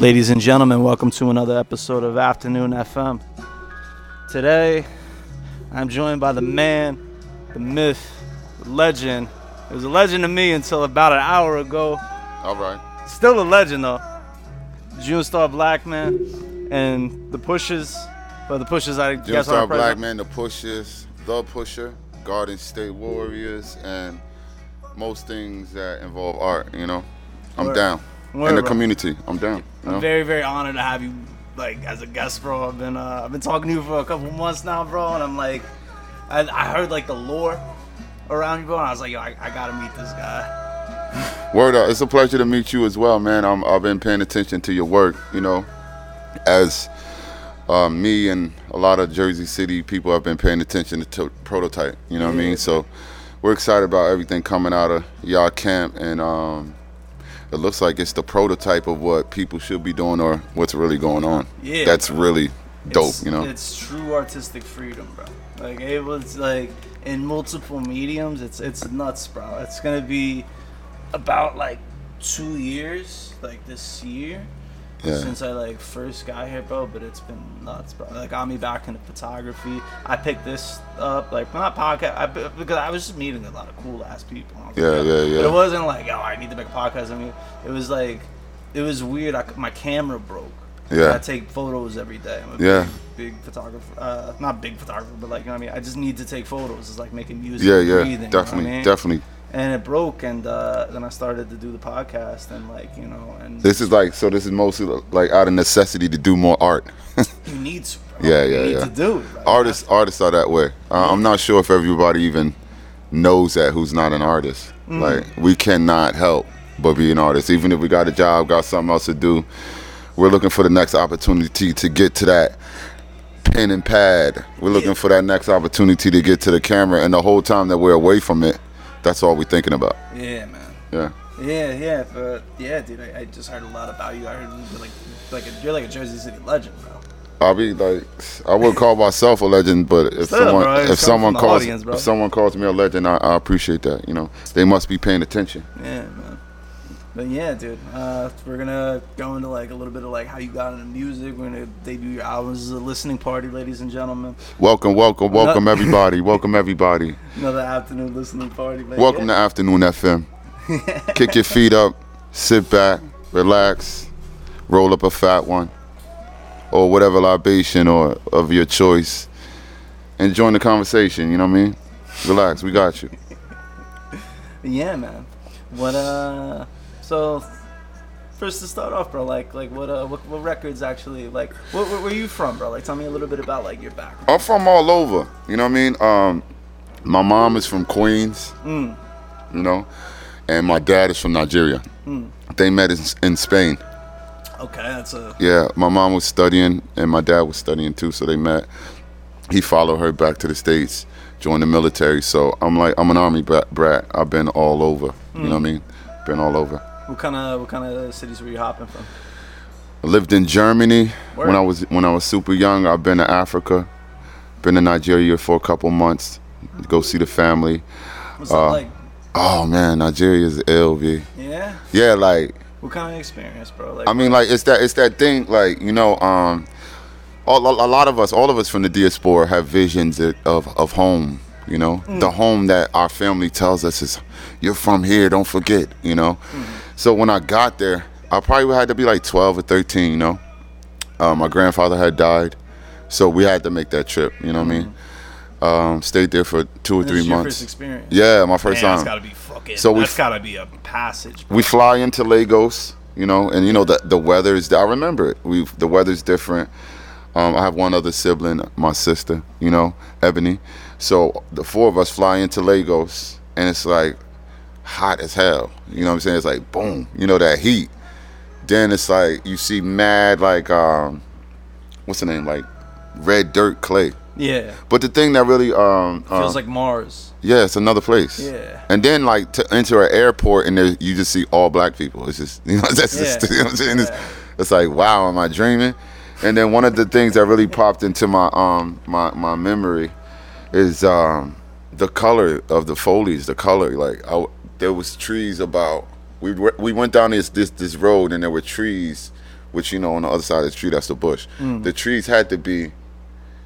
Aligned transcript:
Ladies 0.00 0.30
and 0.30 0.40
gentlemen, 0.40 0.82
welcome 0.82 1.10
to 1.10 1.28
another 1.28 1.58
episode 1.58 2.04
of 2.04 2.16
Afternoon 2.16 2.70
FM. 2.70 3.20
Today, 4.30 4.86
I'm 5.72 5.90
joined 5.90 6.22
by 6.22 6.32
the 6.32 6.40
man, 6.40 6.98
the 7.52 7.60
myth, 7.60 8.00
the 8.62 8.70
legend. 8.70 9.28
It 9.70 9.74
was 9.74 9.84
a 9.84 9.90
legend 9.90 10.22
to 10.24 10.28
me 10.28 10.52
until 10.52 10.84
about 10.84 11.12
an 11.12 11.18
hour 11.18 11.58
ago. 11.58 11.98
All 12.42 12.56
right. 12.56 12.80
Still 13.06 13.38
a 13.38 13.44
legend 13.44 13.84
though. 13.84 14.00
Junestar 14.94 15.50
Blackman 15.50 16.68
and 16.70 17.30
the 17.30 17.38
Pushas. 17.38 18.10
But 18.48 18.58
the 18.58 18.64
Pushas, 18.66 18.98
I 18.98 19.16
Jim 19.16 19.24
guess, 19.26 19.46
Star 19.46 19.66
Blackman, 19.66 20.18
the 20.18 20.24
Pushas, 20.24 21.06
the 21.24 21.42
Pusher, 21.44 21.94
Garden 22.24 22.58
State 22.58 22.90
Warriors, 22.90 23.78
and 23.82 24.20
most 24.96 25.26
things 25.26 25.72
that 25.72 26.02
involve 26.02 26.38
art. 26.38 26.74
You 26.74 26.86
know, 26.86 27.02
I'm 27.56 27.66
Word. 27.68 27.74
down. 27.74 28.00
Word, 28.34 28.50
In 28.50 28.56
the 28.56 28.62
bro. 28.62 28.68
community, 28.68 29.16
I'm 29.26 29.38
down. 29.38 29.62
I'm 29.86 30.00
very, 30.00 30.24
very 30.24 30.42
honored 30.42 30.74
to 30.74 30.82
have 30.82 31.02
you, 31.02 31.14
like, 31.56 31.82
as 31.84 32.02
a 32.02 32.06
guest, 32.06 32.42
bro. 32.42 32.68
I've 32.68 32.78
been, 32.78 32.96
uh, 32.96 33.22
I've 33.24 33.32
been 33.32 33.40
talking 33.40 33.68
to 33.68 33.74
you 33.76 33.82
for 33.82 34.00
a 34.00 34.04
couple 34.04 34.30
months 34.32 34.64
now, 34.64 34.84
bro, 34.84 35.14
and 35.14 35.22
I'm 35.22 35.36
like, 35.36 35.62
I, 36.28 36.40
I 36.40 36.70
heard 36.74 36.90
like 36.90 37.06
the 37.06 37.14
lore 37.14 37.58
around 38.28 38.60
you, 38.60 38.66
bro, 38.66 38.76
and 38.78 38.86
I 38.86 38.90
was 38.90 39.00
like, 39.00 39.12
yo, 39.12 39.20
I, 39.20 39.36
I 39.40 39.50
gotta 39.50 39.72
meet 39.74 39.94
this 39.94 40.12
guy. 40.12 40.60
Word 41.54 41.74
up. 41.76 41.88
It's 41.88 42.00
a 42.00 42.06
pleasure 42.06 42.38
to 42.38 42.44
meet 42.44 42.72
you 42.72 42.84
as 42.84 42.98
well, 42.98 43.20
man. 43.20 43.44
I'm, 43.44 43.64
I've 43.64 43.82
been 43.82 44.00
paying 44.00 44.20
attention 44.20 44.60
to 44.62 44.72
your 44.72 44.84
work, 44.86 45.16
you 45.32 45.40
know, 45.40 45.64
as 46.46 46.88
uh, 47.68 47.88
me 47.88 48.28
and 48.28 48.52
a 48.70 48.76
lot 48.78 48.98
of 49.00 49.12
Jersey 49.12 49.46
City 49.46 49.82
people 49.82 50.12
have 50.12 50.22
been 50.22 50.36
paying 50.36 50.60
attention 50.60 51.00
to, 51.00 51.06
to 51.06 51.30
Prototype, 51.44 51.96
you 52.08 52.18
know 52.18 52.26
what 52.26 52.34
I 52.34 52.38
mean? 52.38 52.56
So 52.56 52.84
we're 53.42 53.52
excited 53.52 53.84
about 53.84 54.06
everything 54.06 54.42
coming 54.42 54.72
out 54.72 54.90
of 54.90 55.04
y'all 55.22 55.50
camp, 55.50 55.96
and 55.96 56.20
um, 56.20 56.74
it 57.52 57.56
looks 57.56 57.80
like 57.80 57.98
it's 57.98 58.12
the 58.12 58.22
prototype 58.22 58.86
of 58.86 59.00
what 59.00 59.30
people 59.30 59.58
should 59.58 59.82
be 59.82 59.92
doing 59.92 60.20
or 60.20 60.38
what's 60.54 60.74
really 60.74 60.98
going 60.98 61.24
on. 61.24 61.46
Yeah, 61.62 61.84
That's 61.84 62.08
bro. 62.08 62.20
really 62.20 62.48
dope, 62.88 63.04
It's- 63.08 63.24
you 63.24 63.30
know? 63.30 63.44
It's 63.44 63.76
true 63.76 64.14
artistic 64.14 64.62
freedom, 64.62 65.08
bro. 65.14 65.26
Like 65.60 65.80
it 65.80 66.00
was 66.00 66.36
like 66.36 66.70
in 67.04 67.24
multiple 67.24 67.80
mediums. 67.80 68.42
It's 68.42 68.58
it's 68.60 68.90
nuts, 68.90 69.28
bro. 69.28 69.58
It's 69.58 69.78
gonna 69.80 70.00
be 70.00 70.44
about 71.12 71.56
like 71.56 71.78
two 72.20 72.58
years, 72.58 73.34
like 73.40 73.64
this 73.66 74.02
year. 74.02 74.44
Yeah. 75.04 75.18
Since 75.18 75.42
I 75.42 75.52
like 75.52 75.78
first 75.80 76.26
got 76.26 76.48
here, 76.48 76.62
bro, 76.62 76.86
but 76.86 77.02
it's 77.02 77.20
been 77.20 77.40
nuts, 77.62 77.92
bro. 77.92 78.06
Like 78.10 78.30
got 78.30 78.48
me 78.48 78.56
back 78.56 78.88
into 78.88 79.00
photography. 79.00 79.80
I 80.06 80.16
picked 80.16 80.44
this 80.44 80.78
up, 80.98 81.30
like 81.32 81.52
not 81.54 81.76
podcast, 81.76 82.16
I, 82.16 82.26
because 82.26 82.76
I 82.76 82.90
was 82.90 83.06
just 83.06 83.18
meeting 83.18 83.44
a 83.44 83.50
lot 83.50 83.68
of 83.68 83.76
cool 83.78 84.04
ass 84.04 84.22
people. 84.24 84.60
Yeah, 84.76 84.84
like, 84.88 85.06
yeah, 85.06 85.22
yeah. 85.22 85.36
But 85.38 85.44
it 85.46 85.52
wasn't 85.52 85.86
like, 85.86 86.06
oh, 86.08 86.20
I 86.20 86.36
need 86.36 86.50
to 86.50 86.56
make 86.56 86.66
a 86.68 86.70
podcast. 86.70 87.10
I 87.10 87.18
mean, 87.18 87.32
it 87.66 87.70
was 87.70 87.90
like, 87.90 88.20
it 88.72 88.80
was 88.82 89.02
weird. 89.04 89.34
I, 89.34 89.44
my 89.56 89.70
camera 89.70 90.18
broke. 90.18 90.52
Yeah. 90.90 91.14
I 91.14 91.18
take 91.18 91.48
photos 91.50 91.96
every 91.96 92.18
day. 92.18 92.42
I'm 92.42 92.60
a 92.60 92.64
Yeah. 92.64 92.86
big, 93.16 93.32
big 93.32 93.40
photographer. 93.42 93.94
Uh, 93.98 94.34
not 94.38 94.60
big 94.60 94.76
photographer, 94.76 95.14
but 95.20 95.30
like, 95.30 95.42
you 95.42 95.46
know 95.46 95.52
what 95.52 95.62
I 95.62 95.66
mean? 95.66 95.70
I 95.74 95.80
just 95.80 95.96
need 95.96 96.16
to 96.18 96.24
take 96.26 96.44
photos. 96.46 96.90
It's 96.90 96.98
like 96.98 97.12
making 97.12 97.40
music. 97.42 97.66
Yeah, 97.66 97.80
yeah, 97.80 97.94
breathing, 98.02 98.10
you 98.12 98.18
know 98.18 98.26
I 98.26 98.42
definitely, 98.42 98.70
mean? 98.70 98.84
definitely. 98.84 99.22
And 99.54 99.72
it 99.72 99.84
broke, 99.84 100.24
and 100.24 100.44
uh, 100.46 100.88
then 100.90 101.04
I 101.04 101.08
started 101.10 101.48
to 101.50 101.54
do 101.56 101.70
the 101.70 101.78
podcast, 101.78 102.50
and 102.50 102.68
like, 102.68 102.90
you 102.96 103.06
know, 103.06 103.36
and 103.40 103.60
This 103.62 103.80
is 103.80 103.92
like, 103.92 104.12
so 104.12 104.28
this 104.28 104.46
is 104.46 104.50
mostly 104.50 104.86
like 105.12 105.30
out 105.30 105.46
of 105.46 105.54
necessity 105.54 106.08
to 106.08 106.18
do 106.18 106.36
more 106.36 106.56
art. 106.60 106.84
you 107.46 107.54
need 107.54 107.84
to. 107.84 107.98
Bro. 108.18 108.28
Yeah, 108.28 108.42
You 108.44 108.52
yeah, 108.54 108.62
need 108.64 108.72
yeah. 108.72 108.80
to 108.80 108.90
do 108.90 109.18
it. 109.20 109.22
Right? 109.22 109.46
artists 109.46 109.86
artists 109.88 110.20
are 110.20 110.32
that 110.32 110.50
way. 110.50 110.72
Uh, 110.90 111.08
I'm 111.12 111.22
not 111.22 111.38
sure 111.38 111.60
if 111.60 111.70
everybody 111.70 112.22
even 112.22 112.52
knows 113.12 113.54
that 113.54 113.72
who's 113.72 113.92
not 113.94 114.12
an 114.12 114.22
artist. 114.22 114.72
Mm. 114.88 115.00
Like 115.00 115.36
we 115.36 115.54
cannot 115.54 116.16
help 116.16 116.46
but 116.80 116.94
be 116.94 117.12
an 117.12 117.18
artist. 117.18 117.48
Even 117.48 117.70
if 117.70 117.78
we 117.78 117.86
got 117.86 118.08
a 118.08 118.12
job, 118.12 118.48
got 118.48 118.64
something 118.64 118.90
else 118.90 119.04
to 119.06 119.14
do, 119.14 119.44
we're 120.16 120.30
looking 120.30 120.50
for 120.50 120.64
the 120.64 120.70
next 120.70 120.96
opportunity 120.96 121.72
to 121.72 121.88
get 121.88 122.16
to 122.16 122.26
that 122.26 122.56
pen 123.44 123.70
and 123.70 123.84
pad. 123.84 124.44
We're 124.60 124.70
looking 124.70 124.88
Yeah. 124.88 124.94
for 124.94 125.08
that 125.10 125.22
next 125.24 125.48
opportunity 125.48 126.10
to 126.10 126.22
get 126.22 126.40
to 126.40 126.50
the 126.50 126.60
camera. 126.60 127.04
And 127.04 127.14
the 127.14 127.22
whole 127.22 127.40
time 127.42 127.68
that 127.68 127.78
we're 127.78 127.92
away 127.92 128.18
from 128.18 128.42
it, 128.42 128.58
that's 129.04 129.22
all 129.22 129.36
we're 129.36 129.44
thinking 129.44 129.72
about. 129.72 129.96
Yeah, 130.14 130.46
man. 130.46 130.74
Yeah. 130.90 131.10
Yeah, 131.40 131.72
yeah, 131.72 132.04
but 132.12 132.42
yeah, 132.58 132.80
dude, 132.80 133.00
I, 133.00 133.20
I 133.20 133.24
just 133.26 133.50
heard 133.50 133.62
a 133.62 133.68
lot 133.68 133.88
about 133.88 134.14
you. 134.14 134.26
I 134.28 134.34
heard 134.34 134.48
you're 134.70 134.80
like, 134.80 134.90
like 135.32 135.46
a, 135.46 135.62
you're 135.62 135.72
like 135.72 135.84
a 135.84 135.88
Jersey 135.88 136.16
City 136.16 136.38
legend, 136.44 136.74
bro. 136.80 136.92
I'll 137.40 137.54
be 137.54 137.74
like, 137.74 138.04
I 138.46 138.54
would 138.54 138.76
call 138.76 138.94
myself 138.94 139.40
a 139.40 139.44
legend, 139.44 139.88
but 139.88 140.14
if 140.14 140.26
Still, 140.26 140.38
someone 140.38 140.62
bro, 140.62 140.76
if 140.84 140.98
someone 140.98 141.34
calls 141.34 141.62
audience, 141.62 141.84
if 141.84 141.98
someone 141.98 142.30
calls 142.30 142.56
me 142.56 142.64
a 142.66 142.72
legend, 142.72 143.08
I, 143.08 143.16
I 143.16 143.34
appreciate 143.34 143.82
that. 143.82 144.06
You 144.08 144.14
know, 144.14 144.30
they 144.54 144.64
must 144.64 144.88
be 144.88 144.96
paying 144.96 145.22
attention. 145.22 145.64
Yeah, 145.82 146.02
man. 146.02 146.38
But 147.16 147.28
yeah, 147.28 147.54
dude, 147.54 147.78
uh, 147.92 148.28
we're 148.44 148.56
gonna 148.56 149.00
go 149.16 149.36
into 149.36 149.46
like 149.46 149.70
a 149.70 149.74
little 149.74 149.92
bit 149.92 150.02
of 150.02 150.10
like 150.10 150.26
how 150.26 150.38
you 150.38 150.50
got 150.50 150.72
into 150.72 150.84
music. 150.84 151.36
We're 151.36 151.44
gonna 151.44 151.66
debut 151.84 152.10
your 152.10 152.24
albums 152.24 152.62
as 152.62 152.70
a 152.72 152.78
listening 152.78 153.18
party, 153.18 153.46
ladies 153.46 153.80
and 153.80 153.88
gentlemen. 153.88 154.34
Welcome, 154.58 154.94
welcome, 154.94 155.30
welcome 155.30 155.68
everybody. 155.68 156.20
welcome 156.32 156.56
everybody. 156.56 157.14
Another 157.36 157.60
afternoon 157.60 158.16
listening 158.16 158.50
party. 158.50 158.82
Welcome 158.82 159.28
yeah. 159.28 159.34
to 159.36 159.40
Afternoon 159.40 159.80
FM. 159.82 160.24
Kick 161.14 161.36
your 161.36 161.44
feet 161.44 161.72
up, 161.72 161.94
sit 162.32 162.68
back, 162.68 163.00
relax, 163.30 164.10
roll 164.68 164.92
up 164.92 165.04
a 165.04 165.10
fat 165.10 165.46
one, 165.46 165.70
or 166.72 166.90
whatever 166.90 167.20
libation 167.20 167.86
or 167.86 168.18
of 168.32 168.50
your 168.50 168.64
choice, 168.64 169.28
and 170.18 170.34
join 170.34 170.52
the 170.52 170.58
conversation. 170.58 171.30
You 171.30 171.38
know 171.38 171.46
what 171.46 171.58
I 171.58 171.62
mean? 171.62 171.76
Relax, 172.26 172.64
we 172.64 172.72
got 172.72 173.02
you. 173.02 173.10
Yeah, 174.66 174.96
man. 174.96 175.26
What 175.72 175.94
uh? 175.94 176.64
So 177.04 177.44
first 178.38 178.60
to 178.60 178.66
start 178.66 178.94
off, 178.94 179.12
bro, 179.12 179.24
like 179.24 179.52
like 179.52 179.70
what 179.70 179.90
uh 179.90 180.06
what, 180.06 180.24
what 180.26 180.42
records 180.42 180.82
actually 180.82 181.28
like 181.28 181.52
what, 181.72 181.86
where, 181.88 182.00
where 182.00 182.14
you 182.14 182.26
from, 182.28 182.56
bro? 182.56 182.70
Like 182.70 182.84
tell 182.84 182.96
me 182.96 183.04
a 183.04 183.10
little 183.10 183.28
bit 183.28 183.40
about 183.40 183.62
like 183.62 183.82
your 183.82 183.90
background. 183.90 184.30
I'm 184.30 184.40
from 184.40 184.66
all 184.66 184.90
over. 184.90 185.28
You 185.46 185.58
know 185.58 185.64
what 185.64 185.70
I 185.70 185.74
mean? 185.74 185.96
Um, 186.00 186.42
my 187.04 187.20
mom 187.20 187.56
is 187.56 187.66
from 187.66 187.84
Queens. 187.84 188.52
Mm. 188.62 188.96
You 189.52 189.62
know, 189.62 189.86
and 190.48 190.66
my 190.66 190.78
dad 190.78 191.10
is 191.10 191.20
from 191.20 191.32
Nigeria. 191.32 191.82
They 192.56 192.70
met 192.70 192.90
in, 192.90 192.98
in 193.22 193.36
Spain. 193.36 193.76
Okay, 194.60 194.82
that's 194.82 195.12
a 195.12 195.36
Yeah, 195.38 195.68
my 195.76 195.90
mom 195.90 196.14
was 196.14 196.24
studying 196.24 196.80
and 196.96 197.10
my 197.10 197.20
dad 197.20 197.42
was 197.42 197.58
studying 197.58 197.92
too, 197.92 198.12
so 198.12 198.24
they 198.24 198.36
met. 198.36 198.66
He 199.50 199.60
followed 199.60 199.98
her 199.98 200.10
back 200.10 200.38
to 200.38 200.48
the 200.48 200.54
states, 200.54 201.04
joined 201.38 201.62
the 201.62 201.66
military. 201.66 202.22
So 202.22 202.56
I'm 202.62 202.78
like, 202.78 202.94
I'm 202.96 203.10
an 203.10 203.18
army 203.18 203.42
brat. 203.42 203.70
brat. 203.74 204.06
I've 204.12 204.30
been 204.30 204.48
all 204.48 204.82
over. 204.82 205.12
You 205.34 205.42
know 205.42 205.50
what 205.50 205.56
I 205.56 205.58
mean? 205.58 205.82
Been 206.26 206.38
all 206.38 206.56
over. 206.56 206.80
What 207.06 207.18
kind 207.18 207.36
of 207.36 207.60
what 207.60 207.68
kind 207.68 207.84
of 207.84 208.14
cities 208.14 208.40
were 208.42 208.48
you 208.48 208.58
hopping 208.58 208.86
from? 208.86 209.04
I 210.02 210.06
lived 210.06 210.32
in 210.32 210.46
Germany 210.46 211.10
Word. 211.36 211.46
when 211.48 211.56
I 211.56 211.60
was 211.60 211.82
when 211.90 212.04
I 212.04 212.12
was 212.12 212.24
super 212.24 212.52
young. 212.52 212.86
I've 212.86 213.02
been 213.02 213.18
to 213.18 213.30
Africa, 213.30 213.88
been 214.62 214.74
to 214.74 214.80
Nigeria 214.80 215.36
for 215.38 215.56
a 215.56 215.60
couple 215.60 215.90
months, 215.90 216.40
to 216.82 216.88
go 216.88 217.00
see 217.00 217.18
the 217.18 217.26
family. 217.26 217.82
What's 218.36 218.50
that 218.50 218.56
Uh, 218.58 218.70
like? 218.72 218.90
Oh 219.34 219.66
man, 219.66 219.98
Nigeria 219.98 220.46
is 220.46 220.62
ill, 220.68 220.94
V. 220.96 221.22
Yeah. 221.36 221.74
Yeah, 221.92 222.14
like 222.14 222.54
What 222.80 222.92
kind 222.92 223.12
of 223.14 223.18
experience, 223.18 223.70
bro? 223.70 223.94
Like 223.94 224.08
I 224.08 224.12
mean, 224.12 224.30
like 224.30 224.48
it's 224.50 224.62
that 224.64 224.80
it's 224.82 224.94
that 224.94 225.18
thing, 225.18 225.46
like 225.46 225.80
you 225.80 225.92
know, 225.92 226.18
um, 226.20 226.66
all, 227.46 227.58
a 227.66 227.86
lot 227.86 228.06
of 228.08 228.18
us, 228.20 228.32
all 228.32 228.48
of 228.50 228.58
us 228.58 228.68
from 228.68 228.82
the 228.82 228.88
diaspora 228.88 229.46
have 229.48 229.66
visions 229.66 230.20
of 230.20 230.68
of 230.76 230.92
home. 230.92 231.40
You 231.66 231.78
know, 231.78 232.04
the 232.20 232.30
home 232.30 232.66
that 232.66 232.90
our 232.92 233.08
family 233.08 233.48
tells 233.48 233.84
us 233.86 234.02
is, 234.02 234.20
you're 234.60 234.74
from 234.74 235.02
here. 235.02 235.30
Don't 235.30 235.46
forget. 235.46 235.88
You 236.02 236.14
know, 236.14 236.36
so 236.96 237.14
when 237.14 237.30
I 237.30 237.40
got 237.40 237.78
there, 237.78 238.04
I 238.30 238.40
probably 238.40 238.74
had 238.74 238.88
to 238.88 238.94
be 238.94 239.04
like 239.04 239.22
12 239.22 239.58
or 239.58 239.62
13. 239.62 240.10
You 240.12 240.16
know, 240.16 240.38
uh, 241.20 241.34
my 241.34 241.48
grandfather 241.48 241.96
had 241.96 242.16
died, 242.16 242.56
so 243.08 243.28
we 243.28 243.44
had 243.44 243.62
to 243.64 243.70
make 243.70 243.90
that 243.90 244.06
trip. 244.06 244.32
You 244.42 244.52
know 244.52 244.62
what 244.64 244.72
I 244.72 244.78
mean? 244.78 244.94
Um, 245.62 246.02
stayed 246.02 246.30
there 246.30 246.44
for 246.44 246.64
two 246.82 247.00
or 247.00 247.04
three 247.04 247.26
months. 247.26 247.56
first 247.56 247.62
experience. 247.62 248.06
Yeah, 248.10 248.44
my 248.44 248.58
first 248.58 248.82
Man, 248.82 248.96
time. 248.96 249.04
That's 249.04 249.08
gotta 249.08 249.20
be 249.22 249.30
fucking. 249.34 249.76
So 249.76 249.92
we 249.92 250.00
that's 250.00 250.12
f- 250.12 250.18
gotta 250.18 250.40
be 250.40 250.56
a 250.56 250.66
passage. 250.82 251.46
we 251.48 251.62
fly 251.62 251.96
into 251.98 252.22
Lagos, 252.22 252.94
you 253.16 253.24
know, 253.24 253.48
and 253.48 253.66
you 253.66 253.72
know 253.72 253.84
the 253.84 253.98
the 254.04 254.18
weather 254.18 254.54
is. 254.56 254.70
I 254.72 254.82
remember 254.82 255.30
it. 255.30 255.38
We 255.42 255.64
the 255.78 255.86
weather's 255.88 256.22
different. 256.22 256.68
Um, 257.34 257.56
I 257.56 257.62
have 257.62 257.74
one 257.74 257.94
other 257.94 258.12
sibling, 258.12 258.60
my 258.76 258.92
sister, 258.92 259.42
you 259.58 259.70
know, 259.70 259.94
Ebony. 260.22 260.60
So 260.98 261.42
the 261.50 261.64
four 261.64 261.88
of 261.88 261.98
us 261.98 262.08
fly 262.10 262.38
into 262.38 262.60
Lagos, 262.60 263.40
and 263.56 263.68
it's 263.68 263.84
like 263.86 264.16
hot 264.84 265.20
as 265.20 265.34
hell. 265.34 265.70
You 265.90 266.02
know 266.02 266.08
what 266.08 266.14
I'm 266.14 266.20
saying? 266.20 266.36
It's 266.36 266.44
like 266.46 266.70
boom, 266.70 267.08
you 267.16 267.26
know 267.26 267.38
that 267.38 267.58
heat. 267.58 267.88
Then 268.66 268.92
it's 268.92 269.08
like 269.08 269.44
you 269.44 269.56
see 269.56 269.80
mad 269.80 270.40
like 270.40 270.70
um, 270.70 271.22
what's 272.06 272.20
the 272.20 272.26
name 272.26 272.46
like 272.46 272.64
red 273.16 273.52
dirt 273.52 273.80
clay. 273.80 274.12
Yeah, 274.36 274.74
But 274.88 275.00
the 275.00 275.06
thing 275.08 275.32
that 275.34 275.44
really 275.44 275.72
um, 275.72 276.24
feels 276.24 276.48
um, 276.48 276.54
like 276.54 276.66
Mars. 276.66 277.32
yeah, 277.40 277.62
it's 277.64 277.76
another 277.76 278.00
place. 278.00 278.40
Yeah. 278.40 278.84
And 278.88 279.00
then 279.00 279.24
like 279.24 279.52
to 279.52 279.64
enter 279.72 280.02
an 280.04 280.12
airport 280.12 280.66
and 280.66 280.76
there 280.76 280.96
you 280.98 281.14
just 281.14 281.30
see 281.30 281.44
all 281.52 281.70
black 281.70 281.96
people. 281.96 282.28
It's 282.28 282.38
just 282.38 282.60
you 282.66 282.76
know 282.76 282.82
that's 282.82 283.16
just 283.16 283.42
Yeah. 283.42 283.48
you 283.50 283.58
know 283.58 283.64
what 283.64 283.70
I'm 283.70 283.76
saying. 283.76 283.98
It's, 284.00 284.10
it's 284.58 284.70
like 284.72 284.88
wow, 284.90 285.28
am 285.28 285.38
I 285.38 285.46
dreaming? 285.48 285.94
And 286.42 286.56
then 286.56 286.72
one 286.72 286.84
of 286.84 286.96
the 286.96 287.04
things 287.04 287.34
that 287.34 287.44
really 287.46 287.68
popped 287.68 288.02
into 288.02 288.26
my 288.26 288.50
um 288.52 289.00
my 289.06 289.30
my 289.34 289.54
memory 289.54 290.10
is 290.72 291.04
um 291.04 291.54
the 291.92 292.08
color 292.08 292.60
of 292.70 292.86
the 292.86 292.96
foliage, 292.96 293.46
the 293.46 293.54
color. 293.54 293.90
Like 293.90 294.26
I, 294.26 294.44
there 294.78 294.92
was 294.92 295.16
trees 295.16 295.60
about 295.60 296.06
we 296.40 296.52
we 296.52 296.92
went 296.92 297.12
down 297.12 297.30
this 297.30 297.48
this 297.48 297.70
this 297.70 297.96
road 297.96 298.32
and 298.32 298.42
there 298.42 298.50
were 298.50 298.60
trees, 298.60 299.32
which 299.72 299.92
you 299.92 299.98
know 299.98 300.14
on 300.14 300.22
the 300.22 300.28
other 300.28 300.42
side 300.42 300.58
of 300.58 300.64
the 300.64 300.70
street 300.70 300.90
that's 300.90 301.08
the 301.08 301.14
bush. 301.14 301.46
Mm. 301.58 301.82
The 301.82 301.92
trees 301.92 302.26
had 302.26 302.50
to 302.50 302.58
be 302.58 302.92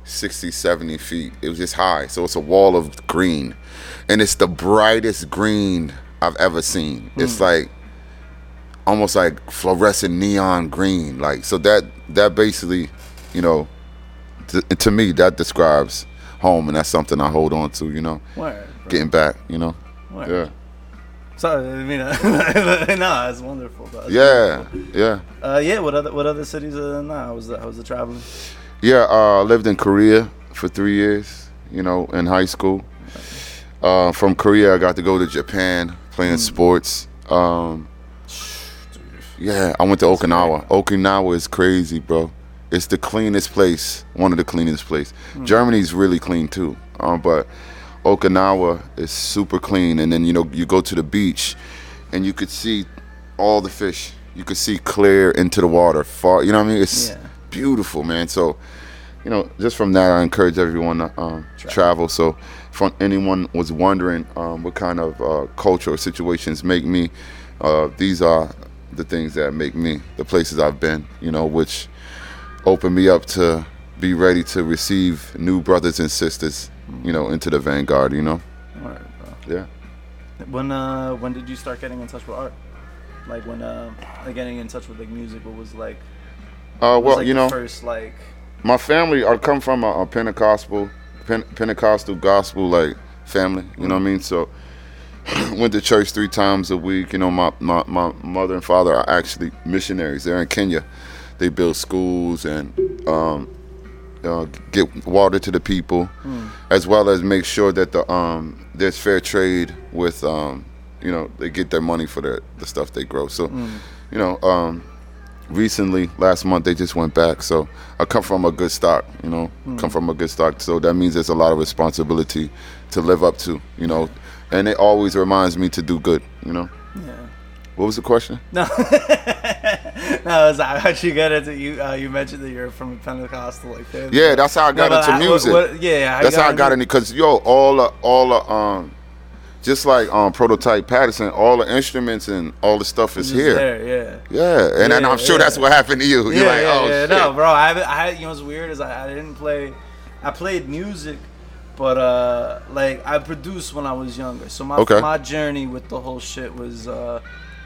60, 0.05 0.50
70 0.50 0.99
feet. 0.99 1.32
It 1.43 1.49
was 1.49 1.58
just 1.58 1.75
high, 1.75 2.06
so 2.06 2.25
it's 2.25 2.37
a 2.37 2.40
wall 2.40 2.76
of 2.76 3.06
green, 3.06 3.55
and 4.08 4.22
it's 4.22 4.37
the 4.37 4.49
brightest 4.49 5.28
green 5.28 5.93
I've 6.22 6.37
ever 6.37 6.62
seen. 6.62 7.10
Mm. 7.16 7.22
It's 7.22 7.40
like 7.40 7.69
almost 8.87 9.14
like 9.16 9.38
fluorescent 9.50 10.14
neon 10.14 10.69
green. 10.69 11.19
Like 11.19 11.44
so 11.44 11.58
that 11.58 11.84
that 12.10 12.34
basically, 12.34 12.88
you 13.34 13.43
know, 13.43 13.69
to, 14.49 14.62
to 14.62 14.90
me 14.90 15.12
that 15.12 15.37
describes 15.37 16.06
home, 16.40 16.69
and 16.69 16.76
that's 16.76 16.88
something 16.88 17.20
I 17.20 17.31
hold 17.31 17.52
on 17.52 17.70
to. 17.72 17.90
You 17.90 18.00
know, 18.00 18.20
Word, 18.37 18.66
getting 18.88 19.08
back. 19.08 19.37
You 19.49 19.58
know, 19.58 19.76
Word. 20.10 20.31
yeah, 20.31 20.50
So 21.38 21.58
I 21.58 21.85
mean, 21.85 21.99
no, 22.99 23.31
it's 23.31 23.40
wonderful. 23.40 23.88
It's 23.94 24.11
yeah, 24.11 24.58
wonderful. 24.58 25.00
yeah, 25.00 25.20
Uh, 25.43 25.58
yeah. 25.62 25.79
What 25.79 25.94
other 25.94 26.12
what 26.12 26.26
other 26.26 26.44
cities 26.44 26.75
than 26.75 27.08
that? 27.08 27.14
How 27.26 27.35
was 27.35 27.46
the 27.49 27.58
how 27.58 27.67
was 27.69 27.76
the 27.76 27.85
traveling? 27.85 28.20
yeah. 28.82 29.06
Uh, 29.08 29.43
lived 29.44 29.67
in 29.67 29.76
Korea 29.76 30.29
for 30.52 30.69
three 30.69 30.94
years. 30.94 31.49
You 31.70 31.82
know, 31.82 32.06
in 32.06 32.26
high 32.26 32.46
school. 32.46 32.85
Uh, 33.82 34.11
from 34.11 34.35
Korea, 34.35 34.75
I 34.75 34.79
got 34.79 34.96
to 34.96 35.02
go 35.02 35.19
to 35.19 35.26
Japan 35.26 35.96
playing 36.11 36.38
sports. 36.38 37.06
Um, 37.31 37.87
yeah, 39.38 39.75
I 39.79 39.84
went 39.84 40.00
to 40.00 40.06
Okinawa. 40.06 40.67
Okinawa 40.69 41.37
is 41.37 41.46
crazy, 41.46 42.00
bro. 42.00 42.31
It's 42.73 42.87
the 42.87 42.99
cleanest 42.99 43.52
place, 43.52 44.05
one 44.14 44.32
of 44.32 44.38
the 44.38 44.44
cleanest 44.44 44.84
place. 44.87 45.12
Germany's 45.44 45.94
really 45.94 46.19
clean 46.19 46.49
too, 46.49 46.76
um, 47.00 47.20
but 47.20 47.46
Okinawa 48.16 48.82
is 48.99 49.10
super 49.10 49.58
clean. 49.58 49.99
And 49.99 50.12
then 50.12 50.25
you 50.25 50.32
know 50.32 50.49
you 50.52 50.66
go 50.66 50.81
to 50.81 50.94
the 50.94 51.02
beach, 51.02 51.56
and 52.12 52.25
you 52.25 52.32
could 52.32 52.50
see 52.50 52.84
all 53.37 53.60
the 53.60 53.70
fish. 53.70 54.12
You 54.34 54.44
could 54.44 54.56
see 54.56 54.78
clear 54.78 55.31
into 55.32 55.60
the 55.60 55.66
water, 55.66 56.05
far. 56.05 56.43
You 56.43 56.52
know 56.52 56.58
what 56.58 56.70
I 56.70 56.72
mean? 56.75 56.82
It's 56.82 57.10
Yeah. 57.10 57.16
beautiful, 57.50 58.05
man. 58.05 58.28
So, 58.28 58.56
you 59.25 59.31
know, 59.31 59.49
just 59.58 59.76
from 59.76 59.93
that, 59.94 60.10
I 60.12 60.22
encourage 60.22 60.58
everyone 60.58 60.99
to 60.99 61.10
um, 61.20 61.46
travel. 61.56 62.08
So, 62.08 62.37
if 62.72 62.81
anyone 63.00 63.49
was 63.52 63.72
wondering 63.72 64.26
um, 64.37 64.62
what 64.62 64.75
kind 64.75 65.00
of 65.00 65.20
uh, 65.20 65.46
culture 65.56 65.93
or 65.93 65.96
situations 65.96 66.62
make 66.62 66.84
me, 66.84 67.10
uh, 67.60 67.88
these 67.96 68.22
are 68.22 68.49
the 68.93 69.05
things 69.05 69.34
that 69.34 69.52
make 69.52 69.75
me 69.75 70.00
the 70.16 70.25
places 70.25 70.58
I've 70.58 70.78
been. 70.78 71.06
You 71.20 71.32
know, 71.32 71.46
which 71.46 71.88
open 72.64 72.94
me 72.94 73.08
up 73.08 73.26
to 73.26 73.66
be 74.00 74.14
ready 74.14 74.44
to 74.44 74.62
receive 74.62 75.37
new 75.37 75.60
brothers 75.60 75.99
and 76.00 76.10
sisters. 76.10 76.70
You 77.05 77.12
know, 77.12 77.29
into 77.31 77.50
the 77.50 77.58
vanguard. 77.58 78.12
You 78.12 78.23
know, 78.23 78.40
Word, 78.82 79.06
bro. 79.46 79.56
yeah. 79.56 79.67
When 80.50 80.70
uh 80.70 81.14
when 81.14 81.32
did 81.32 81.49
you 81.49 81.56
start 81.56 81.81
getting 81.81 82.00
in 82.00 82.06
touch 82.06 82.26
with 82.26 82.37
art? 82.37 82.52
Like 83.26 83.44
when 83.46 83.62
uh 83.62 83.93
like 84.25 84.35
getting 84.35 84.58
in 84.58 84.69
touch 84.69 84.88
with 84.88 84.99
like 84.99 85.08
music. 85.08 85.44
What 85.44 85.56
was 85.56 85.75
like? 85.75 85.96
Uh, 86.81 86.94
what 86.94 87.02
was, 87.02 87.05
well, 87.05 87.17
like, 87.17 87.26
you 87.26 87.35
know, 87.35 87.49
first 87.49 87.82
like 87.82 88.14
my 88.62 88.76
family 88.76 89.25
I 89.25 89.37
come 89.37 89.61
from 89.61 89.82
a, 89.82 90.02
a 90.02 90.06
Pentecostal 90.06 90.90
Pen, 91.26 91.43
Pentecostal 91.55 92.14
gospel 92.14 92.69
like 92.69 92.96
family, 93.25 93.64
you 93.76 93.88
know 93.88 93.94
what 93.96 94.00
I 94.00 94.05
mean? 94.05 94.20
So 94.20 94.49
went 95.52 95.73
to 95.73 95.81
church 95.81 96.12
three 96.12 96.29
times 96.29 96.70
a 96.70 96.76
week. 96.76 97.12
You 97.12 97.19
know, 97.19 97.31
my, 97.31 97.52
my, 97.61 97.84
my 97.87 98.12
mother 98.23 98.55
and 98.55 98.64
father 98.64 98.94
are 98.94 99.08
actually 99.08 99.50
missionaries. 99.64 100.25
They're 100.25 100.41
in 100.41 100.49
Kenya. 100.49 100.84
They 101.38 101.50
build 101.50 101.76
schools 101.76 102.44
and 102.44 102.73
um, 103.06 103.49
uh, 104.25 104.47
get 104.73 105.06
water 105.06 105.38
to 105.38 105.50
the 105.50 105.61
people, 105.61 106.09
as 106.70 106.87
well 106.87 107.09
as 107.09 107.23
make 107.23 107.44
sure 107.44 107.73
that 107.73 107.93
the 107.93 108.11
um, 108.11 108.65
there's 108.75 108.99
fair 108.99 109.20
trade 109.20 109.75
with 109.93 110.23
um, 110.25 110.65
you 111.03 111.11
know 111.11 111.31
they 111.38 111.50
get 111.50 111.70
their 111.70 111.81
money 111.81 112.06
for 112.06 112.20
the 112.20 112.41
the 112.59 112.67
stuff 112.67 112.93
they 112.93 113.05
grow. 113.05 113.29
So, 113.29 113.49
you 114.11 114.19
know, 114.19 114.38
um, 114.43 114.82
recently 115.49 116.11
last 116.19 116.44
month 116.44 116.65
they 116.65 116.75
just 116.75 116.94
went 116.94 117.15
back. 117.15 117.43
So 117.43 117.69
i 118.00 118.05
come 118.05 118.23
from 118.23 118.44
a 118.44 118.53
good 118.53 118.70
stock 118.70 119.05
you 119.25 119.31
know 119.31 119.50
come 119.76 119.91
from 119.91 120.09
a 120.11 120.15
good 120.15 120.31
stock. 120.31 120.61
So 120.61 120.79
that 120.81 120.94
means 120.94 121.15
there's 121.15 121.29
a 121.31 121.35
lot 121.35 121.53
of 121.53 121.59
responsibility 121.59 122.50
to 122.91 123.00
live 123.00 123.23
up 123.25 123.38
to 123.38 123.61
you 123.79 123.87
know 123.87 124.09
and 124.50 124.67
it 124.69 124.76
always 124.79 125.15
reminds 125.17 125.56
me 125.59 125.69
to 125.70 125.82
do 125.82 125.99
good 126.00 126.23
you 126.44 126.53
know. 126.53 126.69
Yeah. 126.97 127.26
what 127.76 127.87
was 127.87 127.97
the 127.97 128.03
question? 128.03 128.41
No, 128.53 128.65
no, 130.25 130.64
I 130.64 130.76
actually 130.85 131.12
get 131.12 131.32
into 131.32 131.55
you. 131.55 131.82
Uh, 131.82 131.93
you 131.94 132.11
mentioned 132.11 132.43
that 132.43 132.50
you're 132.50 132.70
from 132.70 132.99
Pentecostal 133.00 133.73
like 133.73 133.87
family. 133.87 134.17
yeah 134.19 134.35
that's 134.35 134.55
how 134.55 134.67
i 134.67 134.73
got 134.73 134.90
No, 134.90 134.99
into 134.99 135.11
I- 135.12 135.19
music 135.19 135.52
what- 135.52 135.82
yeah, 135.82 136.23
that's 136.23 136.37
how 136.37 136.49
i 136.49 136.52
got 136.52 136.73
into 136.73 136.85
because 136.85 137.12
yo 137.12 137.37
all 137.38 137.76
the 137.76 137.93
all 138.02 138.29
the 138.29 138.50
um 138.52 138.93
just 139.62 139.85
like 139.87 140.08
um 140.12 140.32
prototype 140.32 140.87
paterson 140.87 141.29
all 141.31 141.56
the 141.56 141.75
instruments 141.75 142.29
and 142.29 142.52
all 142.62 142.79
the 142.79 142.85
stuff 142.85 143.17
is 143.17 143.29
here 143.31 143.55
There, 143.55 143.87
yeah. 143.87 144.19
yeah 144.31 144.82
and, 144.85 144.93
and 144.93 145.05
i'm 145.05 145.19
sure 145.19 145.37
yeah. 145.37 145.44
that's 145.44 145.58
what 145.58 145.73
happened 145.73 146.00
to 146.00 146.06
you 146.06 146.23
you're 146.31 146.34
yeah, 146.44 146.49
like 146.49 146.62
yeah, 146.62 146.79
oh 146.81 146.87
yeah. 146.87 147.00
shit. 147.02 147.11
No, 147.11 147.32
bro. 147.32 147.44
I, 147.46 147.70
I 147.70 148.06
had, 148.06 148.14
you 148.17 148.23
know 148.23 148.29
what's 148.29 148.41
weird 148.41 148.70
is 148.70 148.81
I, 148.81 149.05
I 149.05 149.08
didn't 149.08 149.34
play. 149.34 149.73
I 150.23 150.31
played 150.31 150.69
music, 150.69 151.19
but 151.76 151.96
uh, 151.99 152.61
like 152.73 153.05
I 153.06 153.19
produced 153.19 153.75
when 153.75 153.84
I 153.87 153.93
was 153.93 154.17
younger. 154.19 154.49
So 154.49 154.64
my 154.64 154.76
Okay. 154.79 155.00
my 155.00 155.19
journey 155.19 155.67
with 155.67 155.88
the 155.88 156.00
whole 156.00 156.20
shit 156.20 156.55
was 156.55 156.87
uh, 156.88 157.20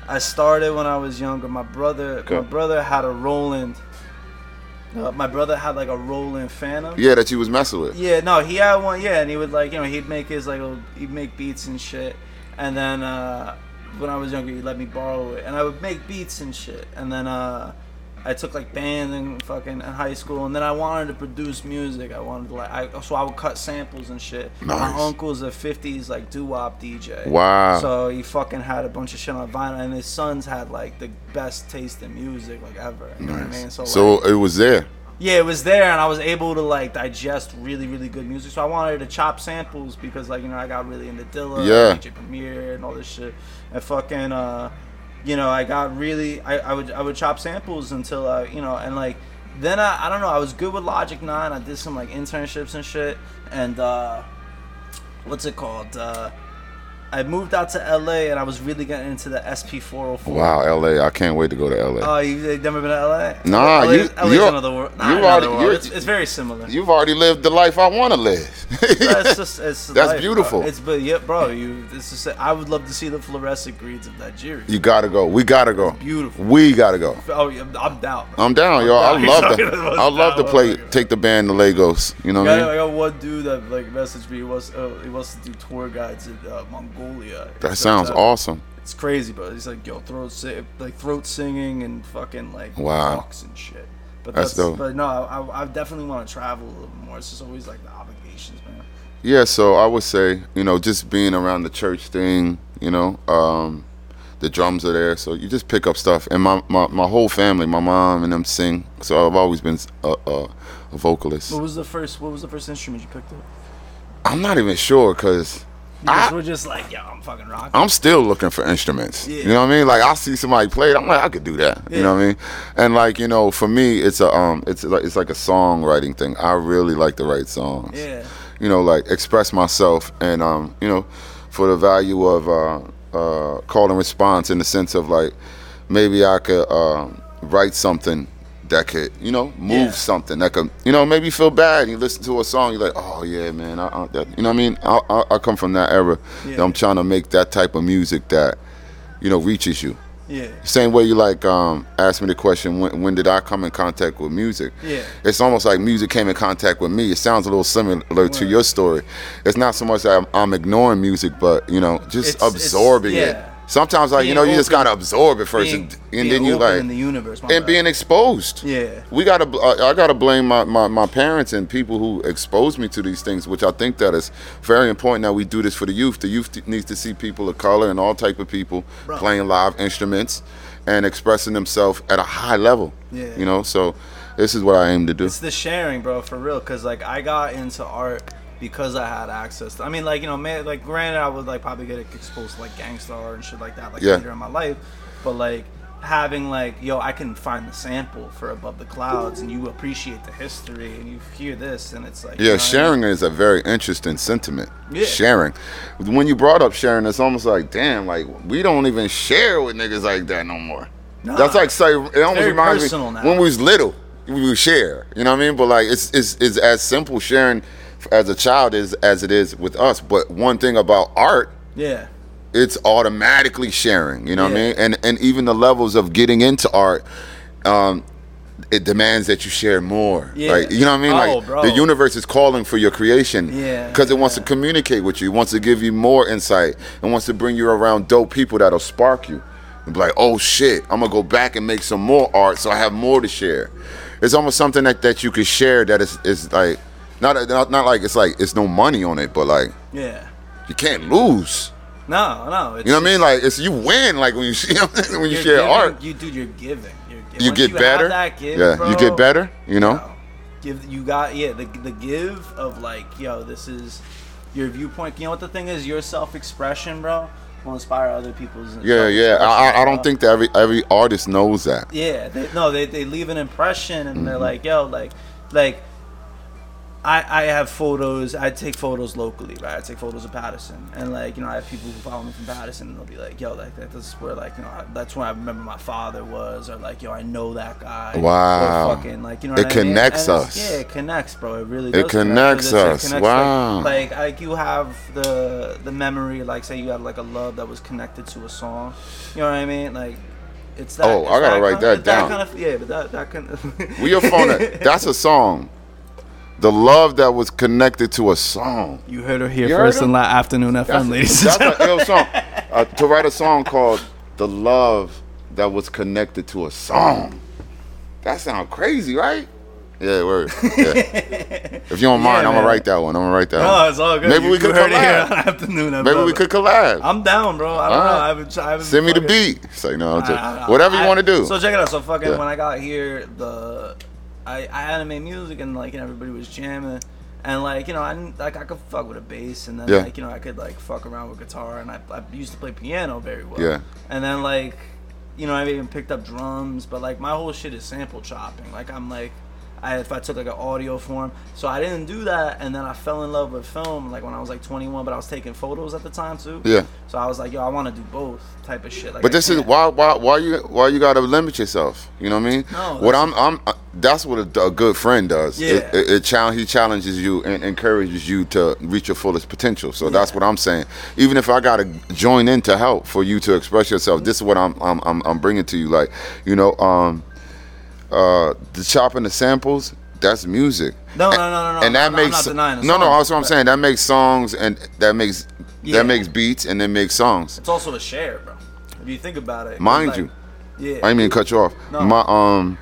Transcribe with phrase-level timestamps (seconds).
[0.08, 1.48] I started when I was younger.
[1.48, 2.34] My brother, Okay.
[2.36, 3.76] my brother had a Roland.
[4.96, 6.94] Uh, my brother had like a Roland Phantom.
[6.98, 9.00] yeah that you was messing with Yeah, no, he had one.
[9.00, 11.66] Yeah, and he would like, you know, he'd make his like, little- he'd make beats
[11.66, 12.14] and shit.
[12.58, 13.56] And then uh,
[13.98, 16.54] when I was younger, he let me borrow it, and I would make beats and
[16.54, 16.86] shit.
[16.94, 17.72] And then uh,
[18.24, 21.64] I took like band and fucking in high school, and then I wanted to produce
[21.64, 22.12] music.
[22.12, 24.50] I wanted to like, I, so I would cut samples and shit.
[24.60, 24.78] Nice.
[24.78, 27.26] My uncle's a '50s like doo wop DJ.
[27.26, 27.80] Wow.
[27.80, 30.98] So he fucking had a bunch of shit on vinyl, and his sons had like
[30.98, 33.14] the best taste in music like ever.
[33.18, 33.70] You know what I mean?
[33.70, 34.86] So, so like, it was there
[35.22, 38.50] yeah, it was there, and I was able to like digest really, really good music.
[38.50, 41.64] So I wanted to chop samples because, like, you know, I got really into Dilla,
[41.64, 41.96] Yeah.
[41.96, 43.32] DJ Premier, and all this shit.
[43.72, 44.70] And fucking, uh,
[45.24, 48.60] you know, I got really, I, I would, I would chop samples until, uh, you
[48.60, 49.16] know, and like,
[49.60, 51.52] then I, I don't know, I was good with Logic Nine.
[51.52, 53.18] I did some like internships and shit,
[53.50, 54.22] and uh,
[55.24, 55.96] what's it called?
[55.96, 56.30] Uh,
[57.14, 60.34] I moved out to LA, and I was really getting into the SP 404.
[60.34, 63.06] wow la i can't wait to go to la Oh, you have never been to
[63.06, 63.34] LA?
[63.44, 64.96] Nah, LA, you- LA's you're- another world.
[64.96, 65.72] Not you another already, world.
[65.76, 66.66] It's, it's very similar.
[66.68, 68.48] You've already lived the life I want to live.
[68.80, 70.60] It's just, it's That's life, beautiful.
[70.60, 70.68] Bro.
[70.68, 71.48] It's but yeah, bro.
[71.48, 74.64] You, it's just, I would love to see the fluorescent greens of Nigeria.
[74.66, 75.26] you gotta go.
[75.26, 75.90] We gotta go.
[75.90, 76.44] beautiful.
[76.46, 77.16] We gotta go.
[77.28, 78.26] Oh, yeah, I'm down.
[78.34, 78.44] Bro.
[78.44, 79.04] I'm down, y'all.
[79.16, 79.64] I love to.
[79.64, 80.76] I love to play.
[80.90, 82.14] Take the band to Lagos.
[82.24, 82.68] You know what I mean?
[82.68, 84.38] I got one dude that like messaged me.
[84.38, 87.01] He wants uh, he wants to do tour guides in uh, Mongolia.
[87.60, 88.60] That sounds uh, awesome.
[88.78, 89.52] It's crazy, bro.
[89.52, 93.16] He's like, yo, throat si- like throat singing and fucking like Wow.
[93.16, 93.86] walks and shit.
[94.24, 94.78] But That's that's, dope.
[94.78, 97.18] But no, I, I definitely want to travel a little more.
[97.18, 98.84] It's just always like the obligations, man.
[99.22, 99.44] Yeah.
[99.44, 102.58] So I would say, you know, just being around the church thing.
[102.80, 103.84] You know, um,
[104.40, 106.26] the drums are there, so you just pick up stuff.
[106.32, 108.84] And my, my, my whole family, my mom and them sing.
[109.00, 110.48] So I've always been a, a,
[110.92, 111.52] a vocalist.
[111.52, 112.20] What was the first?
[112.20, 113.44] What was the first instrument you picked up?
[114.24, 115.64] I'm not even sure because
[116.02, 117.70] Because I- we're just like, yo, I'm fucking rocking.
[117.74, 119.26] I'm still looking for instruments.
[119.26, 119.38] Yeah.
[119.42, 119.86] You know what I mean?
[119.86, 121.82] Like I see somebody play it, I'm like, I could do that.
[121.90, 122.36] You know what I mean?
[122.76, 126.16] And like you know, for me, it's a um, it's like it's like a songwriting
[126.16, 126.36] thing.
[126.38, 127.96] I really like to write songs.
[127.98, 128.24] Yeah.
[128.60, 131.04] You know, like express myself, and um, you know,
[131.50, 132.78] for the value of uh,
[133.16, 135.32] uh, call and response in the sense of like
[135.88, 138.26] maybe I could um, write something
[138.72, 139.90] that could, you know, move Yeah.
[139.92, 141.88] something that could, you know, maybe feel bad.
[141.88, 144.48] You listen to a song, you're like, oh yeah, man, I, I, that, you know
[144.50, 144.78] what I mean?
[144.82, 146.18] I, I, I come from that era.
[146.44, 146.62] that Yeah.
[146.64, 148.58] I'm trying to make that type of music that,
[149.20, 149.96] you know, reaches you.
[150.28, 150.46] Yeah.
[150.64, 153.70] Same way you like um, asked me the question, when, when did I come in
[153.70, 154.72] contact with music?
[154.82, 155.02] Yeah.
[155.24, 157.10] It's almost like music came in contact with me.
[157.12, 159.02] It sounds a little similar to your story.
[159.44, 162.52] It's not so much that I'm, I'm ignoring music, but you know, just It's- it's-
[162.54, 163.36] absorbing it.
[163.66, 166.28] Sometimes, like you Being know, you just gotta absorb it first, Being, and, and being
[166.28, 167.40] then you like in the universe.
[167.40, 167.66] and bad.
[167.66, 168.62] being exposed.
[168.64, 169.02] Yeah.
[169.10, 169.44] we gotta.
[169.58, 173.22] I I gotta blame my, my, my parents and people who exposed me to these
[173.22, 174.30] things, which I think that is
[174.62, 175.22] very important.
[175.22, 176.18] That we do this for the youth.
[176.18, 179.18] The youth needs to see people of color and all type of people Bro.
[179.18, 180.42] playing live instruments
[180.86, 182.92] and expressing themselves at a high level.
[183.12, 183.34] Yeah.
[183.36, 183.94] You know, so
[184.36, 185.24] this is what I aim to do.
[185.24, 186.60] It's the sharing, bro, for real.
[186.60, 188.22] Cause like I got into art
[188.62, 189.74] because I had access.
[189.74, 192.54] To, I mean, like you know, man, like granted, I would like probably get exposed
[192.54, 194.14] to like gangster and shit like that, like Yeah.
[194.16, 194.76] later in my life.
[195.24, 195.64] But like
[196.00, 200.22] having like, yo, I can find the sample for Above the Clouds, and you appreciate
[200.24, 202.70] the history, and you hear this, and it's like, you Yeah, know what I mean?
[202.70, 204.68] sharing is a very interesting sentiment.
[204.92, 205.04] Yeah.
[205.06, 205.52] Sharing.
[205.98, 209.74] When you brought up sharing, it's almost like, damn, like we don't even share with
[209.76, 210.88] niggas like that no more.
[211.24, 211.36] Nah.
[211.36, 213.24] That's like say it almost reminds me now.
[213.24, 213.92] when we was little,
[214.28, 215.06] we would share.
[215.16, 215.56] You know what I mean?
[215.56, 217.62] But like it's it's it's as simple sharing
[218.10, 220.00] as a child is as it is with us.
[220.00, 222.06] But one thing about art, Yeah.
[222.52, 224.26] it's automatically sharing.
[224.26, 224.74] You know what I mean?
[224.78, 227.04] And and even the levels of getting into art,
[227.64, 228.04] um,
[228.70, 230.32] it demands that you share more.
[230.34, 230.52] Yeah.
[230.52, 231.12] Like you know what I mean?
[231.12, 231.62] Oh, like bro.
[231.62, 233.50] the universe is calling for your creation.
[233.52, 235.30] Yeah, Because it wants to communicate with you.
[235.30, 236.76] It wants to give you more insight.
[237.02, 239.42] It wants to bring you around dope people that'll spark you.
[239.84, 242.70] And be like, oh shit, I'm gonna go back and make some more art so
[242.70, 243.70] I have more to share.
[244.20, 246.78] It's almost something that, that you could share that is, is like
[247.22, 250.26] not, not not like it's like it's no money on it, but like Yeah.
[250.68, 251.72] you can't lose.
[252.08, 252.74] No, no.
[252.76, 253.20] It's You know what I mean?
[253.20, 254.16] Like it's you win.
[254.18, 254.74] Like when you see
[255.16, 256.92] when you share giving- art, You dude, you're giving.
[257.08, 257.46] You're giving.
[257.46, 258.08] you get have better.
[258.08, 259.50] that give, yeah, you get better.
[259.66, 260.00] You know.
[260.60, 264.02] give you got yeah the the give of like yo this is
[264.54, 265.18] your viewpoint.
[265.18, 265.86] You know what the thing is?
[265.86, 267.30] Your self expression, bro,
[267.64, 268.76] will inspire other people's.
[268.82, 269.38] Yeah, yeah.
[269.40, 271.86] I, I, I don't think that every every artist knows that.
[271.92, 274.26] Yeah, they, no, they, they leave an impression and Mm-hmm.
[274.26, 275.12] they're like, yo, like,
[275.52, 275.82] like,
[277.04, 278.36] I I have photos.
[278.36, 279.76] I take photos locally, right?
[279.76, 282.30] I take photos of Paterson, and like, you know, I have people who follow me
[282.30, 284.84] from Paterson, and they'll be like, yo, like, that, this where like, you know, I,
[284.94, 288.16] that's where I remember my father was, or like, yo, I know that guy.
[288.16, 288.90] Wow.
[288.90, 289.86] Or fucking like, you know, It what I mean?
[289.88, 290.56] connects us.
[290.56, 291.54] Yeah, it connects, bro.
[291.56, 291.90] It really.
[291.90, 293.04] It connects connect.
[293.04, 293.12] us.
[293.12, 293.80] like- Wow.
[293.82, 297.66] Like, like you have the the memory, like say you had like a love that
[297.66, 298.94] was connected to a song.
[299.34, 299.92] You know what I mean?
[299.94, 300.16] Like.
[300.78, 302.28] It's that, Oh, it's I gotta write kind of, that down.
[302.30, 303.98] kind of, yeah, but that that kind of.
[304.00, 304.48] We your phone.
[304.82, 305.68] That's a song.
[306.62, 309.02] The love that was connected to a song.
[309.08, 310.04] You heard her here You first her?
[310.04, 311.42] and la- afternoon FM, That's, ladies.
[311.42, 312.26] that's an ill song.
[312.70, 314.00] Uh, to write a song called
[314.36, 315.22] "The Love
[315.56, 317.40] That Was Connected to a Song."
[318.22, 319.48] That sounds crazy, right?
[319.98, 320.50] Yeah, word.
[320.62, 320.70] Yeah.
[321.90, 323.16] If you don't mind, I'm gonna write that one.
[323.16, 323.88] I'm gonna write that No, one.
[323.90, 324.28] it's all good.
[324.28, 325.30] Maybe You- we could heard it here collab.
[325.32, 326.04] on afternoon FM.
[326.04, 327.00] Maybe we could collab.
[327.02, 327.76] I'm down, bro.
[327.76, 328.04] I don't know.
[328.04, 328.20] Alright.
[328.22, 328.58] I haven't.
[328.58, 329.66] I haven't Send me the beat.
[329.72, 331.44] Say no, I'm just- I- I- whatever you want to do.
[331.44, 331.88] So check it out.
[331.88, 332.38] So fucking Yeah.
[332.38, 333.96] when I got here, the
[334.46, 337.00] I I had to make music and like and everybody was jamming.
[337.44, 339.88] And like you know, I didn't like I could fuck with a bass, and then
[339.88, 339.98] Yeah.
[339.98, 342.58] like you know I could like fuck around with guitar, and I, I used to
[342.58, 343.60] play piano very well.
[343.60, 343.80] Yeah.
[344.08, 344.76] And then like,
[345.36, 348.70] you know, I've even picked up drums, but like my whole shit is sample chopping.
[348.70, 349.32] Like I'm like,
[349.82, 352.84] I if I took like an audio form, so I didn't do that, and then
[352.84, 355.26] I fell in love with film like when I was like 21, but I was
[355.26, 356.62] taking photos at the time too.
[356.64, 356.84] Yeah.
[357.08, 359.12] So I was like, yo, I want to do both type of shit.
[359.12, 362.08] Like, But this is why why why you why you gotta limit yourself.
[362.20, 362.64] You know what I mean?
[362.72, 365.60] No, What I'm I'm uh, that's what a, a good friend does.
[365.60, 365.68] Yeah.
[365.70, 369.92] It, it, it challenge he challenges you and encourages you to reach your fullest potential.
[369.92, 370.86] So that's what I'm saying.
[371.16, 371.84] Even if I gotta
[372.14, 375.22] join in to help for you to express yourself, this is what I'm I'm I'm,
[375.24, 375.88] I'm bringing to you.
[375.88, 376.10] Like
[376.44, 377.22] you know um
[378.12, 379.94] uh the chopping the samples.
[380.20, 380.94] That's music.
[381.16, 381.86] No, And- no, no, no, no.
[381.86, 383.10] And that I'm makes not no, no.
[383.16, 383.66] That's what I'm saying.
[383.66, 385.48] That makes songs and that makes
[385.82, 385.98] Yeah.
[385.98, 387.58] that makes beats and then makes songs.
[387.58, 388.54] It's also a share, bro.
[389.02, 389.80] If you think about it.
[389.80, 390.30] Mind like, you.
[390.78, 390.94] Yeah.
[390.98, 391.72] I didn't mean to cut you off.
[391.90, 392.02] No.
[392.02, 392.78] My um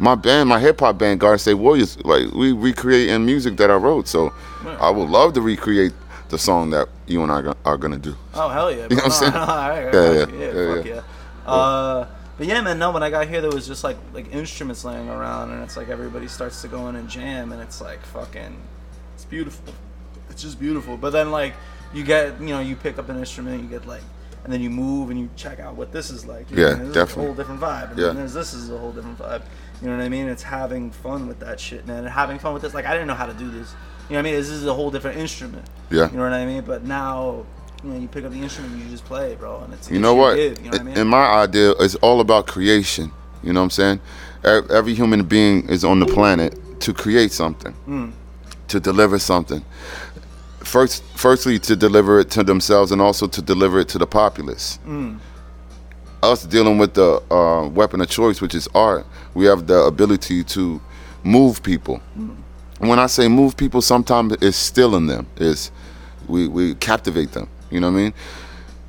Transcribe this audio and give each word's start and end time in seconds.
my 0.00 0.14
band, 0.16 0.48
my 0.48 0.58
hip 0.58 0.80
hop 0.80 0.98
band, 0.98 1.20
Garden 1.20 1.38
State 1.38 1.54
Warriors, 1.54 1.96
like 2.04 2.26
we 2.32 2.52
recreating 2.52 3.24
music 3.24 3.56
that 3.58 3.70
I 3.70 3.74
wrote. 3.76 4.08
So 4.08 4.32
Yeah. 4.64 4.76
I 4.80 4.90
would 4.90 5.08
love 5.08 5.32
to 5.34 5.40
recreate 5.40 5.92
the 6.28 6.38
song 6.38 6.70
that 6.70 6.88
you 7.06 7.22
and 7.22 7.30
I 7.32 7.54
are 7.64 7.76
gonna 7.76 7.98
do. 7.98 8.16
Oh 8.34 8.48
hell 8.48 8.70
yeah! 8.72 8.86
You 8.90 8.96
know 8.96 9.02
what 9.02 9.04
I'm 9.04 9.10
saying? 9.22 9.32
No, 9.32 9.44
no, 9.46 9.52
I- 9.52 9.70
I 9.70 9.80
Yeah, 9.80 9.90
yeah, 9.92 10.12
yeah, 10.12 10.52
yeah, 10.52 10.74
fuck 10.76 10.84
yeah. 10.86 10.94
yeah. 10.94 11.52
Uh, 11.52 12.06
but 12.38 12.46
yeah, 12.46 12.60
man. 12.62 12.78
No, 12.78 12.90
when 12.92 13.02
I 13.02 13.10
got 13.10 13.28
here, 13.28 13.40
there 13.40 13.50
was 13.50 13.66
just 13.66 13.84
like 13.84 13.96
like 14.14 14.32
instruments 14.32 14.84
laying 14.84 15.08
around, 15.08 15.50
and 15.50 15.62
it's 15.62 15.76
like 15.76 15.88
everybody 15.88 16.28
starts 16.28 16.62
to 16.62 16.68
go 16.68 16.88
in 16.88 16.96
and 16.96 17.08
jam, 17.08 17.52
and 17.52 17.60
it's 17.60 17.80
like 17.80 18.00
fucking, 18.06 18.56
it's 19.14 19.24
beautiful. 19.24 19.74
It's 20.30 20.42
just 20.42 20.58
beautiful. 20.60 20.96
But 20.96 21.10
then 21.10 21.30
like 21.30 21.54
you 21.92 22.04
get 22.04 22.40
you 22.40 22.48
know 22.48 22.60
you 22.60 22.76
pick 22.76 22.98
up 22.98 23.08
an 23.08 23.18
instrument, 23.18 23.62
you 23.62 23.68
get 23.68 23.86
like, 23.86 24.02
and 24.44 24.52
then 24.52 24.60
you 24.60 24.70
move 24.70 25.10
and 25.10 25.18
you 25.18 25.28
check 25.36 25.58
out 25.60 25.74
what 25.74 25.90
this 25.92 26.10
is 26.10 26.24
like. 26.26 26.50
You 26.50 26.58
Yeah, 26.62 26.74
know, 26.74 26.92
definitely. 26.92 27.24
a 27.24 27.26
whole 27.26 27.34
different 27.34 27.60
vibe. 27.60 27.90
And 27.90 27.98
Yeah. 27.98 28.06
then 28.08 28.16
there's 28.16 28.34
this 28.34 28.54
is 28.54 28.70
a 28.70 28.78
whole 28.78 28.92
different 28.92 29.18
vibe. 29.18 29.42
You 29.82 29.88
know 29.90 29.96
what 29.96 30.02
I 30.04 30.08
mean? 30.08 30.28
It's 30.28 30.42
having 30.42 30.90
fun 30.90 31.28
with 31.28 31.40
that 31.40 31.58
shit, 31.60 31.86
man. 31.86 31.98
And 31.98 32.08
having 32.08 32.38
fun 32.38 32.52
with 32.52 32.62
this. 32.62 32.74
Like 32.74 32.86
I 32.86 32.92
didn't 32.92 33.06
know 33.08 33.14
how 33.14 33.26
to 33.26 33.34
do 33.34 33.50
this. 33.50 33.74
You 34.08 34.14
know 34.14 34.20
what 34.22 34.28
I 34.28 34.30
mean? 34.30 34.34
This 34.34 34.48
is 34.48 34.64
a 34.66 34.72
whole 34.74 34.90
different 34.90 35.18
instrument. 35.18 35.66
Yeah. 35.90 36.10
You 36.10 36.16
know 36.16 36.22
what 36.22 36.32
I 36.32 36.46
mean? 36.46 36.62
But 36.64 36.84
now. 36.84 37.44
You 37.84 37.90
know, 37.90 37.98
you 37.98 38.08
pick 38.08 38.24
up 38.24 38.32
the 38.32 38.38
instrument, 38.38 38.76
you 38.82 38.90
just 38.90 39.04
play, 39.04 39.34
bro, 39.36 39.60
and 39.60 39.72
it's 39.72 39.90
You 39.90 40.00
know 40.00 40.14
what? 40.14 40.34
gig, 40.36 40.58
you 40.58 40.64
know 40.64 40.70
what 40.70 40.80
I 40.80 40.84
mean? 40.84 40.96
In 40.98 41.06
my 41.06 41.24
idea, 41.42 41.72
it's 41.78 41.94
all 41.96 42.20
about 42.20 42.46
creation. 42.46 43.12
You 43.42 43.52
know 43.52 43.60
what 43.60 43.64
I'm 43.64 43.70
saying? 43.70 44.00
Every 44.44 44.94
human 44.94 45.24
being 45.24 45.68
is 45.68 45.84
on 45.84 46.00
the 46.00 46.06
planet 46.06 46.58
to 46.80 46.92
create 46.92 47.32
something, 47.32 47.72
Hmm. 47.86 48.06
to 48.68 48.80
deliver 48.80 49.18
something. 49.18 49.64
First, 50.60 51.02
firstly, 51.14 51.58
to 51.60 51.76
deliver 51.76 52.18
it 52.20 52.30
to 52.30 52.42
themselves, 52.42 52.90
and 52.92 53.00
also 53.00 53.26
to 53.28 53.40
deliver 53.40 53.78
it 53.80 53.88
to 53.90 53.98
the 53.98 54.06
populace. 54.06 54.78
Hmm. 54.84 55.14
Us 56.22 56.44
dealing 56.44 56.78
with 56.78 56.94
the 56.94 57.22
uh, 57.30 57.68
weapon 57.68 58.00
of 58.00 58.08
choice, 58.08 58.40
which 58.40 58.54
is 58.56 58.68
art, 58.74 59.06
we 59.34 59.44
have 59.46 59.68
the 59.68 59.82
ability 59.84 60.42
to 60.44 60.80
move 61.22 61.62
people. 61.62 62.00
When 62.80 62.98
I 62.98 63.06
say 63.06 63.28
move 63.28 63.56
people, 63.56 63.80
sometimes 63.82 64.34
it's 64.40 64.56
still 64.56 64.96
in 64.96 65.06
them. 65.06 65.26
Is 65.36 65.70
we 66.26 66.48
we 66.48 66.74
captivate 66.74 67.32
them. 67.32 67.48
You 67.70 67.80
know 67.80 67.90
what 67.90 67.98
I 67.98 68.02
mean? 68.02 68.14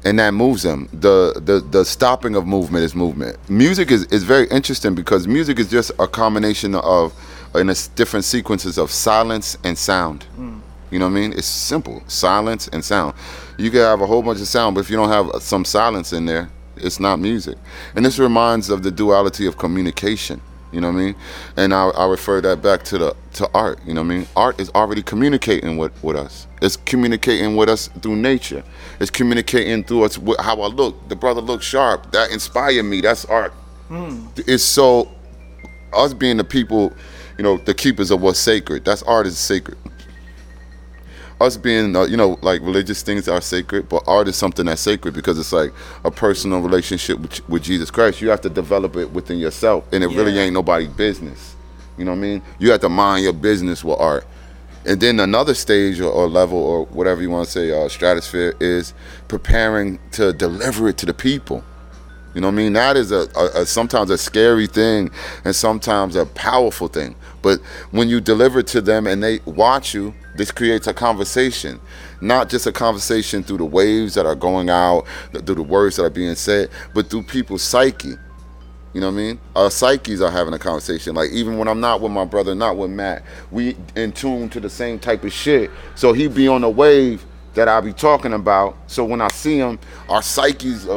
and 0.06 0.18
that 0.20 0.34
moves 0.34 0.64
them. 0.64 0.88
The 0.94 1.34
the 1.44 1.60
the 1.60 1.84
stopping 1.84 2.36
of 2.36 2.48
movement 2.48 2.86
is 2.86 2.96
movement. 2.96 3.38
Music 3.50 3.92
is, 3.92 4.06
is 4.06 4.24
very 4.24 4.48
interesting 4.48 4.96
because 4.96 5.28
music 5.28 5.60
is 5.60 5.70
just 5.70 5.92
a 6.00 6.08
combination 6.08 6.76
of 6.76 7.14
in 7.56 7.70
a 7.70 7.76
different 7.96 8.26
sequences 8.26 8.78
of 8.78 8.92
silence 8.92 9.58
and 9.64 9.78
sound. 9.78 10.24
Hmm. 10.36 10.60
You 10.92 11.00
know 11.00 11.06
what 11.06 11.18
I 11.18 11.22
mean? 11.22 11.34
It's 11.34 11.48
simple, 11.48 12.02
silence 12.08 12.68
and 12.70 12.84
sound. 12.84 13.14
You 13.58 13.70
can 13.70 13.82
have 13.82 14.02
a 14.02 14.08
whole 14.08 14.24
bunch 14.24 14.40
of 14.40 14.48
sound, 14.48 14.76
but 14.76 14.82
if 14.82 14.90
you 14.90 14.96
don't 14.96 15.10
have 15.10 15.42
some 15.44 15.64
silence 15.64 16.14
in 16.14 16.26
there, 16.26 16.50
it's 16.78 17.00
not 17.00 17.20
music. 17.20 17.58
And 17.96 18.04
this 18.04 18.18
reminds 18.18 18.70
of 18.70 18.82
the 18.82 18.90
duality 18.90 19.46
of 19.46 19.58
communication. 19.58 20.42
You 20.72 20.82
know 20.82 20.92
what 20.92 21.00
I 21.00 21.04
mean? 21.04 21.16
And 21.58 21.74
I, 21.74 21.88
I 21.90 22.08
refer 22.08 22.42
that 22.42 22.62
back 22.62 22.84
to 22.86 22.98
the 22.98 23.16
to 23.34 23.50
art. 23.54 23.80
You 23.86 23.94
know 23.94 24.02
what 24.02 24.12
I 24.12 24.18
mean? 24.18 24.28
Art 24.36 24.60
is 24.60 24.70
already 24.76 25.02
communicating 25.02 25.78
with, 25.78 25.92
with 26.04 26.16
us. 26.16 26.48
It's 26.62 26.76
communicating 26.78 27.56
with 27.56 27.70
us 27.70 27.88
through 28.02 28.18
nature. 28.18 28.64
It's 29.00 29.10
communicating 29.10 29.84
through 29.84 30.04
us 30.04 30.18
with 30.18 30.40
how 30.40 30.62
I 30.62 30.68
look. 30.68 31.10
The 31.10 31.16
brother 31.16 31.42
looks 31.42 31.66
sharp. 31.66 32.12
That 32.12 32.32
inspired 32.32 32.84
me. 32.84 33.02
That's 33.02 33.26
art. 33.26 33.52
Hmm. 33.88 34.28
It's 34.36 34.64
so 34.64 35.12
us 35.94 36.14
being 36.14 36.38
the 36.38 36.44
people, 36.44 36.94
you 37.38 37.44
know, 37.44 37.58
the 37.58 37.74
keepers 37.74 38.12
of 38.12 38.22
what's 38.22 38.40
sacred. 38.40 38.86
That's 38.86 39.02
art 39.04 39.26
is 39.26 39.38
sacred. 39.38 39.78
Us 41.42 41.56
being, 41.56 41.96
uh, 41.96 42.04
you 42.04 42.18
know, 42.18 42.38
like 42.42 42.62
religious 42.62 43.02
things 43.02 43.28
are 43.30 43.40
sacred, 43.40 43.88
but 43.88 44.04
art 44.08 44.28
is 44.28 44.36
something 44.36 44.66
that's 44.66 44.82
sacred 44.82 45.14
because 45.14 45.40
it's 45.40 45.54
like 45.54 45.72
a 46.04 46.12
personal 46.12 46.60
relationship 46.60 47.20
with, 47.20 47.50
with 47.50 47.64
Jesus 47.64 47.90
Christ. 47.90 48.20
You 48.22 48.30
have 48.30 48.42
to 48.42 48.50
develop 48.50 48.98
it 48.98 49.12
within 49.12 49.40
yourself, 49.40 49.86
and 49.94 50.04
it 50.04 50.08
really 50.08 50.38
ain't 50.38 50.54
nobody's 50.54 50.90
business. 50.90 51.56
You 51.98 52.06
know 52.06 52.12
what 52.12 52.18
I 52.18 52.22
mean? 52.22 52.42
You 52.60 52.72
have 52.72 52.82
to 52.82 52.90
mind 52.90 53.24
your 53.24 53.34
business 53.34 53.84
with 53.84 54.00
art. 54.00 54.26
And 54.86 55.00
then 55.02 55.20
another 55.20 55.54
stage 55.54 56.00
or, 56.00 56.10
or 56.10 56.28
level 56.28 56.58
or 56.58 56.86
whatever 56.86 57.22
you 57.22 57.30
want 57.30 57.46
to 57.46 57.52
say, 57.52 57.72
uh, 57.72 57.90
stratosphere 57.90 58.56
is 58.60 58.94
preparing 59.28 60.00
to 60.12 60.32
deliver 60.34 60.88
it 60.90 60.98
to 61.00 61.06
the 61.06 61.14
people. 61.14 61.64
You 62.34 62.42
know 62.42 62.48
what 62.48 62.54
I 62.54 62.58
mean? 62.58 62.74
That 62.74 62.96
is 62.96 63.12
a, 63.12 63.28
a, 63.36 63.62
a 63.62 63.66
sometimes 63.66 64.10
a 64.12 64.18
scary 64.18 64.68
thing 64.68 65.12
and 65.44 65.56
sometimes 65.56 66.16
a 66.16 66.26
powerful 66.28 66.88
thing. 66.88 67.16
But 67.42 67.60
when 67.92 68.08
you 68.08 68.22
deliver 68.22 68.60
it 68.60 68.68
to 68.68 68.82
them 68.82 69.08
and 69.08 69.22
they 69.22 69.40
watch 69.46 69.94
you, 69.94 70.14
this 70.40 70.52
creates 70.52 70.88
a 70.88 70.94
conversation. 70.94 71.82
Not 72.22 72.50
just 72.50 72.66
a 72.66 72.72
conversation 72.72 73.44
through 73.44 73.58
the 73.58 73.66
waves 73.66 74.14
that 74.14 74.26
are 74.26 74.36
going 74.36 74.70
out, 74.70 75.06
through 75.34 75.56
the 75.56 75.62
words 75.62 75.98
that 75.98 76.06
are 76.06 76.10
being 76.10 76.36
said, 76.36 76.70
but 76.94 77.10
through 77.10 77.24
people's 77.24 77.62
psyche. 77.62 78.16
You 78.94 79.02
know 79.02 79.08
what 79.08 79.16
I 79.16 79.18
mean? 79.18 79.40
Our 79.54 79.70
psyches 79.70 80.22
are 80.22 80.32
having 80.32 80.54
a 80.54 80.58
conversation. 80.58 81.14
Like 81.14 81.32
even 81.32 81.58
when 81.58 81.68
I'm 81.68 81.82
not 81.82 82.00
with 82.00 82.14
my 82.14 82.24
brother, 82.24 82.56
not 82.56 82.78
with 82.78 82.90
Matt, 82.90 83.24
we 83.52 83.76
in 83.98 84.14
tune 84.14 84.48
to 84.52 84.62
the 84.62 84.70
same 84.70 84.98
type 84.98 85.26
of 85.26 85.34
shit. 85.34 85.70
So 85.96 86.14
he 86.14 86.30
be 86.30 86.48
on 86.48 86.62
the 86.62 86.70
wave 86.70 87.26
that 87.56 87.68
I 87.68 87.82
be 87.82 87.92
talking 87.92 88.32
about. 88.32 88.78
So 88.88 89.04
when 89.04 89.20
I 89.20 89.28
see 89.28 89.58
him, 89.58 89.78
our 90.08 90.22
psyches 90.22 90.88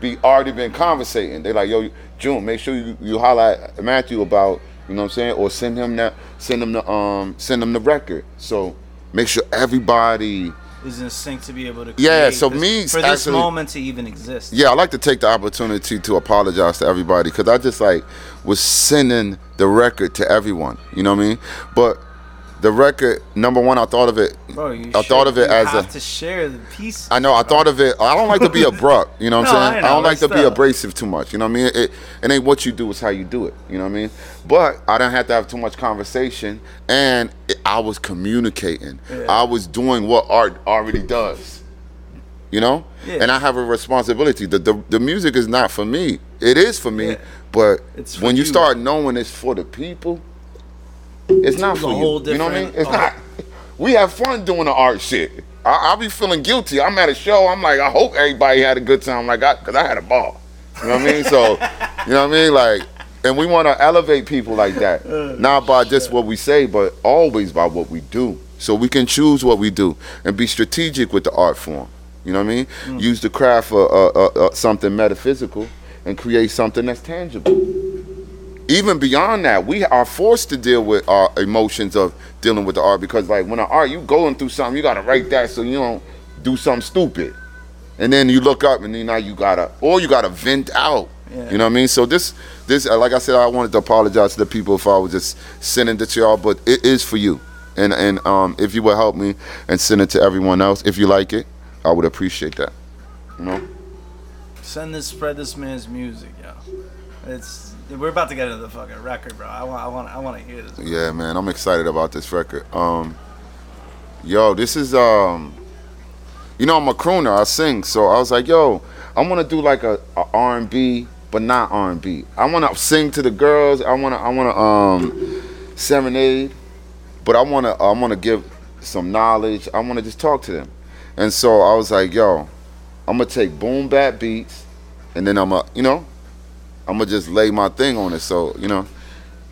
be 0.00 0.16
already 0.24 0.52
been 0.52 0.72
conversating. 0.72 1.42
They 1.42 1.52
like, 1.52 1.68
yo, 1.68 1.90
June, 2.18 2.46
make 2.46 2.60
sure 2.60 2.74
you, 2.74 2.96
you 3.02 3.18
holler 3.18 3.72
at 3.76 3.84
Matthew 3.84 4.22
about, 4.22 4.62
you 4.88 4.94
know 4.94 5.02
what 5.02 5.08
I'm 5.08 5.14
saying, 5.14 5.32
or 5.32 5.50
send 5.50 5.76
him 5.76 5.96
that, 5.96 6.14
send 6.38 6.62
him 6.62 6.72
the 6.72 6.90
um, 6.90 7.34
send 7.36 7.62
him 7.62 7.74
the 7.74 7.80
record. 7.80 8.24
So 8.38 8.74
make 9.16 9.28
sure 9.28 9.42
everybody. 9.52 10.52
is 10.84 11.00
in 11.00 11.10
sync 11.10 11.42
to 11.42 11.52
be 11.52 11.66
able 11.66 11.84
to. 11.84 11.92
Yeah, 11.96 12.30
so 12.30 12.48
this- 12.48 12.60
me 12.60 12.86
for 12.86 13.02
this 13.02 13.22
actually- 13.22 13.32
moment 13.32 13.70
to 13.70 13.80
even 13.80 14.06
exist. 14.06 14.52
Yeah, 14.52 14.70
I 14.70 14.74
like 14.74 14.92
to 14.92 14.98
take 14.98 15.18
the 15.18 15.26
opportunity 15.26 15.98
to 15.98 16.16
apologize 16.16 16.78
to 16.78 16.86
everybody 16.86 17.30
because 17.30 17.48
I 17.48 17.58
just 17.58 17.80
like 17.80 18.04
was 18.44 18.60
sending 18.60 19.36
the 19.56 19.66
record 19.66 20.14
to 20.16 20.30
everyone. 20.30 20.78
You 20.94 21.02
know 21.02 21.14
what 21.16 21.24
I 21.24 21.28
mean? 21.28 21.38
But 21.74 21.98
the 22.62 22.72
record, 22.72 23.22
number 23.34 23.60
one, 23.60 23.76
I 23.78 23.84
thought 23.84 24.08
of 24.08 24.16
it. 24.18 24.36
Bro, 24.48 24.72
I 24.94 25.02
thought 25.02 25.26
of 25.26 25.36
it 25.36 25.50
as 25.50 25.68
have 25.68 25.88
a. 25.88 25.92
to 25.92 26.00
share 26.00 26.48
the 26.48 26.58
piece. 26.72 27.06
I 27.10 27.18
know. 27.18 27.34
I 27.34 27.42
thought 27.42 27.66
of 27.66 27.80
it. 27.80 27.94
I 28.00 28.14
don't 28.16 28.28
like 28.28 28.40
to 28.40 28.48
be 28.48 28.62
abrupt. 28.72 29.20
You 29.20 29.28
know 29.30 29.40
what 29.40 29.52
No, 29.52 29.56
I'm 29.56 29.56
I 29.56 29.70
saying? 29.72 29.82
know, 29.82 29.88
I 29.88 29.92
don't 29.92 30.02
like 30.04 30.18
to 30.20 30.28
be 30.28 30.42
abrasive 30.42 30.94
too 30.94 31.06
much. 31.06 31.32
You 31.32 31.38
know 31.38 31.44
what 31.44 31.50
I 31.50 31.54
mean? 31.54 31.66
It, 31.74 31.90
it 32.22 32.30
ain't 32.30 32.44
what 32.44 32.64
you 32.64 32.72
do; 32.72 32.90
it's 32.90 33.00
how 33.00 33.10
you 33.10 33.24
do 33.24 33.46
it. 33.46 33.54
You 33.68 33.76
know 33.78 33.84
what 33.84 33.90
I 33.90 33.94
mean? 33.94 34.10
But 34.46 34.80
I 34.88 34.96
didn't 34.98 35.12
have 35.12 35.26
to 35.26 35.32
have 35.34 35.48
too 35.48 35.58
much 35.58 35.76
conversation, 35.76 36.60
and 36.88 37.30
it, 37.48 37.58
I 37.66 37.78
was 37.80 37.98
communicating. 37.98 38.98
Yeah. 39.10 39.26
I 39.28 39.42
was 39.42 39.66
doing 39.66 40.08
what 40.08 40.24
art 40.30 40.60
already 40.66 41.02
does. 41.02 41.62
You 42.52 42.60
know? 42.60 42.84
Yeah. 43.04 43.18
And 43.20 43.30
I 43.30 43.38
have 43.40 43.56
a 43.56 43.64
responsibility. 43.64 44.46
The, 44.46 44.58
the 44.58 44.82
the 44.88 45.00
music 45.00 45.36
is 45.36 45.46
not 45.48 45.70
for 45.70 45.84
me. 45.84 46.20
It 46.40 46.56
is 46.56 46.78
for 46.78 46.90
me, 46.90 47.10
Yeah. 47.10 47.16
but 47.52 47.80
when 48.20 48.36
you, 48.36 48.40
you. 48.42 48.46
start 48.46 48.78
knowing 48.78 49.16
it's 49.16 49.30
for 49.30 49.54
the 49.54 49.64
people, 49.64 50.20
it's 51.28 51.58
not 51.58 51.78
for 51.78 51.92
whole 51.92 52.22
you. 52.22 52.32
You 52.32 52.38
know 52.38 52.44
what 52.44 52.54
I 52.54 52.64
mean? 52.64 52.72
It's 52.74 52.90
not. 52.90 53.14
We 53.78 53.92
have 53.92 54.12
fun 54.12 54.44
doing 54.44 54.64
the 54.64 54.72
art 54.72 55.00
shit. 55.00 55.44
I, 55.64 55.92
I 55.92 55.96
be 55.96 56.08
feeling 56.08 56.42
guilty. 56.42 56.80
I'm 56.80 56.96
at 56.98 57.08
a 57.08 57.14
show. 57.14 57.48
I'm 57.48 57.60
like, 57.60 57.80
I 57.80 57.90
hope 57.90 58.14
everybody 58.14 58.60
had 58.60 58.76
a 58.76 58.80
good 58.80 59.02
time. 59.02 59.26
Like, 59.26 59.42
I, 59.42 59.56
cause 59.56 59.74
I 59.74 59.86
had 59.86 59.98
a 59.98 60.02
ball. 60.02 60.40
You 60.80 60.88
know 60.88 60.94
what 60.94 61.02
I 61.02 61.12
mean? 61.12 61.24
So, 61.24 61.52
you 62.06 62.12
know 62.12 62.28
what 62.28 62.36
I 62.36 62.42
mean? 62.44 62.54
Like, 62.54 62.82
and 63.24 63.36
we 63.36 63.46
want 63.46 63.66
to 63.66 63.80
elevate 63.82 64.26
people 64.26 64.54
like 64.54 64.76
that, 64.76 65.04
not 65.40 65.66
by 65.66 65.84
just 65.84 66.12
what 66.12 66.24
we 66.24 66.36
say, 66.36 66.66
but 66.66 66.94
always 67.02 67.52
by 67.52 67.66
what 67.66 67.90
we 67.90 68.00
do. 68.00 68.40
So 68.58 68.74
we 68.74 68.88
can 68.88 69.04
choose 69.06 69.44
what 69.44 69.58
we 69.58 69.70
do 69.70 69.96
and 70.24 70.36
be 70.36 70.46
strategic 70.46 71.12
with 71.12 71.24
the 71.24 71.32
art 71.32 71.58
form. 71.58 71.88
You 72.24 72.32
know 72.32 72.42
what 72.42 72.50
I 72.52 72.64
mean? 72.88 73.00
Use 73.00 73.20
the 73.20 73.30
craft 73.30 73.68
for 73.68 73.92
uh, 73.92 74.08
uh, 74.08 74.46
uh, 74.46 74.50
something 74.54 74.94
metaphysical 74.94 75.68
and 76.04 76.16
create 76.16 76.50
something 76.50 76.86
that's 76.86 77.00
tangible 77.00 77.52
even 78.68 78.98
beyond 78.98 79.44
that, 79.44 79.66
we 79.66 79.84
are 79.84 80.04
forced 80.04 80.48
to 80.50 80.56
deal 80.56 80.84
with 80.84 81.08
our 81.08 81.30
emotions 81.36 81.96
of 81.96 82.14
dealing 82.40 82.64
with 82.64 82.74
the 82.74 82.82
art 82.82 83.00
because, 83.00 83.28
like, 83.28 83.46
when 83.46 83.58
the 83.58 83.66
art, 83.66 83.90
you 83.90 84.00
going 84.00 84.34
through 84.34 84.48
something, 84.48 84.76
you 84.76 84.82
gotta 84.82 85.02
write 85.02 85.30
that 85.30 85.50
so 85.50 85.62
you 85.62 85.74
don't 85.74 86.02
do 86.42 86.56
something 86.56 86.82
stupid, 86.82 87.34
and 87.98 88.12
then 88.12 88.28
you 88.28 88.40
look 88.40 88.64
up 88.64 88.82
and 88.82 88.94
then 88.94 89.06
now 89.06 89.16
you 89.16 89.34
gotta, 89.34 89.70
or 89.80 90.00
you 90.00 90.08
gotta 90.08 90.28
vent 90.28 90.70
out. 90.74 91.08
Yeah. 91.30 91.50
You 91.50 91.58
know 91.58 91.64
what 91.64 91.70
I 91.70 91.74
mean? 91.74 91.88
So 91.88 92.06
this, 92.06 92.34
this, 92.66 92.86
uh, 92.88 92.96
like 92.98 93.12
I 93.12 93.18
said, 93.18 93.34
I 93.34 93.46
wanted 93.46 93.72
to 93.72 93.78
apologize 93.78 94.34
to 94.34 94.38
the 94.38 94.46
people 94.46 94.76
if 94.76 94.86
I 94.86 94.96
was 94.96 95.12
just 95.12 95.36
sending 95.60 96.00
it 96.00 96.06
to 96.06 96.20
y'all, 96.20 96.36
but 96.36 96.60
it 96.66 96.84
is 96.84 97.02
for 97.02 97.16
you, 97.16 97.40
and 97.76 97.92
and 97.92 98.24
um, 98.26 98.56
if 98.58 98.74
you 98.74 98.82
would 98.82 98.96
help 98.96 99.16
me 99.16 99.34
and 99.68 99.80
send 99.80 100.00
it 100.00 100.10
to 100.10 100.20
everyone 100.20 100.60
else, 100.60 100.82
if 100.84 100.98
you 100.98 101.06
like 101.06 101.32
it, 101.32 101.46
I 101.84 101.92
would 101.92 102.04
appreciate 102.04 102.56
that. 102.56 102.72
You 103.38 103.44
know? 103.44 103.68
Send 104.62 104.94
this, 104.94 105.06
spread 105.06 105.36
this 105.36 105.56
man's 105.56 105.86
music, 105.86 106.30
yo. 106.42 106.52
It's 107.28 107.75
we're 107.90 108.08
about 108.08 108.28
to 108.28 108.34
get 108.34 108.48
into 108.48 108.62
the 108.62 108.68
fucking 108.68 109.02
record, 109.02 109.36
bro. 109.36 109.46
I 109.46 109.62
want, 109.62 109.82
I 109.82 109.86
want, 109.88 110.08
I 110.08 110.18
want 110.18 110.38
to 110.38 110.44
hear 110.44 110.62
this. 110.62 110.78
Yeah, 110.78 111.12
man, 111.12 111.36
I'm 111.36 111.48
excited 111.48 111.86
about 111.86 112.12
this 112.12 112.30
record. 112.32 112.66
Um, 112.74 113.16
yo, 114.24 114.54
this 114.54 114.76
is 114.76 114.94
um, 114.94 115.54
you 116.58 116.66
know, 116.66 116.76
I'm 116.76 116.88
a 116.88 116.94
crooner. 116.94 117.38
I 117.38 117.44
sing, 117.44 117.84
so 117.84 118.06
I 118.06 118.18
was 118.18 118.30
like, 118.30 118.48
yo, 118.48 118.82
I 119.14 119.26
want 119.26 119.48
to 119.48 119.56
do 119.56 119.60
like 119.60 119.82
a, 119.82 120.00
a 120.16 120.24
R&B, 120.32 121.06
but 121.30 121.42
not 121.42 121.70
R&B. 121.70 122.24
I 122.36 122.50
want 122.50 122.68
to 122.68 122.74
sing 122.76 123.10
to 123.12 123.22
the 123.22 123.30
girls. 123.30 123.82
I 123.82 123.92
want 123.92 124.14
to, 124.14 124.20
I 124.20 124.28
want 124.30 124.54
to 124.54 124.60
um, 124.60 125.42
serenade, 125.76 126.52
but 127.24 127.36
I 127.36 127.42
want 127.42 127.66
to, 127.66 127.72
I 127.72 127.92
want 127.92 128.12
to 128.12 128.18
give 128.18 128.44
some 128.80 129.12
knowledge. 129.12 129.68
I 129.72 129.80
want 129.80 129.98
to 129.98 130.02
just 130.02 130.18
talk 130.18 130.42
to 130.42 130.52
them, 130.52 130.70
and 131.16 131.32
so 131.32 131.60
I 131.60 131.74
was 131.74 131.90
like, 131.90 132.12
yo, 132.12 132.48
I'm 133.06 133.18
gonna 133.18 133.26
take 133.26 133.58
boom 133.58 133.88
bap 133.88 134.18
beats, 134.18 134.64
and 135.14 135.26
then 135.26 135.38
I'm 135.38 135.50
gonna, 135.50 135.68
you 135.74 135.82
know, 135.82 136.04
I'm 136.88 136.98
gonna 136.98 137.06
just 137.06 137.28
lay 137.28 137.50
my 137.50 137.68
thing 137.68 137.96
on 137.96 138.12
it. 138.12 138.20
So 138.20 138.54
you 138.58 138.68
know 138.68 138.86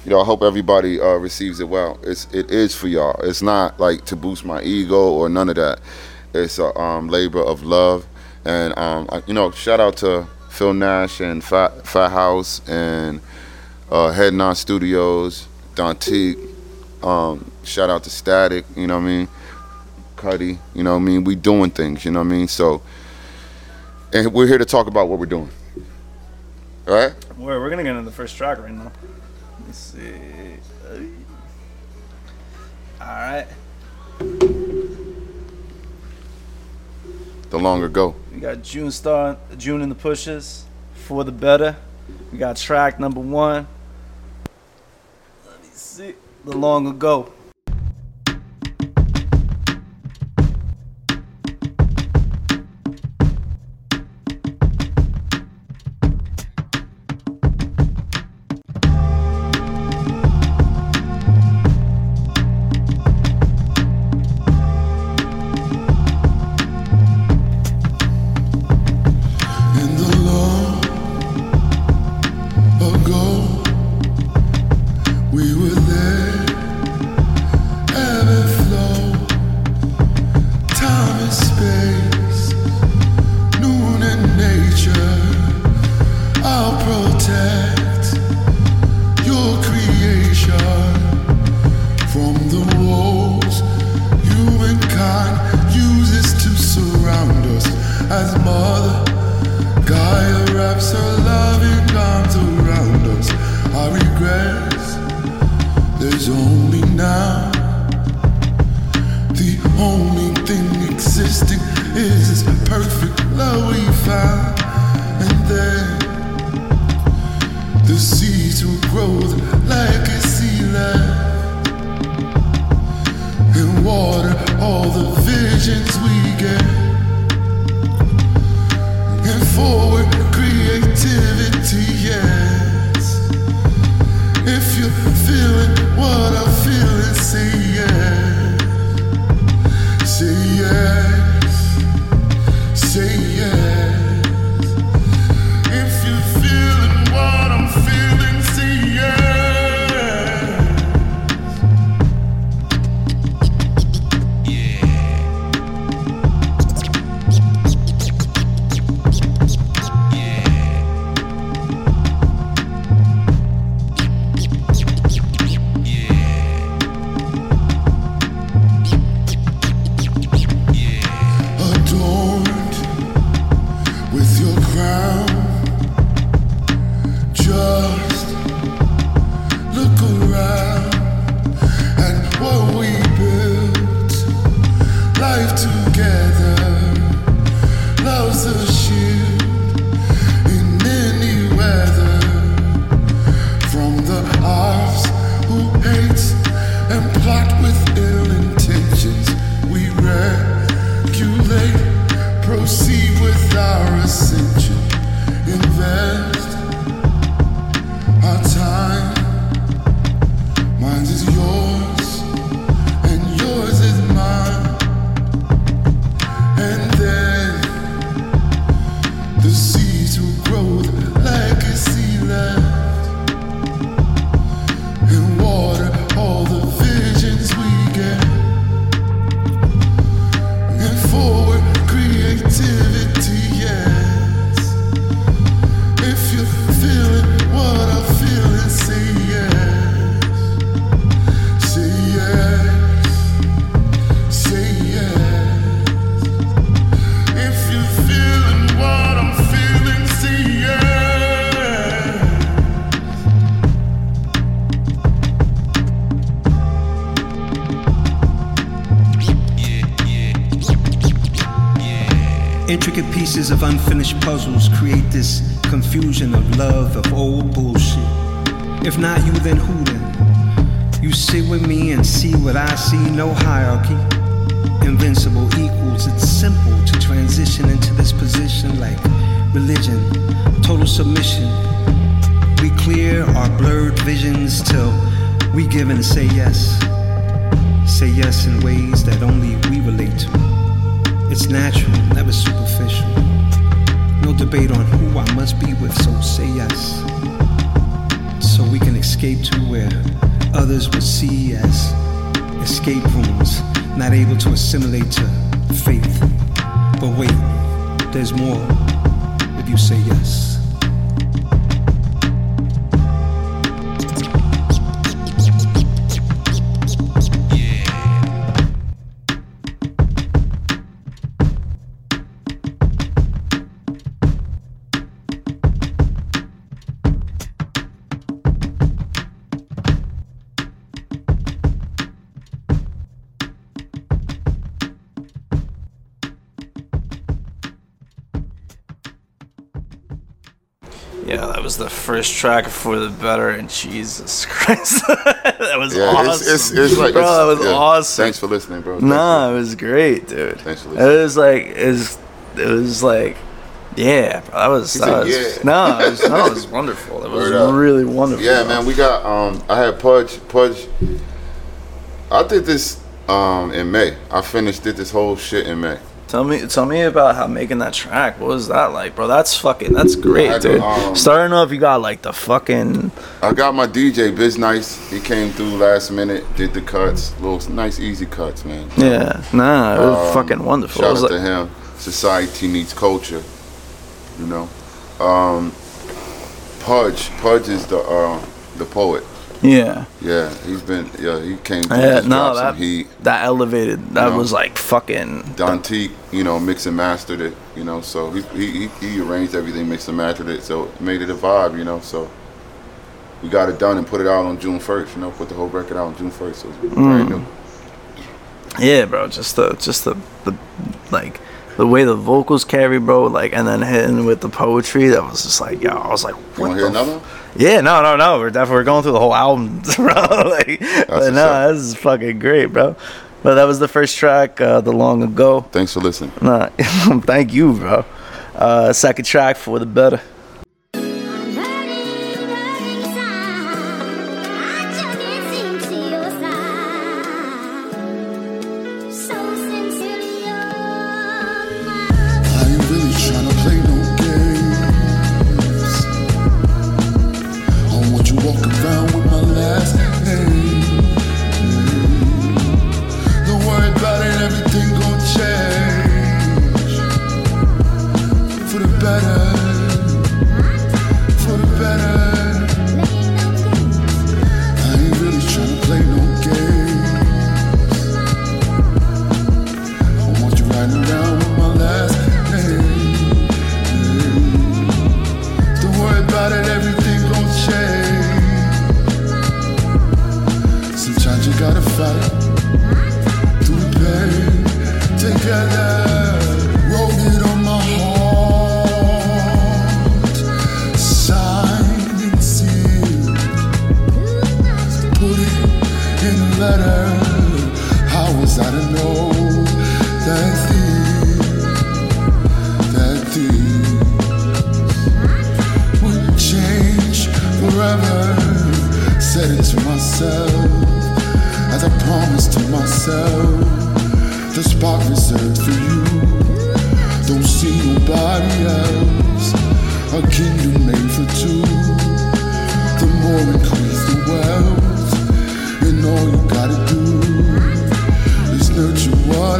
you 0.05 0.11
know, 0.11 0.21
I 0.21 0.25
hope 0.25 0.43
everybody 0.43 1.01
uh, 1.01 1.15
receives 1.15 1.61
it 1.61 1.69
well. 1.69 1.99
It's 2.03 2.27
it 2.33 2.51
is 2.51 2.75
for 2.75 2.89
y'all. 2.89 3.19
It's 3.23 3.41
not 3.43 3.81
like 3.81 4.05
to 4.07 4.17
boost 4.17 4.45
my 4.45 4.63
ego 4.63 5.13
or 5.13 5.29
none 5.31 5.49
of 5.49 5.57
that. 5.57 5.81
It's 6.35 6.59
a 6.59 6.77
um, 6.79 7.09
labor 7.09 7.43
of 7.43 7.63
love, 7.63 8.07
and 8.45 8.77
um, 8.79 9.09
I- 9.11 9.23
you 9.27 9.33
know, 9.33 9.51
shout 9.53 9.81
out 9.81 9.97
to 9.99 10.27
Phil 10.51 10.75
Nash 10.75 11.21
and 11.21 11.43
Fat, 11.43 11.87
Fat 11.87 12.11
House 12.11 12.61
and 12.69 13.21
uh, 13.91 14.11
Head 14.13 14.35
Non 14.35 14.55
Studios, 14.55 15.49
Dontique. 15.75 16.39
Um, 17.03 17.51
shout 17.63 17.89
out 17.89 18.05
to 18.05 18.11
Static. 18.11 18.67
You 18.77 18.87
know 18.87 18.97
what 18.99 19.05
I 19.05 19.07
mean? 19.07 19.29
Cudi. 20.17 20.59
You 20.75 20.83
know 20.83 20.93
what 20.93 21.01
I 21.01 21.03
mean? 21.05 21.25
We 21.25 21.35
doing 21.35 21.71
things. 21.71 22.05
You 22.05 22.11
know 22.11 22.21
what 22.21 22.27
I 22.27 22.31
mean? 22.31 22.49
So, 22.49 22.83
and 24.13 24.33
we're 24.35 24.47
here 24.47 24.59
to 24.59 24.65
talk 24.65 24.87
about 24.87 25.09
what 25.09 25.19
we're 25.19 25.27
doing. 25.27 25.51
All 26.89 26.95
right? 26.95 27.15
We're, 27.37 27.61
we're 27.61 27.71
gonna 27.71 27.83
get 27.83 27.97
into 27.97 28.09
the 28.09 28.17
first 28.17 28.37
track 28.37 28.59
right 28.59 28.73
now. 28.73 28.93
Let's 29.67 29.79
see. 29.79 30.13
All 33.01 33.07
right. 33.07 33.47
The 37.51 37.59
longer 37.59 37.89
go. 37.89 38.15
We 38.33 38.41
got 38.41 38.59
Junestar, 38.59 39.37
June 39.57 39.83
in 39.83 39.89
the 39.89 39.95
Pushas 39.95 40.63
for 40.95 41.25
the 41.25 41.33
better. 41.33 41.77
We 42.31 42.39
got 42.39 42.57
track 42.57 43.01
number 43.01 43.21
one. 43.21 43.67
Let 45.47 45.63
me 45.63 45.69
see. 45.73 46.15
The 46.45 46.57
long 46.57 46.87
ago. 46.87 47.33
Intricate 262.87 263.15
pieces 263.15 263.51
of 263.51 263.63
unfinished 263.63 264.21
puzzles 264.21 264.69
create 264.77 265.11
this 265.11 265.41
confusion 265.63 266.35
of 266.35 266.59
love 266.59 266.97
of 266.97 267.15
old 267.15 267.55
bullshit. 267.55 268.05
If 268.87 268.99
not 268.99 269.25
you, 269.25 269.33
then 269.41 269.57
who 269.57 269.85
then? 269.85 271.03
You 271.03 271.11
sit 271.11 271.49
with 271.49 271.67
me 271.67 271.93
and 271.93 272.05
see 272.05 272.35
what 272.35 272.57
I 272.57 272.75
see, 272.75 273.11
no 273.11 273.33
hierarchy. 273.33 273.95
Invincible 274.87 275.47
equals, 275.59 276.07
it's 276.07 276.29
simple 276.29 276.77
to 276.85 277.01
transition 277.01 277.71
into 277.71 277.95
this 277.95 278.13
position 278.13 278.79
like 278.79 279.03
religion, 279.55 279.99
total 280.61 280.87
submission. 280.87 281.49
We 282.61 282.69
clear 282.85 283.25
our 283.25 283.49
blurred 283.57 283.99
visions 284.01 284.63
till 284.63 284.93
we 285.55 285.67
give 285.67 285.89
and 285.89 286.05
say 286.05 286.27
yes. 286.27 286.79
Say 287.91 288.09
yes 288.09 288.45
in 288.45 288.61
ways 288.61 289.03
that 289.07 289.23
only 289.23 289.57
we 289.71 289.81
relate 289.81 290.19
to. 290.19 290.64
It's 291.31 291.49
natural, 291.49 291.91
never 292.15 292.33
superficial. 292.33 293.09
No 294.23 294.35
debate 294.37 294.71
on 294.71 294.85
who 294.87 295.19
I 295.19 295.31
must 295.35 295.59
be 295.59 295.75
with, 295.75 295.95
so 296.03 296.21
say 296.21 296.47
yes. 296.55 297.01
So 298.41 298.63
we 298.65 298.79
can 298.79 298.97
escape 298.97 299.43
to 299.45 299.59
where 299.63 299.91
others 300.55 300.89
would 300.91 301.03
see 301.03 301.55
as 301.55 301.93
escape 302.63 303.05
rooms, 303.15 303.61
not 303.97 304.13
able 304.13 304.37
to 304.39 304.51
assimilate 304.51 305.11
to 305.13 305.27
faith. 305.85 306.21
But 307.01 307.17
wait, 307.19 307.35
there's 308.13 308.33
more 308.33 308.65
if 309.59 309.69
you 309.69 309.77
say 309.77 309.99
yes. 309.99 310.54
First 342.17 342.35
track 342.37 342.67
for 342.69 342.99
the 342.99 343.09
better, 343.11 343.51
and 343.51 343.69
Jesus 343.69 344.47
Christ, 344.49 345.05
that 345.07 345.75
was 345.79 345.97
Yeah, 345.97 346.05
awesome. 346.05 346.31
it's, 346.55 346.71
it's, 346.71 346.71
it's 346.71 346.99
like 346.99 347.13
bro, 347.15 347.23
that 347.49 347.57
was 347.59 347.67
yeah. 347.67 347.73
awesome. 347.73 348.23
Thanks 348.25 348.39
for 348.39 348.47
listening, 348.47 348.83
bro. 348.83 348.99
Thank 349.01 349.09
Nah, 349.11 349.49
you. 349.51 349.55
it 349.55 349.59
was 349.59 349.75
great, 349.75 350.29
dude. 350.29 350.61
Thanks 350.61 350.83
for 350.83 350.91
listening. 350.91 351.11
It 351.11 351.23
was 351.23 351.37
like 351.37 351.63
it 351.67 351.87
was, 351.87 352.19
it 352.57 352.67
was 352.69 353.03
like, 353.03 353.37
yeah, 353.97 354.41
bro, 354.41 354.59
that 354.59 354.67
was, 354.69 354.95
that 354.95 355.25
was 355.25 355.29
yeah. 355.29 355.63
no, 355.65 355.99
it 356.01 356.11
was, 356.11 356.29
no, 356.29 356.47
it 356.47 356.55
was 356.55 356.67
wonderful. 356.69 357.25
It 357.25 357.31
was 357.31 357.51
Word 357.51 357.55
up. 357.55 357.75
really 357.75 358.05
wonderful. 358.05 358.45
Yeah, 358.45 358.63
man, 358.65 358.87
we 358.87 358.95
got 358.95 359.25
um 359.25 359.63
I 359.69 359.77
had 359.79 359.99
Pudge 359.99 360.39
Pudge 360.49 360.87
I 362.31 362.43
did 362.47 362.65
this 362.65 363.01
um 363.29 363.73
in 363.73 363.91
May. 363.91 364.17
I 364.31 364.41
finished 364.41 364.83
did 364.85 364.97
this 364.97 365.11
whole 365.11 365.37
shit 365.37 365.67
in 365.67 365.81
May. 365.81 365.99
Tell 366.35 366.43
me, 366.43 366.67
tell 366.67 366.85
me 366.85 367.03
about 367.03 367.37
how 367.37 367.47
making 367.47 367.79
that 367.79 367.93
track. 367.93 368.41
What 368.41 368.49
was 368.49 368.67
that 368.67 368.87
like, 368.87 369.15
bro? 369.15 369.29
That's 369.29 369.57
fucking, 369.57 369.93
that's 369.93 370.17
great, 370.17 370.61
dude. 370.63 370.81
um, 370.81 371.15
Starting 371.15 371.53
off, 371.53 371.71
you 371.71 371.79
got 371.79 372.01
like 372.01 372.23
the 372.23 372.33
fucking, 372.33 373.13
I 373.41 373.53
got 373.53 373.73
my 373.73 373.87
DJ 373.87 374.35
Biz 374.35 374.59
Nice. 374.59 375.09
He 375.13 375.21
came 375.21 375.53
through 375.53 375.77
last 375.77 376.11
minute, 376.11 376.43
did 376.57 376.75
the 376.75 376.81
cuts, 376.81 377.39
little 377.41 377.61
nice 377.73 378.01
easy 378.01 378.27
cuts, 378.27 378.65
man. 378.65 378.91
yeah, 378.97 379.45
nah, 379.53 379.95
it 379.95 379.99
was 380.01 380.27
Um, 380.27 380.35
fucking 380.35 380.65
wonderful. 380.65 381.03
Shout 381.03 381.17
out 381.19 381.23
like, 381.23 381.31
to 381.31 381.41
him. 381.41 381.71
Society 381.99 382.67
needs 382.67 382.93
culture. 382.93 383.41
You 384.41 384.47
know, 384.49 384.69
um, 385.25 385.71
Pudge. 386.81 387.31
Pudge 387.39 387.69
is 387.69 387.87
the 387.87 387.99
uh, 387.99 388.45
the 388.77 388.85
poet. 388.87 389.23
Yeah, 389.65 390.05
Yeah, 390.21 390.55
he's 390.67 390.83
been. 390.83 391.11
Yeah, 391.19 391.41
he 391.41 391.57
came. 391.57 391.83
Through, 391.85 391.97
yeah, 391.97 392.21
no, 392.21 392.55
that 392.55 392.75
some 392.75 392.77
heat. 392.77 393.07
that 393.23 393.45
elevated. 393.45 394.01
That 394.11 394.31
know? 394.31 394.39
was 394.39 394.53
like 394.53 394.77
fucking. 394.77 395.43
Dantique, 395.57 396.13
you 396.33 396.45
know, 396.45 396.61
mixed 396.61 396.87
and 396.87 396.97
mastered 396.97 397.41
it. 397.41 397.55
You 397.75 397.85
know, 397.85 398.01
so 398.01 398.31
he 398.31 398.43
he, 398.43 398.89
he, 398.89 399.21
arranged 399.21 399.55
everything, 399.55 399.89
mixed 399.89 400.09
and 400.09 400.17
mastered 400.17 400.49
it, 400.49 400.63
so 400.63 400.85
it 400.85 401.01
made 401.01 401.23
it 401.23 401.31
a 401.31 401.35
vibe. 401.35 401.79
You 401.79 401.85
know, 401.85 402.01
so 402.01 402.31
we 403.43 403.49
got 403.49 403.69
it 403.69 403.79
done 403.79 403.97
and 403.97 404.07
put 404.07 404.21
it 404.21 404.27
out 404.27 404.45
on 404.45 404.61
June 404.61 404.79
first. 404.79 405.15
You 405.15 405.23
know, 405.23 405.31
put 405.31 405.49
the 405.49 405.55
whole 405.55 405.69
record 405.69 405.97
out 405.97 406.09
on 406.09 406.17
June 406.17 406.31
first. 406.31 406.63
So 406.63 406.69
it's 406.69 406.95
brand 406.95 407.29
mm. 407.29 407.39
new. 407.39 407.47
Yeah, 408.79 409.05
bro. 409.05 409.29
Just 409.29 409.57
the, 409.57 409.75
just 409.75 410.05
the, 410.05 410.17
the, 410.45 410.57
like, 411.11 411.41
the 411.77 411.87
way 411.87 412.05
the 412.05 412.15
vocals 412.15 412.65
carry, 412.65 412.99
bro. 412.99 413.25
Like, 413.25 413.53
and 413.53 413.67
then 413.67 413.83
hitting 413.83 414.25
with 414.27 414.41
the 414.41 414.49
poetry. 414.49 415.09
That 415.09 415.23
was 415.23 415.43
just 415.43 415.61
like, 415.61 415.83
yo. 415.83 415.91
I 415.91 416.09
was 416.09 416.25
like, 416.25 416.35
You 416.35 416.41
what 416.41 416.59
want 416.61 416.73
to 416.73 416.79
hear 416.79 416.89
another? 416.89 417.21
Yeah, 417.57 417.81
no, 417.81 418.03
no, 418.03 418.17
no. 418.17 418.39
We're 418.39 418.51
definitely 418.51 418.77
we're 418.81 418.85
going 418.85 419.03
through 419.03 419.13
the 419.13 419.21
whole 419.21 419.35
album, 419.35 419.81
bro. 419.97 420.07
like, 420.49 420.81
but 421.09 421.33
no, 421.33 421.73
this 421.73 421.83
is 421.83 421.95
fucking 421.97 422.39
great, 422.39 422.67
bro. 422.67 422.97
But 423.43 423.57
that 423.57 423.65
was 423.65 423.79
the 423.79 423.89
first 423.89 424.17
track, 424.17 424.61
uh, 424.61 424.81
the 424.81 424.93
long 424.93 425.23
ago. 425.23 425.61
Thanks 425.71 425.93
for 425.93 426.01
listening. 426.01 426.33
Nah, 426.41 426.69
thank 426.79 427.53
you, 427.53 427.75
bro. 427.75 428.05
Uh, 428.55 428.93
second 428.93 429.25
track 429.25 429.57
for 429.57 429.79
the 429.79 429.87
better. 429.87 430.21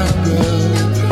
Nurture 0.05 1.04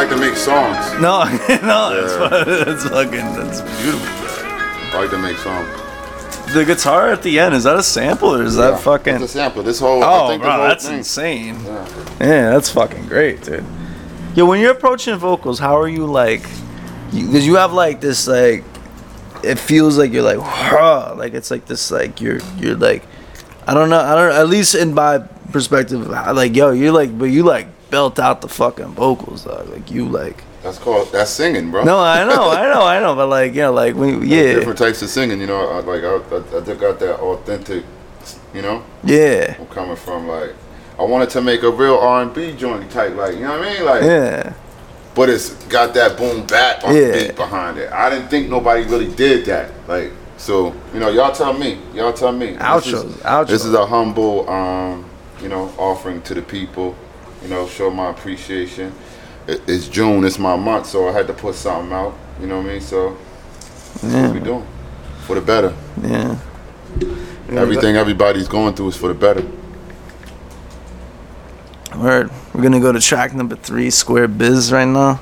like 0.00 0.08
to 0.10 0.16
make 0.16 0.36
songs. 0.36 0.76
No, 1.00 1.24
no, 1.24 1.80
Yeah. 1.94 2.28
fu- 2.28 2.70
it's 2.70 2.84
fucking, 2.84 3.28
that's 3.36 3.60
beautiful. 3.82 4.08
I 4.92 5.00
like 5.02 5.10
to 5.10 5.18
make 5.18 5.36
songs. 5.38 5.68
The 6.54 6.64
guitar 6.64 7.08
at 7.12 7.22
the 7.22 7.38
end 7.38 7.54
is 7.54 7.64
that 7.64 7.76
a 7.76 7.82
sample 7.82 8.34
or 8.34 8.42
is 8.42 8.56
that 8.56 8.80
fucking? 8.80 9.14
It's 9.16 9.24
a 9.24 9.28
sample. 9.28 9.62
This 9.62 9.78
whole. 9.78 10.02
I 10.02 10.06
Oh, 10.24 10.28
think 10.28 10.42
bro, 10.42 10.50
whole 10.52 10.62
that's 10.62 10.86
thing. 10.86 10.98
insane. 10.98 11.54
Yeah. 11.64 11.86
Yeah, 12.20 12.50
that's 12.50 12.70
fucking 12.70 13.06
great, 13.06 13.42
dude. 13.44 13.64
Yo, 14.34 14.46
when 14.46 14.60
you're 14.60 14.72
approaching 14.72 15.16
vocals, 15.16 15.58
how 15.60 15.78
are 15.78 15.88
you 15.88 16.06
like? 16.06 16.42
Because 17.12 17.46
you, 17.46 17.54
have 17.56 17.72
like 17.72 18.00
this 18.00 18.26
like, 18.26 18.64
it 19.44 19.58
feels 19.58 19.96
like 19.98 20.12
you're 20.12 20.22
like, 20.24 20.38
huh, 20.40 21.14
like 21.16 21.34
it's 21.34 21.50
like 21.52 21.66
this 21.66 21.90
like 21.92 22.20
you're 22.20 22.40
you're 22.58 22.76
like, 22.76 23.04
I 23.66 23.74
don't 23.74 23.88
know, 23.90 24.00
I 24.00 24.14
don't. 24.16 24.32
At 24.32 24.48
least 24.48 24.74
in 24.74 24.92
my 24.94 25.18
perspective, 25.52 26.06
like 26.08 26.56
yo, 26.56 26.70
you're 26.72 26.92
like, 26.92 27.16
but 27.16 27.26
you 27.26 27.42
like 27.44 27.66
belt 27.90 28.18
out 28.18 28.40
the 28.40 28.48
fucking 28.48 28.88
vocals, 28.94 29.44
dog. 29.44 29.68
Like 29.68 29.90
you 29.90 30.06
like. 30.08 30.42
That's 30.62 30.78
called 30.78 31.10
that's 31.10 31.30
singing, 31.30 31.70
bro. 31.70 31.84
No, 31.84 31.98
I 31.98 32.24
know, 32.24 32.50
I 32.50 32.62
know, 32.72 32.82
I 32.82 33.00
know, 33.00 33.14
but 33.14 33.26
like 33.38 33.54
yeah, 33.54 33.68
like 33.68 33.94
when 33.94 34.20
There's 34.20 34.30
yeah, 34.30 34.54
different 34.54 34.78
types 34.78 35.00
of 35.02 35.08
singing. 35.08 35.40
You 35.40 35.46
know, 35.46 35.68
I, 35.70 35.80
like 35.80 36.02
I, 36.04 36.16
I, 36.16 36.58
I 36.58 36.64
just 36.64 36.80
got 36.80 36.98
that 37.00 37.18
authentic. 37.20 37.84
You 38.54 38.62
know, 38.62 38.84
yeah, 39.04 39.56
I'm 39.58 39.66
coming 39.68 39.96
from 39.96 40.28
like. 40.28 40.54
I 40.98 41.02
wanted 41.04 41.30
to 41.30 41.40
make 41.40 41.62
a 41.62 41.70
real 41.70 41.96
R&B 41.96 42.56
joint 42.56 42.90
type, 42.90 43.14
like 43.14 43.34
you 43.36 43.40
know 43.40 43.58
what 43.58 43.66
I 43.66 43.72
mean, 43.72 43.84
like. 43.86 44.02
yeah, 44.02 44.52
But 45.14 45.30
it's 45.30 45.54
got 45.64 45.94
that 45.94 46.18
boom 46.18 46.46
bap 46.46 46.84
on 46.84 46.94
Yeah. 46.94 47.12
beat 47.12 47.36
behind 47.36 47.78
it. 47.78 47.90
I 47.90 48.10
didn't 48.10 48.28
think 48.28 48.50
nobody 48.50 48.82
really 48.82 49.10
did 49.14 49.46
that. 49.46 49.70
Like, 49.88 50.12
so 50.36 50.74
you 50.92 51.00
know, 51.00 51.08
y'all 51.08 51.32
tell 51.32 51.54
me. 51.54 51.78
Y'all 51.94 52.12
tell 52.12 52.32
me. 52.32 52.48
This 52.48 52.58
Outros, 52.58 53.04
is- 53.06 53.16
outros. 53.22 53.46
This 53.48 53.64
is 53.64 53.72
a 53.72 53.86
humble, 53.86 54.46
um, 54.50 55.06
you 55.40 55.48
know, 55.48 55.72
offering 55.78 56.20
to 56.22 56.34
the 56.34 56.42
people. 56.42 56.94
You 57.42 57.48
know, 57.48 57.66
show 57.66 57.90
my 57.90 58.10
appreciation. 58.10 58.92
It, 59.46 59.62
it's 59.66 59.88
June. 59.88 60.24
It's 60.24 60.38
my 60.38 60.56
month, 60.56 60.86
so 60.86 61.08
I 61.08 61.12
had 61.12 61.26
to 61.28 61.32
put 61.32 61.54
something 61.54 61.92
out. 61.92 62.14
You 62.40 62.46
know 62.46 62.58
what 62.58 62.66
I 62.66 62.72
mean? 62.72 62.80
So 62.80 63.16
yeah, 64.02 64.32
we 64.32 64.40
doing 64.40 64.66
for 65.26 65.34
the 65.34 65.40
better. 65.40 65.74
yeah. 66.02 66.38
Everything 67.48 67.96
everybody's 67.96 68.46
going 68.46 68.74
through 68.74 68.88
is 68.88 68.96
for 68.96 69.08
the 69.08 69.14
better. 69.14 69.44
Word. 71.96 72.30
We're 72.54 72.62
gonna 72.62 72.80
go 72.80 72.92
to 72.92 73.00
track 73.00 73.34
number 73.34 73.56
three, 73.56 73.90
Square 73.90 74.28
Biz, 74.28 74.72
right 74.72 74.86
now. 74.86 75.20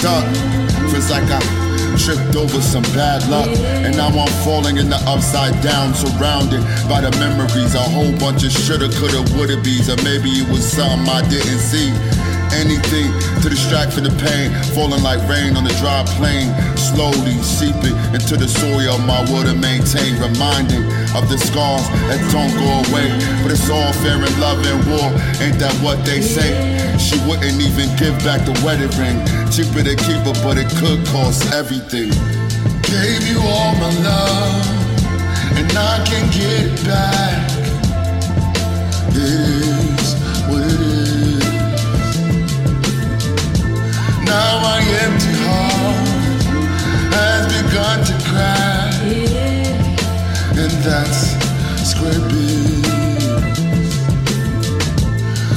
Stuck. 0.00 0.24
Feels 0.88 1.10
like 1.10 1.28
I 1.28 1.40
tripped 2.00 2.34
over 2.34 2.60
some 2.62 2.82
bad 2.96 3.20
luck, 3.28 3.48
and 3.84 3.94
now 3.96 4.08
I'm 4.08 4.32
falling 4.44 4.78
in 4.78 4.88
the 4.88 4.96
upside 5.04 5.52
down, 5.62 5.92
surrounded 5.94 6.64
by 6.88 7.04
the 7.04 7.12
memories. 7.20 7.74
A 7.74 7.84
whole 7.84 8.12
bunch 8.16 8.42
of 8.44 8.52
shoulda, 8.52 8.88
coulda, 8.96 9.20
woulda 9.36 9.60
be's, 9.60 9.92
or 9.92 10.00
maybe 10.00 10.30
it 10.40 10.48
was 10.48 10.64
something 10.64 11.04
I 11.04 11.20
didn't 11.28 11.60
see. 11.60 11.92
Anything 12.56 13.12
to 13.42 13.48
distract 13.48 13.92
from 13.92 14.04
the 14.04 14.14
pain, 14.20 14.52
falling 14.76 15.02
like 15.02 15.20
rain 15.28 15.56
on 15.56 15.64
a 15.64 15.74
dry 15.80 16.04
plain, 16.18 16.52
slowly 16.76 17.36
seeping 17.40 17.96
into 18.12 18.36
the 18.36 18.46
soil 18.48 18.92
of 18.92 19.06
my 19.06 19.20
will 19.32 19.44
to 19.44 19.54
maintain, 19.54 20.20
reminding 20.20 20.84
of 21.16 21.24
the 21.32 21.38
scars 21.38 21.86
that 22.08 22.20
don't 22.32 22.52
go 22.60 22.68
away. 22.90 23.08
But 23.42 23.52
it's 23.52 23.68
all 23.70 23.92
fair 24.04 24.20
in 24.20 24.34
love 24.40 24.60
and 24.60 24.80
war, 24.92 25.08
ain't 25.40 25.58
that 25.58 25.72
what 25.80 26.04
they 26.04 26.20
say? 26.20 26.52
She 26.98 27.16
wouldn't 27.24 27.56
even 27.56 27.88
give 27.96 28.16
back 28.20 28.44
the 28.44 28.52
wedding 28.60 28.92
ring, 29.00 29.16
cheaper 29.48 29.80
to 29.80 29.96
keep 29.96 30.20
her, 30.28 30.36
but 30.44 30.60
it 30.60 30.68
could 30.76 31.00
cost 31.08 31.48
everything. 31.52 32.12
Gave 32.84 33.24
you 33.24 33.40
all 33.40 33.72
my 33.80 33.90
love, 34.04 34.66
and 35.56 35.70
I 35.72 36.04
can't 36.04 36.28
get 36.32 36.68
back. 36.84 37.50
It 39.16 39.69
Now 44.30 44.62
my 44.62 44.80
empty 45.04 45.34
heart 45.42 46.08
has 47.16 47.42
begun 47.56 47.98
to 48.08 48.14
cry, 48.28 48.90
and 50.62 50.72
that's 50.86 51.20
biz. 52.28 52.82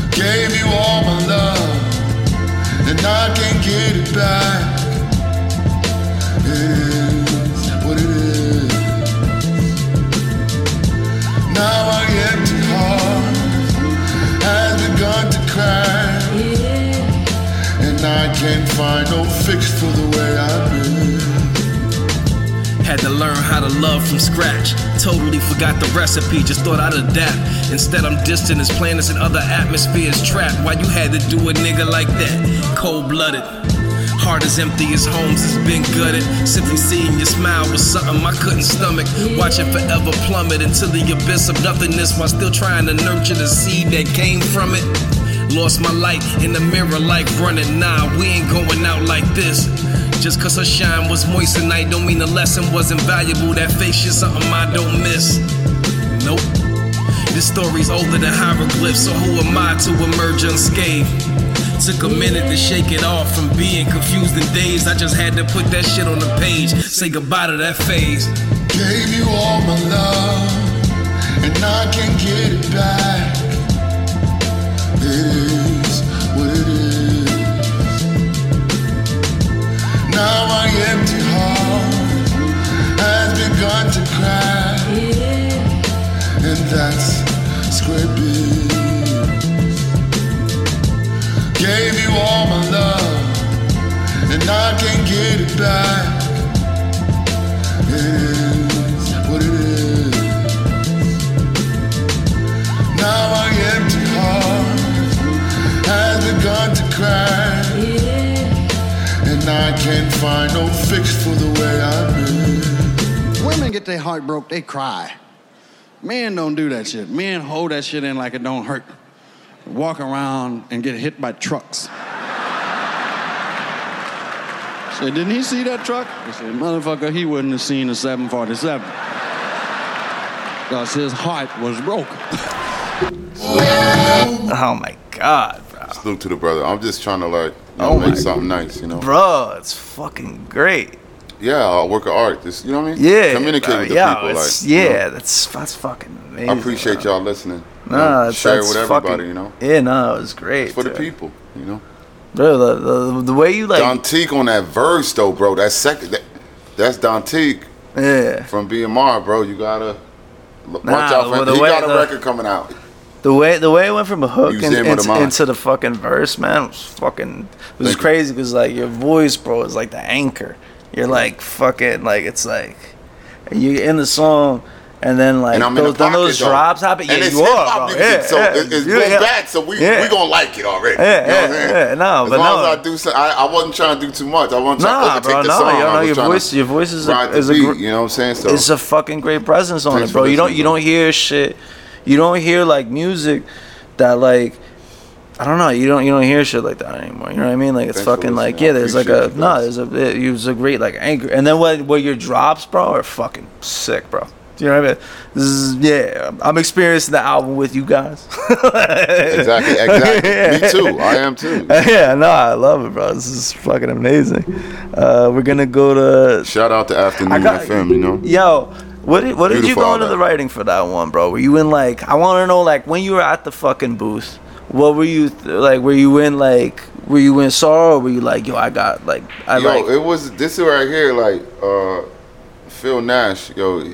Gave 0.09 0.51
you 0.59 0.67
all 0.73 1.03
my 1.03 1.19
love, 1.27 1.71
and 2.89 2.99
I 2.99 3.23
can't 3.37 3.61
get 3.63 3.95
it 4.01 4.09
back. 4.15 4.63
It 6.45 6.71
is 6.89 7.71
what 7.85 7.97
it 8.01 8.09
is. 8.09 8.73
Now 11.59 11.77
my 11.93 12.05
empty 12.31 12.59
heart 12.71 13.37
has 14.47 14.71
begun 14.81 15.25
to 15.31 15.39
cry. 15.53 16.92
And 18.03 18.19
I 18.19 18.27
can't 18.35 18.67
find 18.75 19.07
no 19.11 19.23
fix 19.23 19.71
for 19.79 19.87
the 19.87 20.03
way 20.17 20.35
I've 20.35 20.83
been. 20.83 21.15
Had 22.83 22.99
to 22.99 23.09
learn 23.09 23.37
how 23.37 23.61
to 23.61 23.69
love 23.79 24.05
from 24.05 24.19
scratch. 24.19 24.73
Totally 25.01 25.39
forgot 25.39 25.79
the 25.79 25.87
recipe, 25.95 26.43
just 26.43 26.65
thought 26.65 26.81
I'd 26.81 26.95
adapt. 26.95 27.71
Instead, 27.71 28.03
I'm 28.03 28.21
distant 28.25 28.59
as 28.59 28.69
planets 28.77 29.09
and 29.09 29.17
other 29.17 29.39
atmospheres 29.39 30.21
trapped. 30.21 30.59
Why 30.65 30.73
you 30.73 30.85
had 30.85 31.13
to 31.13 31.19
do 31.29 31.37
a 31.47 31.53
nigga 31.53 31.89
like 31.89 32.09
that? 32.19 32.75
Cold 32.77 33.07
blooded. 33.07 33.43
Heart 34.19 34.43
as 34.43 34.59
empty 34.59 34.93
as 34.93 35.05
homes 35.05 35.39
has 35.39 35.55
been 35.65 35.83
gutted. 35.95 36.23
Simply 36.45 36.75
seeing 36.75 37.13
your 37.13 37.25
smile 37.25 37.71
was 37.71 37.79
something 37.79 38.19
I 38.19 38.33
couldn't 38.33 38.63
stomach. 38.63 39.07
Watching 39.39 39.71
forever 39.71 40.11
plummet 40.27 40.61
into 40.61 40.87
the 40.87 41.03
abyss 41.07 41.47
of 41.47 41.55
nothingness 41.63 42.19
while 42.19 42.27
still 42.27 42.51
trying 42.51 42.85
to 42.87 42.95
nurture 42.95 43.35
the 43.35 43.47
seed 43.47 43.91
that 43.95 44.07
came 44.07 44.41
from 44.41 44.75
it. 44.75 45.12
Lost 45.53 45.81
my 45.81 45.91
light 45.91 46.23
in 46.43 46.51
the 46.51 46.59
mirror 46.59 46.97
like 46.97 47.29
running. 47.39 47.77
Nah, 47.77 48.09
we 48.17 48.25
ain't 48.25 48.49
going 48.49 48.83
out 48.85 49.03
like 49.03 49.25
this. 49.35 49.67
Just 50.19 50.41
cause 50.41 50.57
her 50.57 50.65
shine 50.65 51.07
was 51.09 51.27
moist 51.27 51.57
tonight 51.57 51.91
don't 51.91 52.07
mean 52.07 52.17
the 52.17 52.25
lesson 52.25 52.63
wasn't 52.73 53.01
valuable. 53.01 53.53
That 53.53 53.71
face 53.71 53.93
shit 53.93 54.13
something 54.13 54.41
I 54.51 54.73
don't 54.73 54.99
miss. 55.03 55.37
Nope. 56.25 56.41
This 57.35 57.47
story's 57.47 57.91
older 57.91 58.17
than 58.17 58.33
hieroglyphs, 58.33 59.05
so 59.05 59.11
who 59.11 59.33
am 59.45 59.55
I 59.55 59.77
to 59.85 59.91
emerge 60.03 60.43
unscathed? 60.43 61.09
Took 61.85 62.01
a 62.01 62.09
minute 62.09 62.49
to 62.49 62.57
shake 62.57 62.91
it 62.91 63.03
off 63.03 63.29
from 63.35 63.55
being 63.55 63.85
confused 63.91 64.35
and 64.35 64.53
dazed. 64.55 64.87
I 64.87 64.95
just 64.95 65.15
had 65.15 65.35
to 65.37 65.43
put 65.43 65.65
that 65.65 65.85
shit 65.85 66.07
on 66.07 66.17
the 66.17 66.33
page. 66.41 66.71
Say 66.81 67.09
goodbye 67.09 67.47
to 67.47 67.57
that 67.57 67.75
phase. 67.75 68.25
Gave 68.73 69.13
you 69.13 69.25
all 69.29 69.61
my 69.61 69.77
love, 69.85 71.43
and 71.45 71.53
I 71.63 71.91
can't 71.93 72.19
get 72.19 72.53
it 72.53 72.71
back. 72.71 73.52
Now 80.11 80.47
I 80.49 80.67
am 80.89 80.99
tired 81.05 81.93
I've 82.99 83.33
begun 83.35 83.85
to 83.91 84.01
cry 84.13 84.77
And 86.47 86.59
this 86.71 87.05
screw 87.75 87.95
up 87.95 88.23
Gave 91.63 91.97
you 91.97 92.09
all 92.11 92.45
my 92.47 92.69
love, 92.71 93.39
and 94.33 94.43
I 94.49 94.75
can't 94.77 95.07
get 95.07 95.39
it 95.39 95.57
back. 95.57 96.23
Is 97.87 99.13
what 99.29 99.41
it 99.41 99.53
is. 99.53 100.15
Now 102.97 103.29
my 103.31 103.47
empty 103.75 104.05
heart 104.15 104.62
begun 106.37 106.75
to 106.75 106.83
cry, 106.95 107.25
and 107.25 107.41
that's 107.41 107.47
square 107.47 107.63
biz. 107.63 107.83
Gave 107.83 107.93
you 107.93 107.93
all 107.93 107.93
my 107.93 107.93
love, 107.93 107.93
and 107.93 107.93
I 107.93 107.93
can't 107.93 107.93
get 107.93 107.93
it 107.93 107.93
back. 107.93 107.93
It 107.93 107.93
is 107.93 107.93
what 107.93 107.93
it 107.93 107.93
is. 107.93 107.93
Now 107.93 107.93
my 107.93 107.93
empty 107.93 107.93
heart 107.93 107.93
has 107.93 108.01
begun 108.01 108.01
to 108.01 108.03
cry, 108.05 108.33
and 109.87 110.13
find 110.13 110.53
no 110.53 110.67
fix 110.67 111.23
for 111.23 111.29
the 111.35 111.47
way 111.59 111.81
I've 111.81 112.13
been. 112.13 113.45
Women 113.45 113.71
get 113.71 113.85
their 113.85 113.99
heart 113.99 114.25
broke, 114.27 114.49
they 114.49 114.61
cry. 114.61 115.13
Men 116.01 116.35
don't 116.35 116.55
do 116.55 116.69
that 116.69 116.87
shit. 116.87 117.09
Men 117.09 117.41
hold 117.41 117.71
that 117.71 117.83
shit 117.85 118.03
in 118.03 118.17
like 118.17 118.33
it 118.33 118.43
don't 118.43 118.65
hurt. 118.65 118.83
Walk 119.65 119.99
around 119.99 120.63
and 120.71 120.83
get 120.83 120.95
hit 120.95 121.19
by 121.21 121.31
trucks. 121.31 121.87
Say, 124.99 125.09
didn't 125.11 125.31
he 125.31 125.43
see 125.43 125.63
that 125.63 125.83
truck? 125.85 126.07
I 126.07 126.31
said, 126.31 126.53
motherfucker, 126.53 127.11
he 127.11 127.25
wouldn't 127.25 127.51
have 127.51 127.61
seen 127.61 127.89
a 127.89 127.95
747. 127.95 128.81
Because 130.63 130.93
his 130.93 131.11
heart 131.13 131.49
was 131.59 131.79
broken. 131.81 132.17
Oh 134.55 134.75
my 134.79 134.95
god, 135.11 135.55
bro. 135.55 135.62
Salute 136.03 136.19
to 136.19 136.27
the 136.27 136.35
brother. 136.35 136.65
I'm 136.65 136.81
just 136.81 137.01
trying 137.01 137.21
to 137.21 137.27
like 137.27 137.53
you 137.53 137.77
know, 137.77 137.91
Oh 137.91 137.97
make 137.97 138.17
something 138.17 138.45
nice, 138.45 138.81
you 138.81 138.87
know. 138.87 138.99
Bro, 138.99 139.53
it's 139.57 139.71
fucking 139.73 140.47
great. 140.49 140.99
Yeah, 141.39 141.79
a 141.79 141.85
work 141.85 142.07
of 142.07 142.11
art. 142.11 142.43
You 142.65 142.73
know 142.73 142.81
what 142.81 142.89
I 142.89 142.95
mean? 142.95 143.01
Yeah. 143.05 143.33
Communicate 143.35 143.79
with 143.79 143.87
the 143.87 143.95
yeah, 143.95 144.13
people. 144.15 144.29
it's- 144.31 144.63
Like 144.63 144.69
you 144.69 144.77
know. 144.79 144.83
yeah, 144.83 145.07
that's 145.07 145.45
that's 145.47 145.75
fucking 145.75 146.17
amazing. 146.27 146.49
I 146.49 146.53
appreciate 146.59 147.01
bro. 147.03 147.13
y'all 147.13 147.21
listening. 147.21 147.63
You 147.85 147.91
Nah, 147.93 148.23
know, 148.23 148.29
it's, 148.31 148.37
share 148.37 148.57
it 148.57 148.63
with 148.63 148.75
everybody, 148.75 149.07
fucking, 149.07 149.27
you 149.27 149.33
know. 149.33 149.53
Yeah, 149.61 149.79
no, 149.79 150.15
it 150.15 150.19
was 150.19 150.33
great. 150.33 150.73
For 150.73 150.83
the 150.83 150.89
people, 150.89 151.31
you 151.55 151.63
know. 151.63 151.81
Bro, 152.35 152.57
the, 152.57 152.75
the, 152.79 153.21
the 153.21 153.33
way 153.33 153.51
you 153.53 153.67
like, 153.67 153.81
Dontique 153.81 154.37
on 154.37 154.47
that 154.47 154.65
verse 154.65 155.13
though, 155.13 155.31
bro. 155.31 155.55
That 155.55 155.71
second, 155.71 156.11
that, 156.11 156.23
that's 156.75 156.97
Dontique 156.97 157.63
yeah, 157.95 158.43
from 158.43 158.67
BMR, 158.67 159.23
bro. 159.23 159.43
You 159.43 159.57
gotta 159.57 159.95
watch 160.67 160.83
Nah, 160.83 160.91
out 160.99 161.33
for 161.33 161.49
him. 161.49 161.55
He 161.55 161.61
way 161.61 161.69
got 161.69 161.85
a 161.85 161.87
the- 161.87 161.95
record 161.95 162.21
coming 162.21 162.45
out. 162.45 162.73
The 163.23 163.33
way 163.33 163.57
the 163.57 163.71
way 163.71 163.87
it 163.87 163.91
went 163.91 164.07
from 164.07 164.23
a 164.23 164.27
hook 164.27 164.53
of 164.55 164.61
the 164.61 165.19
into, 165.21 165.45
the 165.45 165.55
fucking 165.55 165.95
verse, 165.95 166.37
man, 166.37 166.67
was 166.67 166.83
fucking. 166.83 167.47
It 167.73 167.79
was 167.79 167.87
Thank 167.89 167.99
crazy 167.99 168.33
because 168.33 168.53
like 168.53 168.73
your 168.75 168.87
voice, 168.87 169.35
bro, 169.37 169.63
is 169.63 169.75
like 169.75 169.89
the 169.91 169.99
anchor. 169.99 170.55
You're 170.95 171.07
like 171.07 171.41
fucking 171.41 172.03
like 172.03 172.23
it's 172.25 172.45
like 172.45 172.77
you 173.51 173.79
in 173.79 173.97
the 173.97 174.05
song. 174.05 174.61
And 175.05 175.19
then 175.19 175.41
like 175.41 175.55
And 175.55 175.63
I'm 175.65 175.75
those, 175.75 175.95
the 175.97 176.03
then 176.05 176.13
those 176.13 176.39
though. 176.39 176.45
drops 176.47 176.79
happen. 176.79 177.05
Yeah, 177.07 177.15
and 177.15 177.23
it's 177.25 177.35
you 177.35 177.41
are, 177.43 177.75
bro. 177.77 177.85
music, 177.87 178.01
Yeah, 178.01 178.21
so 178.25 178.37
yeah. 178.37 178.55
it- 178.55 178.71
it's 178.71 178.85
Yeah, 178.87 178.93
boom 178.99 179.11
yeah. 179.11 179.19
back. 179.19 179.47
So 179.49 179.59
we 179.59 179.77
Yeah. 179.77 180.01
we 180.01 180.07
gonna 180.07 180.23
like 180.29 180.57
it 180.57 180.63
already. 180.65 180.95
Yeah, 180.95 181.21
you 181.21 181.27
know 181.27 181.33
what 181.33 181.43
I'm 181.43 181.51
yeah, 181.51 181.57
saying? 181.57 181.89
yeah. 181.89 181.93
No, 181.95 182.23
as 182.23 182.29
but 182.29 182.39
long 182.39 182.55
no. 182.61 182.71
as 182.71 182.79
I 182.79 182.81
do, 182.83 182.97
some, 182.97 183.13
I, 183.13 183.29
I 183.31 183.51
wasn't 183.51 183.75
trying 183.75 183.99
to 183.99 184.05
do 184.05 184.11
too 184.13 184.27
much. 184.29 184.53
I 184.53 184.59
wasn't 184.59 184.79
trying 184.79 184.93
Nah, 185.01 185.01
to 185.01 185.11
overtake 185.11 185.31
bro, 185.33 185.41
the 185.43 185.47
no, 185.49 185.57
song. 185.59 185.77
you 185.77 185.85
I 185.85 185.93
know 185.93 186.01
your 186.03 186.15
voice. 186.15 186.53
Your 186.53 186.65
voice 186.65 186.93
is 186.93 187.09
a, 187.09 187.31
is 187.31 187.49
a 187.49 187.53
beat, 187.53 187.77
you 187.79 187.89
know 187.89 187.97
what 187.97 188.03
I'm 188.03 188.09
saying? 188.09 188.35
So 188.35 188.49
it's 188.53 188.69
a 188.69 188.77
fucking 188.77 189.19
great 189.19 189.43
presence 189.43 189.85
on 189.85 190.01
it, 190.03 190.13
bro. 190.13 190.23
You 190.23 190.37
don't 190.37 190.53
you 190.53 190.63
don't 190.63 190.79
hear 190.79 191.11
shit. 191.11 191.57
You 192.05 192.17
don't 192.17 192.39
hear 192.39 192.65
like 192.65 192.87
music 192.87 193.43
that 193.97 194.13
like 194.19 194.55
I 195.39 195.45
don't 195.45 195.57
know. 195.57 195.69
You 195.69 195.87
don't 195.87 196.05
you 196.05 196.11
don't 196.11 196.23
hear 196.23 196.45
shit 196.45 196.63
like 196.63 196.77
that 196.79 196.95
anymore. 196.95 197.31
You 197.31 197.37
know 197.37 197.45
what 197.45 197.53
I 197.53 197.55
mean? 197.55 197.73
Like 197.73 197.89
it's 197.89 197.97
Thanks 197.97 198.05
fucking 198.05 198.35
like 198.35 198.61
yeah. 198.61 198.71
There's 198.71 198.93
like 198.95 199.09
a 199.09 199.31
no. 199.35 199.61
There's 199.61 199.77
a 199.77 199.83
it, 199.95 200.17
it 200.17 200.31
was 200.31 200.47
a 200.47 200.53
great 200.53 200.79
like 200.79 200.95
anchor. 200.99 201.29
And 201.31 201.45
then 201.45 201.57
what 201.59 201.81
what 201.81 202.01
your 202.01 202.15
drops, 202.15 202.65
bro, 202.65 202.83
are 202.93 203.03
fucking 203.03 203.47
sick, 203.61 204.09
bro. 204.11 204.27
Do 204.55 204.65
you 204.65 204.69
know 204.69 204.81
what 204.81 204.91
I 204.91 204.93
mean? 204.93 205.03
This 205.33 205.43
is 205.43 205.75
yeah. 205.77 206.31
I'm 206.41 206.59
experiencing 206.59 207.13
the 207.13 207.19
album 207.19 207.55
with 207.55 207.75
you 207.75 207.83
guys. 207.83 208.27
exactly, 208.51 209.73
exactly. 209.73 210.29
Yeah. 210.29 210.59
Me 210.61 210.69
too. 210.69 210.99
I 210.99 211.15
am 211.15 211.35
too. 211.35 211.65
yeah, 211.71 212.13
no, 212.13 212.27
I 212.29 212.53
love 212.53 212.85
it, 212.85 212.93
bro. 212.93 213.13
This 213.15 213.25
is 213.25 213.51
fucking 213.53 213.89
amazing. 213.89 214.43
Uh, 214.93 215.31
we're 215.33 215.41
gonna 215.41 215.65
go 215.65 215.95
to 216.39 216.45
Shout 216.45 216.71
out 216.71 216.87
to 216.89 216.97
Afternoon 216.97 217.41
got- 217.41 217.61
FM. 217.63 217.89
You 217.89 217.97
know. 217.97 218.19
Yo, 218.23 218.73
what 219.03 219.21
did 219.21 219.35
what 219.37 219.49
did 219.49 219.65
you 219.67 219.75
go 219.75 219.93
into 219.95 220.07
the 220.07 220.17
writing 220.17 220.49
for 220.49 220.63
that 220.63 220.81
one, 220.81 221.09
bro? 221.11 221.29
Were 221.31 221.39
you 221.39 221.57
in 221.57 221.69
like 221.69 222.03
I 222.03 222.15
want 222.15 222.41
to 222.43 222.47
know 222.47 222.61
like 222.61 222.87
when 222.87 223.03
you 223.03 223.13
were 223.13 223.21
at 223.21 223.43
the 223.43 223.51
fucking 223.51 223.97
booth, 223.97 224.37
what 224.69 224.95
were 224.95 225.03
you 225.03 225.29
th- 225.29 225.45
like? 225.45 225.81
Were 225.81 225.93
you 225.93 226.17
in 226.19 226.37
like 226.37 226.81
were 227.07 227.19
you 227.19 227.39
in 227.41 227.51
sorrow? 227.51 227.95
Or 227.97 227.99
were 227.99 228.09
you 228.09 228.21
like 228.21 228.47
yo, 228.47 228.55
I 228.55 228.69
got 228.69 229.05
like 229.05 229.23
I 229.47 229.57
yo, 229.57 229.67
like 229.67 229.85
it 229.91 229.97
was 229.99 230.31
this 230.31 230.57
right 230.59 230.87
here, 230.87 231.13
like 231.13 231.41
uh, 231.61 232.01
Phil 232.67 233.01
Nash. 233.01 233.55
Yo, 233.55 233.93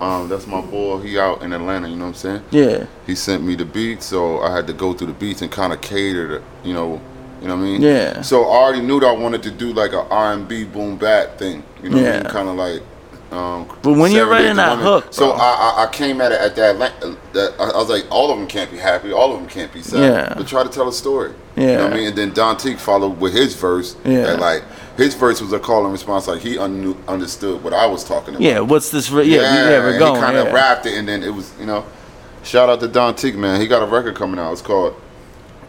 um, 0.00 0.28
that's 0.28 0.46
my 0.46 0.60
boy. 0.60 0.98
He 1.00 1.18
out 1.18 1.42
in 1.42 1.52
Atlanta. 1.52 1.88
You 1.88 1.96
know 1.96 2.06
what 2.06 2.08
I'm 2.08 2.14
saying? 2.14 2.42
yeah 2.50 2.86
He 3.06 3.14
sent 3.14 3.42
me 3.44 3.54
the 3.54 3.64
beat 3.64 4.02
so 4.02 4.40
I 4.42 4.54
had 4.54 4.66
to 4.66 4.72
go 4.72 4.92
through 4.92 5.06
the 5.08 5.12
beats 5.14 5.42
and 5.42 5.50
kind 5.50 5.72
of 5.72 5.80
cater 5.80 6.38
to, 6.38 6.44
you 6.64 6.74
know, 6.74 7.00
you 7.40 7.48
know 7.48 7.56
what 7.56 7.62
I 7.62 7.64
mean? 7.66 7.82
Yeah. 7.82 8.20
So 8.22 8.44
I 8.44 8.56
already 8.56 8.82
knew 8.82 9.00
that 9.00 9.06
I 9.06 9.12
wanted 9.12 9.42
to 9.44 9.50
do 9.50 9.72
like 9.72 9.92
a 9.92 10.02
R&B 10.02 10.64
boom 10.64 10.96
bap 10.96 11.38
thing. 11.38 11.62
You 11.82 11.88
know 11.90 11.96
what 11.96 12.04
I 12.06 12.08
Yeah. 12.08 12.22
mean? 12.22 12.30
Kind 12.30 12.48
of 12.48 12.56
like. 12.56 12.82
Um, 13.32 13.66
But 13.82 13.94
when 13.94 14.12
you're 14.12 14.26
writing 14.28 14.56
that 14.56 14.76
women. 14.78 14.84
hook, 14.84 15.06
so. 15.10 15.32
I, 15.32 15.38
I 15.78 15.84
I 15.84 15.86
came 15.90 16.20
at 16.20 16.32
it 16.32 16.40
at 16.40 16.54
that, 16.56 16.76
la- 16.78 17.14
that 17.32 17.54
I 17.58 17.64
I 17.70 17.76
was 17.78 17.88
like, 17.88 18.04
all 18.10 18.30
of 18.30 18.38
them 18.38 18.46
can't 18.46 18.70
be 18.70 18.76
happy, 18.76 19.10
all 19.12 19.32
of 19.32 19.40
them 19.40 19.48
can't 19.48 19.72
be 19.72 19.80
sad. 19.82 20.00
Yeah. 20.00 20.34
But 20.36 20.46
try 20.46 20.62
to 20.62 20.68
tell 20.68 20.86
a 20.88 20.92
story. 20.92 21.32
You 21.56 21.62
know 21.66 21.72
Yeah. 21.72 21.84
what 21.84 21.92
I 21.92 21.96
mean? 21.96 22.06
And 22.08 22.16
then 22.18 22.32
Don 22.34 22.56
Teague 22.58 22.78
followed 22.78 23.18
with 23.20 23.32
his 23.32 23.54
verse. 23.54 23.96
Yeah. 24.04 24.32
And 24.32 24.40
like 24.40 24.62
his 24.98 25.14
verse 25.14 25.40
was 25.40 25.52
a 25.54 25.58
call 25.58 25.84
and 25.84 25.92
response, 25.92 26.28
like 26.28 26.42
he 26.42 26.58
un- 26.58 26.94
understood 27.08 27.64
what 27.64 27.72
I 27.72 27.86
was 27.86 28.04
talking 28.04 28.34
about. 28.34 28.42
yeah. 28.42 28.60
What's 28.60 28.90
this? 28.90 29.10
Re- 29.10 29.24
yeah, 29.24 29.40
yeah, 29.40 29.70
yeah, 29.70 29.78
we're 29.78 29.98
going. 29.98 30.16
He 30.16 30.20
kind 30.20 30.36
of 30.36 30.48
yeah. 30.48 30.52
rapped 30.52 30.84
it, 30.86 30.98
and 30.98 31.08
then 31.08 31.22
it 31.22 31.30
was, 31.34 31.52
you 31.58 31.64
know, 31.66 31.86
shout 32.42 32.68
out 32.68 32.80
to 32.80 32.88
Don 32.88 33.14
Teague, 33.14 33.36
man. 33.38 33.58
He 33.60 33.66
got 33.66 33.82
a 33.82 33.86
record 33.86 34.14
coming 34.14 34.38
out. 34.38 34.52
It's 34.52 34.60
called 34.60 34.94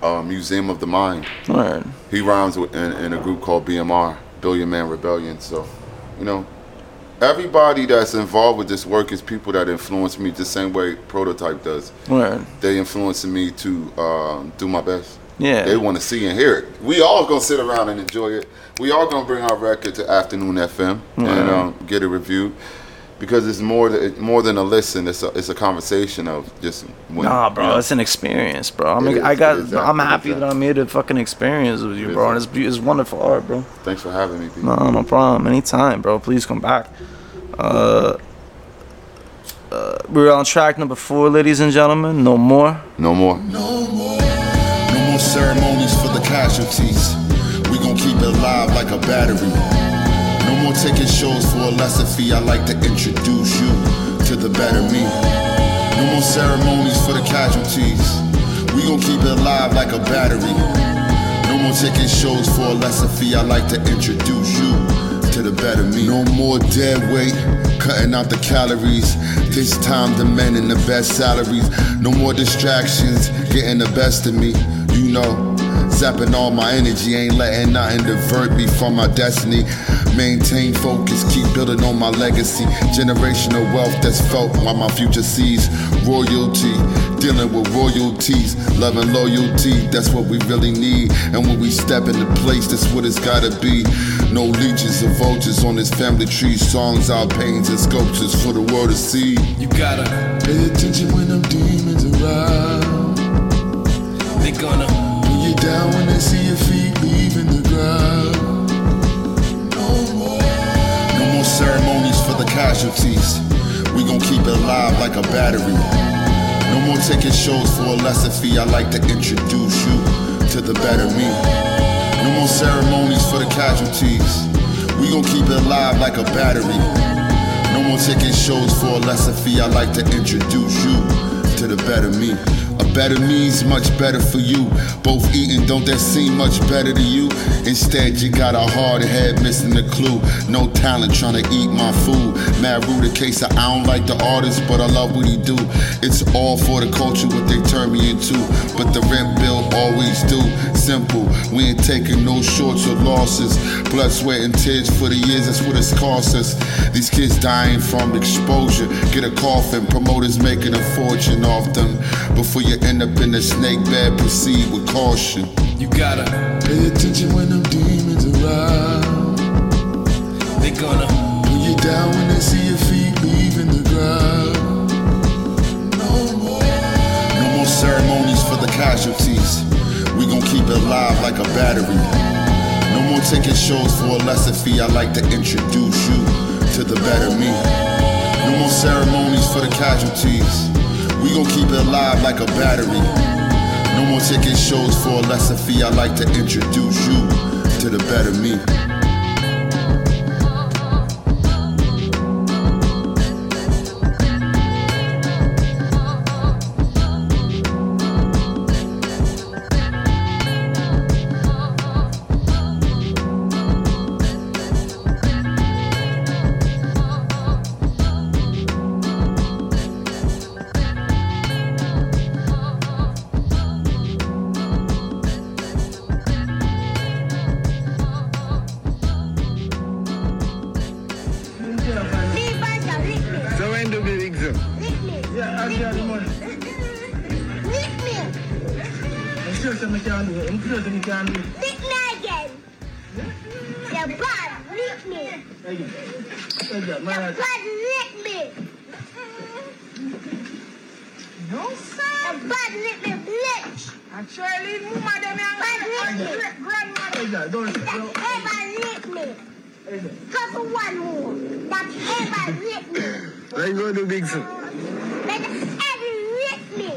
uh, 0.02 0.22
Museum 0.22 0.70
of 0.70 0.82
the 0.82 0.88
Mind. 0.88 1.26
Word. 1.48 1.86
He 2.12 2.20
rhymes 2.20 2.58
with, 2.58 2.76
in, 2.76 2.92
in 2.94 3.14
a 3.14 3.18
group 3.22 3.40
called 3.40 3.66
BMR, 3.66 4.18
Billion 4.42 4.70
Man 4.70 4.90
Rebellion. 4.90 5.40
So, 5.40 5.66
you 6.20 6.26
know, 6.26 6.46
everybody 7.24 7.86
that's 7.86 8.14
involved 8.14 8.58
with 8.60 8.68
this 8.68 8.86
work 8.86 9.12
is 9.12 9.22
people 9.22 9.52
that 9.54 9.70
influence 9.70 10.20
me 10.20 10.30
the 10.32 10.46
same 10.46 10.74
way 10.74 10.96
Prototype 10.96 11.64
does. 11.64 11.92
Word. 12.10 12.46
They 12.62 12.78
influencing 12.78 13.34
me 13.34 13.52
to 13.52 13.92
um, 14.00 14.54
do 14.58 14.68
my 14.68 14.82
best. 14.82 15.20
Yeah. 15.40 15.64
They 15.64 15.78
want 15.78 15.98
to 15.98 16.04
see 16.04 16.26
and 16.28 16.38
hear 16.38 16.58
it. 16.60 16.82
We 16.82 17.02
all 17.02 17.26
gonna 17.26 17.42
sit 17.42 17.60
around 17.60 17.90
and 17.90 18.00
enjoy 18.00 18.30
it. 18.34 18.48
We 18.80 18.92
all 18.92 19.10
gonna 19.10 19.26
bring 19.26 19.44
our 19.44 19.56
record 19.58 19.96
to 19.96 20.10
Afternoon 20.10 20.56
FM 20.56 21.00
and 21.18 21.50
um, 21.50 21.76
get 21.88 22.04
it 22.04 22.08
reviewed 22.08 22.54
because 23.20 23.48
it's 23.48 23.60
more 23.60 23.90
th- 23.90 24.18
more 24.18 24.42
than 24.44 24.58
a 24.58 24.64
listen. 24.64 25.08
It's 25.08 25.24
a 25.24 25.30
it's 25.30 25.50
a 25.50 25.56
conversation 25.56 26.28
of 26.28 26.52
just 26.62 26.84
when, 27.10 27.26
Nah, 27.26 27.50
bro, 27.50 27.64
you 27.64 27.70
know. 27.72 27.78
it's 27.78 27.92
an 27.92 28.00
experience, 28.00 28.70
bro. 28.70 28.96
I'm, 28.98 29.08
It 29.08 29.18
is, 29.18 29.24
I 29.24 29.36
got, 29.36 29.58
is, 29.58 29.74
I'm 29.74 30.00
happy 30.00 30.32
it 30.32 30.40
that. 30.40 30.50
I'm 30.52 30.62
here 30.62 30.74
to 30.76 30.86
fucking 30.86 31.18
experience 31.18 31.82
with 31.82 31.98
you, 31.98 32.10
It 32.10 32.14
bro. 32.14 32.30
And 32.32 32.38
it's, 32.38 32.48
it's 32.54 32.80
wonderful 32.80 33.22
art, 33.22 33.48
bro. 33.48 33.62
Thanks 33.84 34.02
for 34.02 34.12
having 34.12 34.40
me. 34.40 34.50
B. 34.54 34.62
No, 34.62 34.76
no 34.92 35.04
problem. 35.04 35.48
Anytime, 35.48 36.02
bro. 36.02 36.20
Please 36.20 36.46
come 36.46 36.60
back. 36.60 36.90
Uh, 37.58 38.18
uh, 39.72 39.98
we're 40.10 40.32
on 40.32 40.46
track 40.46 40.78
number 40.78 40.96
four, 40.96 41.30
ladies 41.30 41.60
and 41.60 41.72
gentlemen. 41.72 42.24
No 42.24 42.38
more. 42.38 42.82
No 42.98 43.14
more. 43.14 43.38
No 43.38 43.88
more. 43.88 44.18
No 44.20 45.00
more 45.10 45.20
ceremonies 45.20 45.94
for 46.02 46.08
the 46.10 46.22
casualties. 46.26 47.16
We 47.70 47.78
gon' 47.80 47.98
keep 47.98 48.18
it 48.18 48.24
alive 48.24 48.70
like 48.74 48.92
a 48.92 48.98
battery. 49.06 49.50
No 50.46 50.64
more 50.64 50.74
taking 50.74 51.08
shows 51.08 51.52
for 51.52 51.60
a 51.60 51.72
lesser 51.72 52.06
fee. 52.06 52.34
I 52.34 52.40
like 52.40 52.66
to 52.68 52.74
introduce 52.74 53.60
you 53.62 53.70
to 54.26 54.36
the 54.36 54.50
better 54.50 54.82
me. 54.82 55.04
No 55.98 56.14
more 56.14 56.22
ceremonies 56.22 57.04
for 57.06 57.14
the 57.14 57.24
casualties. 57.24 58.02
We 58.74 58.84
gon' 58.84 59.00
keep 59.00 59.22
it 59.22 59.40
alive 59.40 59.74
like 59.74 59.92
a 59.94 60.00
battery. 60.00 60.54
No 61.50 61.58
more 61.62 61.74
taking 61.74 62.08
shows 62.08 62.50
for 62.56 62.64
a 62.64 62.74
lesser 62.74 63.08
fee. 63.08 63.36
I 63.36 63.42
like 63.42 63.68
to 63.70 63.78
introduce 63.92 64.60
you 64.60 64.74
to 64.74 65.03
the 65.44 65.52
better 65.52 65.84
me. 65.84 66.08
No 66.08 66.24
more 66.34 66.58
dead 66.60 67.12
weight, 67.12 67.34
cutting 67.80 68.14
out 68.14 68.30
the 68.30 68.38
calories. 68.38 69.16
This 69.54 69.78
time 69.80 70.18
demanding 70.18 70.70
the 70.70 70.76
best 70.88 71.18
salaries. 71.18 71.70
No 72.00 72.12
more 72.12 72.34
distractions, 72.34 73.30
getting 73.52 73.80
the 73.80 73.92
best 73.94 74.26
of 74.26 74.36
me. 74.36 74.54
You 74.96 75.12
know, 75.12 75.53
zapping 75.90 76.34
all 76.34 76.52
my 76.52 76.72
energy, 76.74 77.16
ain't 77.16 77.36
letting 77.36 77.74
nothing 77.74 78.04
divert 78.06 78.52
me 78.54 78.68
from 78.68 78.96
my 78.96 79.08
destiny. 79.08 79.64
Maintain 80.16 80.74
focus, 80.74 81.24
keep 81.34 81.52
building 81.54 81.84
on 81.84 81.98
my 81.98 82.10
legacy. 82.10 82.66
Generational 82.96 83.64
wealth 83.74 83.96
that's 84.02 84.22
felt 84.32 84.56
while 84.58 84.76
my 84.76 84.90
future 84.90 85.24
sees 85.24 85.70
royalty. 86.06 86.74
Dealing 87.20 87.54
with 87.54 87.68
royalties, 87.74 88.56
love 88.78 88.98
and 88.98 89.14
loyalty, 89.14 89.88
that's 89.88 90.10
what 90.10 90.26
we 90.26 90.38
really 90.40 90.72
need. 90.72 91.12
And 91.34 91.48
when 91.48 91.60
we 91.60 91.70
step 91.72 92.04
into 92.08 92.26
place, 92.42 92.68
that's 92.68 92.92
what 92.94 93.06
it's 93.06 93.20
gotta 93.20 93.50
be. 93.62 93.84
No 94.32 94.46
leeches 94.46 95.04
or 95.04 95.10
vultures 95.12 95.64
on 95.64 95.76
this 95.78 95.90
family 95.90 96.26
tree. 96.26 96.58
Songs, 96.58 97.10
our 97.10 97.28
pains 97.28 97.70
and 97.70 97.80
sculptures 97.80 98.36
for 98.44 98.52
the 98.52 98.62
world 98.74 98.90
to 98.90 98.96
see. 98.96 99.36
You 99.58 99.68
gotta, 99.70 100.04
Pay 100.44 100.66
attention 100.66 101.14
when 101.14 101.28
them 101.30 101.42
demons 101.44 102.04
arrive. 102.22 103.16
they 104.42 104.52
gonna. 104.52 105.13
No 111.18 111.26
more 111.32 111.46
ceremonies 111.46 112.20
for 112.26 112.34
the 112.34 112.44
casualties. 112.44 113.40
We 113.96 114.04
gon' 114.04 114.20
keep 114.20 114.42
it 114.42 114.48
alive 114.48 115.00
like 115.00 115.16
a 115.16 115.22
battery. 115.32 115.80
No 116.74 116.82
more 116.86 116.98
taking 116.98 117.32
shows 117.32 117.72
for 117.78 117.96
a 117.96 117.96
lesser 117.96 118.30
fee. 118.30 118.58
I 118.58 118.66
like 118.66 118.92
to 118.92 118.98
introduce 119.08 119.88
you 119.88 119.96
to 120.52 120.60
the 120.60 120.74
better 120.84 121.08
me. 121.16 121.32
No 122.24 122.40
more 122.40 122.48
ceremonies 122.50 123.24
for 123.32 123.40
the 123.40 123.48
casualties. 123.56 124.44
We 125.00 125.12
gon' 125.12 125.24
keep 125.24 125.46
it 125.46 125.64
alive 125.64 125.98
like 125.98 126.18
a 126.18 126.24
battery. 126.36 126.78
No 127.72 127.88
more 127.88 128.00
taking 128.00 128.34
shows 128.34 128.74
for 128.82 128.88
a 128.88 129.00
lesser 129.00 129.32
fee. 129.32 129.62
I 129.62 129.68
like 129.68 129.94
to 129.94 130.02
introduce 130.02 130.84
you 130.84 131.00
to 131.56 131.68
the 131.68 131.78
better 131.88 132.12
me. 132.12 132.63
Better 132.94 133.20
means 133.20 133.64
much 133.64 133.90
better 133.98 134.20
for 134.20 134.38
you. 134.38 134.66
Both 135.02 135.34
eating, 135.34 135.66
don't 135.66 135.84
that 135.86 135.98
seem 136.00 136.38
much 136.38 136.60
better 136.70 136.94
to 136.94 137.02
you? 137.02 137.26
Instead, 137.66 138.22
you 138.22 138.30
got 138.30 138.54
a 138.54 138.60
hard 138.60 139.02
head 139.02 139.42
missing 139.42 139.72
the 139.72 139.82
clue. 139.90 140.22
No 140.48 140.70
talent 140.74 141.16
trying 141.16 141.42
to 141.42 141.50
eat 141.50 141.70
my 141.70 141.92
food. 142.06 142.36
Mad 142.62 142.86
rude 142.86 143.10
a 143.10 143.14
case 143.14 143.42
I 143.42 143.50
don't 143.50 143.88
like 143.88 144.06
the 144.06 144.22
artist, 144.24 144.62
but 144.68 144.80
I 144.80 144.86
love 144.86 145.16
what 145.16 145.26
he 145.26 145.38
do. 145.38 145.56
It's 146.06 146.22
all 146.36 146.56
for 146.56 146.82
the 146.82 146.92
culture, 146.92 147.28
what 147.28 147.48
they 147.48 147.62
turn 147.64 147.92
me 147.92 148.12
into. 148.12 148.38
But 148.78 148.94
the 148.94 149.02
rent 149.10 149.40
bill 149.40 149.66
always 149.74 150.22
do. 150.30 150.42
Simple, 150.78 151.26
we 151.52 151.74
ain't 151.74 151.84
taking 151.84 152.24
no 152.24 152.42
shorts 152.44 152.86
or 152.88 152.96
losses. 152.96 153.58
Blood, 153.90 154.12
sweat, 154.12 154.42
and 154.42 154.54
tears 154.54 154.90
for 155.00 155.10
the 155.10 155.16
years, 155.16 155.48
that's 155.48 155.62
what 155.62 155.78
it's 155.78 155.98
cost 155.98 156.36
us. 156.36 156.54
These 156.92 157.10
kids 157.10 157.40
dying 157.40 157.80
from 157.80 158.16
exposure. 158.16 158.88
Get 159.16 159.24
a 159.24 159.32
coffin, 159.32 159.88
promoters 159.88 160.38
making 160.38 160.76
a 160.76 160.84
fortune 160.94 161.44
off 161.44 161.74
them. 161.74 161.98
Before 162.36 162.62
you 162.62 162.78
end 162.86 163.02
up 163.02 163.20
in 163.22 163.34
a 163.36 163.42
snake 163.42 163.84
bed, 163.86 164.18
proceed 164.18 164.72
with 164.72 164.88
caution. 164.88 165.48
You 165.78 165.88
gotta, 165.90 166.26
Pay 166.66 166.88
attention 166.88 167.34
when 167.34 167.50
them 167.50 167.64
demons 167.64 168.26
around. 168.26 169.38
they 170.62 170.72
gonna. 170.72 171.08
Pull 171.46 171.60
you 171.60 171.76
down 171.78 172.10
when 172.12 172.28
they 172.30 172.40
see 172.40 172.68
your 172.70 172.78
feet 172.78 173.14
leaving 173.22 173.68
the 173.68 173.84
ground. 173.90 174.90
No 175.98 176.38
more. 176.38 176.64
No 177.42 177.58
more 177.58 177.66
ceremonies 177.66 178.42
for 178.44 178.56
the 178.58 178.72
casualties. 178.72 179.64
We 180.16 180.26
gon' 180.28 180.42
keep 180.42 180.64
it 180.68 180.84
live 180.88 181.20
like 181.22 181.40
a 181.40 181.48
battery. 181.56 182.00
No 182.94 183.02
more 183.10 183.20
taking 183.22 183.56
shows 183.56 184.00
for 184.00 184.08
a 184.08 184.20
lesser 184.24 184.54
fee. 184.54 184.80
I 184.80 184.88
like 184.88 185.14
to 185.16 185.24
introduce 185.32 186.08
you 186.08 186.20
to 186.76 186.84
the 186.84 186.96
better 187.04 187.32
me. 187.36 187.52
No 188.48 188.60
more 188.60 188.70
ceremonies 188.70 189.52
for 189.52 189.60
the 189.62 189.70
casualties. 189.70 190.70
We 191.24 191.34
gon' 191.34 191.46
keep 191.46 191.70
it 191.70 191.80
alive 191.80 192.22
like 192.22 192.42
a 192.42 192.46
battery. 192.48 193.00
No 193.96 194.06
more 194.06 194.20
taking 194.20 194.58
shows 194.58 195.02
for 195.02 195.12
a 195.12 195.22
lesser 195.22 195.56
fee. 195.56 195.82
I 195.82 195.90
like 195.90 196.18
to 196.18 196.24
introduce 196.24 197.08
you 197.08 197.16
to 197.80 197.90
the 197.90 198.04
better 198.10 198.34
me. 198.34 198.93
That 265.40 265.50
ever 265.94 266.12
rip 266.38 266.78
me. 266.78 266.92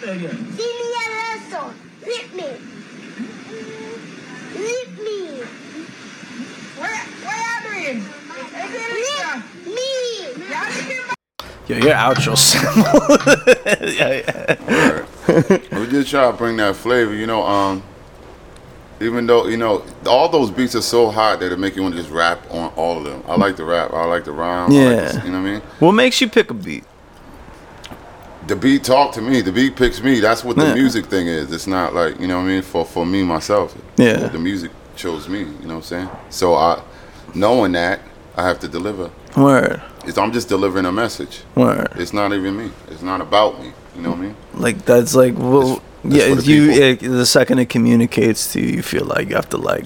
Hey, 0.00 0.16
yeah. 0.18 0.34
See 0.56 0.72
me 0.78 0.86
also. 1.24 1.74
Rip 2.06 2.28
me. 2.34 2.48
Rip 4.54 4.90
me. 4.98 5.18
What, 6.76 7.00
what 7.24 7.36
you 7.64 7.92
doing? 7.92 8.00
Hey, 8.52 8.66
Delisa. 8.74 9.32
Rip 9.64 9.74
me. 9.74 9.84
You 11.68 11.74
Yo, 11.76 11.86
your 11.86 11.94
outro 11.94 12.36
symbol. 12.48 12.82
yeah, 13.88 14.10
yeah. 15.68 15.78
we 15.78 15.86
just 15.90 16.08
try 16.10 16.30
to 16.30 16.36
bring 16.36 16.56
that 16.58 16.76
flavor, 16.76 17.14
you 17.14 17.26
know. 17.26 17.42
Um, 17.42 17.82
even 19.00 19.26
though 19.26 19.46
you 19.46 19.56
know 19.56 19.84
all 20.06 20.28
those 20.28 20.50
beats 20.50 20.74
are 20.74 20.82
so 20.82 21.10
hot 21.10 21.38
that 21.40 21.52
it 21.52 21.58
make 21.58 21.76
you 21.76 21.82
want 21.82 21.94
to 21.94 22.00
just 22.00 22.12
rap 22.12 22.40
on 22.50 22.72
all 22.74 22.96
of 22.98 23.04
them. 23.04 23.22
I 23.28 23.36
like 23.36 23.56
the 23.56 23.64
rap. 23.64 23.92
I 23.92 24.04
like 24.06 24.24
the 24.24 24.32
rhyme. 24.32 24.72
I 24.72 24.74
like 24.74 24.96
Yeah. 24.96 25.12
the- 25.12 25.26
you 25.26 25.32
know 25.32 25.40
what 25.42 25.48
I 25.48 25.52
mean. 25.52 25.60
What 25.78 25.92
makes 25.92 26.20
you 26.20 26.28
pick 26.28 26.50
a 26.50 26.54
beat? 26.54 26.84
The 28.48 28.56
beat 28.56 28.82
talk 28.84 29.12
to 29.12 29.20
me. 29.22 29.40
The 29.42 29.52
beat 29.52 29.76
picks 29.76 30.02
me. 30.02 30.20
That's 30.20 30.42
what 30.42 30.56
the 30.56 30.66
Yeah. 30.68 30.74
music 30.74 31.06
thing 31.06 31.26
is. 31.26 31.52
It's 31.52 31.66
not 31.66 31.94
like 31.94 32.18
you 32.20 32.26
know 32.26 32.38
what 32.38 32.44
I 32.44 32.48
mean 32.48 32.62
for 32.62 32.84
for 32.84 33.04
me 33.06 33.22
myself. 33.22 33.74
Yeah. 33.96 34.28
The 34.28 34.38
music 34.38 34.70
chose 34.96 35.28
me. 35.28 35.40
You 35.40 35.46
know 35.68 35.74
what 35.74 35.74
I'm 35.76 35.82
saying. 35.82 36.08
So 36.30 36.54
I, 36.54 36.80
knowing 37.34 37.72
that, 37.72 38.00
I 38.36 38.42
have 38.46 38.58
to 38.60 38.68
deliver. 38.68 39.10
Word, 39.36 39.80
It's, 40.06 40.16
I'm 40.18 40.32
just 40.32 40.48
delivering 40.48 40.86
a 40.86 40.92
message. 40.92 41.42
word. 41.54 41.88
It's 41.96 42.12
not 42.12 42.32
even 42.32 42.56
me. 42.56 42.70
It's 42.90 43.02
not 43.02 43.20
about 43.20 43.60
me. 43.60 43.72
You 43.94 44.02
know 44.02 44.10
what 44.10 44.18
I 44.18 44.22
mean? 44.22 44.36
Like 44.54 44.84
that's 44.86 45.14
like 45.14 45.34
well, 45.36 45.82
It's- 46.04 46.46
yeah. 46.46 46.54
You 46.54 46.70
it, 46.70 47.00
the 47.00 47.26
second 47.26 47.58
it 47.58 47.68
communicates 47.68 48.52
to 48.54 48.60
you, 48.60 48.76
you 48.76 48.82
feel 48.82 49.04
like 49.04 49.28
you 49.28 49.34
have 49.36 49.50
to 49.50 49.58
like 49.58 49.84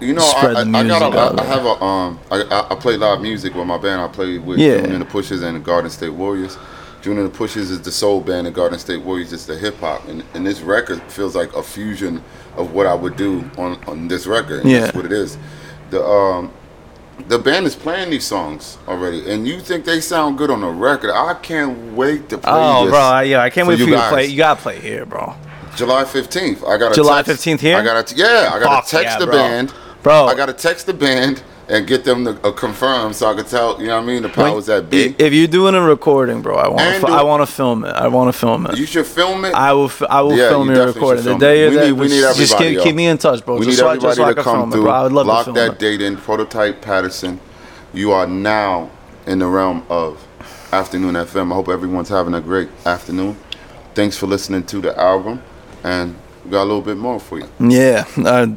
You 0.00 0.12
know, 0.14 0.20
Spread 0.22 0.56
I, 0.56 0.60
I, 0.60 0.64
the 0.64 0.70
I 0.78 0.84
got 0.84 0.86
music 0.86 1.14
a, 1.14 1.18
out 1.18 1.40
I, 1.40 1.42
I 1.42 1.46
have 1.46 1.64
a 1.66 1.84
um, 1.84 2.18
I, 2.30 2.36
I, 2.42 2.66
I 2.70 2.74
play 2.76 2.96
live 2.96 3.20
music 3.20 3.54
with 3.54 3.66
my 3.66 3.78
band. 3.78 4.00
I 4.00 4.08
play 4.08 4.38
with 4.38 4.58
Yeah. 4.60 4.76
The 4.80 5.04
Pushas 5.04 5.42
and 5.42 5.56
the 5.56 5.60
Garden 5.60 5.90
State 5.90 6.10
Warriors. 6.12 6.56
June 7.04 7.18
and 7.18 7.30
the 7.30 7.38
Pushas 7.38 7.70
is 7.70 7.82
the 7.82 7.92
soul 7.92 8.18
band, 8.22 8.46
and 8.46 8.56
Garden 8.56 8.78
State 8.78 9.02
Warriors 9.02 9.30
is 9.34 9.44
the 9.44 9.58
hip 9.58 9.78
hop. 9.78 10.08
And, 10.08 10.24
and 10.32 10.46
this 10.46 10.62
record 10.62 11.02
feels 11.02 11.36
like 11.36 11.54
a 11.54 11.62
fusion 11.62 12.24
of 12.56 12.72
what 12.72 12.86
I 12.86 12.94
would 12.94 13.14
do 13.18 13.44
on, 13.58 13.78
on 13.84 14.08
this 14.08 14.26
record. 14.26 14.62
And 14.62 14.70
Yeah. 14.70 14.80
that's 14.80 14.96
what 14.96 15.04
it 15.04 15.12
is. 15.12 15.36
The 15.90 16.02
um, 16.02 16.50
the 17.28 17.38
band 17.38 17.66
is 17.66 17.76
playing 17.76 18.08
these 18.08 18.24
songs 18.24 18.78
already, 18.88 19.30
and 19.30 19.46
you 19.46 19.60
think 19.60 19.84
they 19.84 20.00
sound 20.00 20.38
good 20.38 20.50
on 20.50 20.62
the 20.62 20.68
record. 20.68 21.10
I 21.12 21.34
can't 21.34 21.92
wait 21.92 22.30
to 22.30 22.38
play 22.38 22.50
Oh, 22.50 22.88
bro, 22.88 22.98
I- 22.98 23.22
yeah, 23.24 23.42
I 23.42 23.50
can't 23.50 23.68
wait 23.68 23.78
for 23.80 23.84
you 23.84 23.96
to 23.96 24.08
play. 24.08 24.24
You 24.24 24.38
gotta 24.38 24.60
play 24.60 24.80
here, 24.80 25.04
bro. 25.04 25.34
July 25.76 26.06
fifteenth. 26.06 26.64
I 26.64 26.78
got 26.78 26.92
a 26.92 26.94
July 26.94 27.22
15th 27.22 27.60
here? 27.60 27.76
I 27.76 27.84
got 27.84 28.06
to 28.06 28.14
yeah. 28.16 28.50
I 28.54 28.58
got 28.60 28.84
to 28.86 28.90
text 28.90 29.04
yeah, 29.12 29.18
the 29.18 29.26
bro. 29.26 29.34
band, 29.34 29.74
Bro. 30.02 30.24
I 30.26 30.34
got 30.34 30.46
to 30.46 30.54
text 30.54 30.86
the 30.86 30.94
band 30.94 31.42
and 31.68 31.86
get 31.86 32.04
them 32.04 32.24
to 32.24 32.46
uh, 32.46 32.52
confirm 32.52 33.12
so 33.12 33.30
I 33.30 33.34
can 33.34 33.44
tell. 33.46 33.80
You 33.80 33.86
know 33.88 33.96
what 33.96 34.02
I 34.02 34.06
mean? 34.06 34.22
The 34.22 34.28
powers 34.28 34.66
that 34.66 34.84
I- 34.84 34.86
be. 34.86 35.14
If 35.18 35.32
you're 35.32 35.46
doing 35.48 35.74
a 35.74 35.80
recording, 35.80 36.42
bro, 36.42 36.56
I 36.56 36.68
want 36.68 37.00
to. 37.00 37.06
I 37.12 37.22
want 37.22 37.46
to 37.48 37.52
film 37.52 37.84
it. 37.84 37.90
I 37.90 38.08
want 38.08 38.32
to 38.32 38.38
film 38.38 38.66
it. 38.66 38.76
you 38.78 38.86
should 38.86 39.06
film 39.06 39.44
it. 39.44 39.54
I 39.54 39.72
will. 39.72 39.86
F- 39.86 40.02
I 40.02 40.20
will 40.22 40.36
Yeah, 40.36 40.48
film 40.50 40.68
you 40.70 40.76
your 40.76 40.86
recording. 40.86 41.24
The 41.24 41.30
film 41.30 41.36
it. 41.36 41.40
day 41.40 41.68
We 41.68 41.74
that 41.76 41.84
need- 41.86 41.92
we 41.92 42.08
need 42.08 42.20
just 42.36 42.58
keep, 42.58 42.80
keep 42.80 42.94
me 42.94 43.06
in 43.06 43.18
touch, 43.18 43.44
bro. 43.44 43.54
we 43.56 43.66
just 43.66 43.70
need 43.70 43.76
so, 43.78 43.88
everybody 43.88 44.16
so 44.16 44.34
to 44.34 44.42
come 44.42 44.70
through. 44.70 44.82
it, 44.82 44.84
bro. 44.84 44.92
I 44.92 45.02
would 45.04 45.12
love 45.12 45.26
lock 45.26 45.38
to 45.40 45.44
film 45.46 45.56
that 45.56 45.72
it. 45.74 45.78
date 45.78 46.02
in. 46.02 46.16
Prototype 46.16 46.82
Paterson. 46.82 47.40
You 47.92 48.12
are 48.12 48.26
now 48.26 48.90
in 49.26 49.38
the 49.38 49.46
realm 49.46 49.84
of 49.88 50.26
afternoon 50.72 51.14
FM. 51.14 51.50
I 51.52 51.54
hope 51.54 51.68
everyone's 51.68 52.08
having 52.08 52.34
a 52.34 52.40
great 52.40 52.68
afternoon. 52.84 53.36
Thanks 53.94 54.16
for 54.16 54.26
listening 54.26 54.64
to 54.64 54.80
the 54.80 54.98
album, 54.98 55.40
and 55.84 56.16
we 56.44 56.50
got 56.50 56.62
a 56.62 56.64
little 56.64 56.82
bit 56.82 56.96
more 56.96 57.20
for 57.20 57.38
you. 57.38 57.48
Yeah. 57.60 58.04
Uh, 58.18 58.48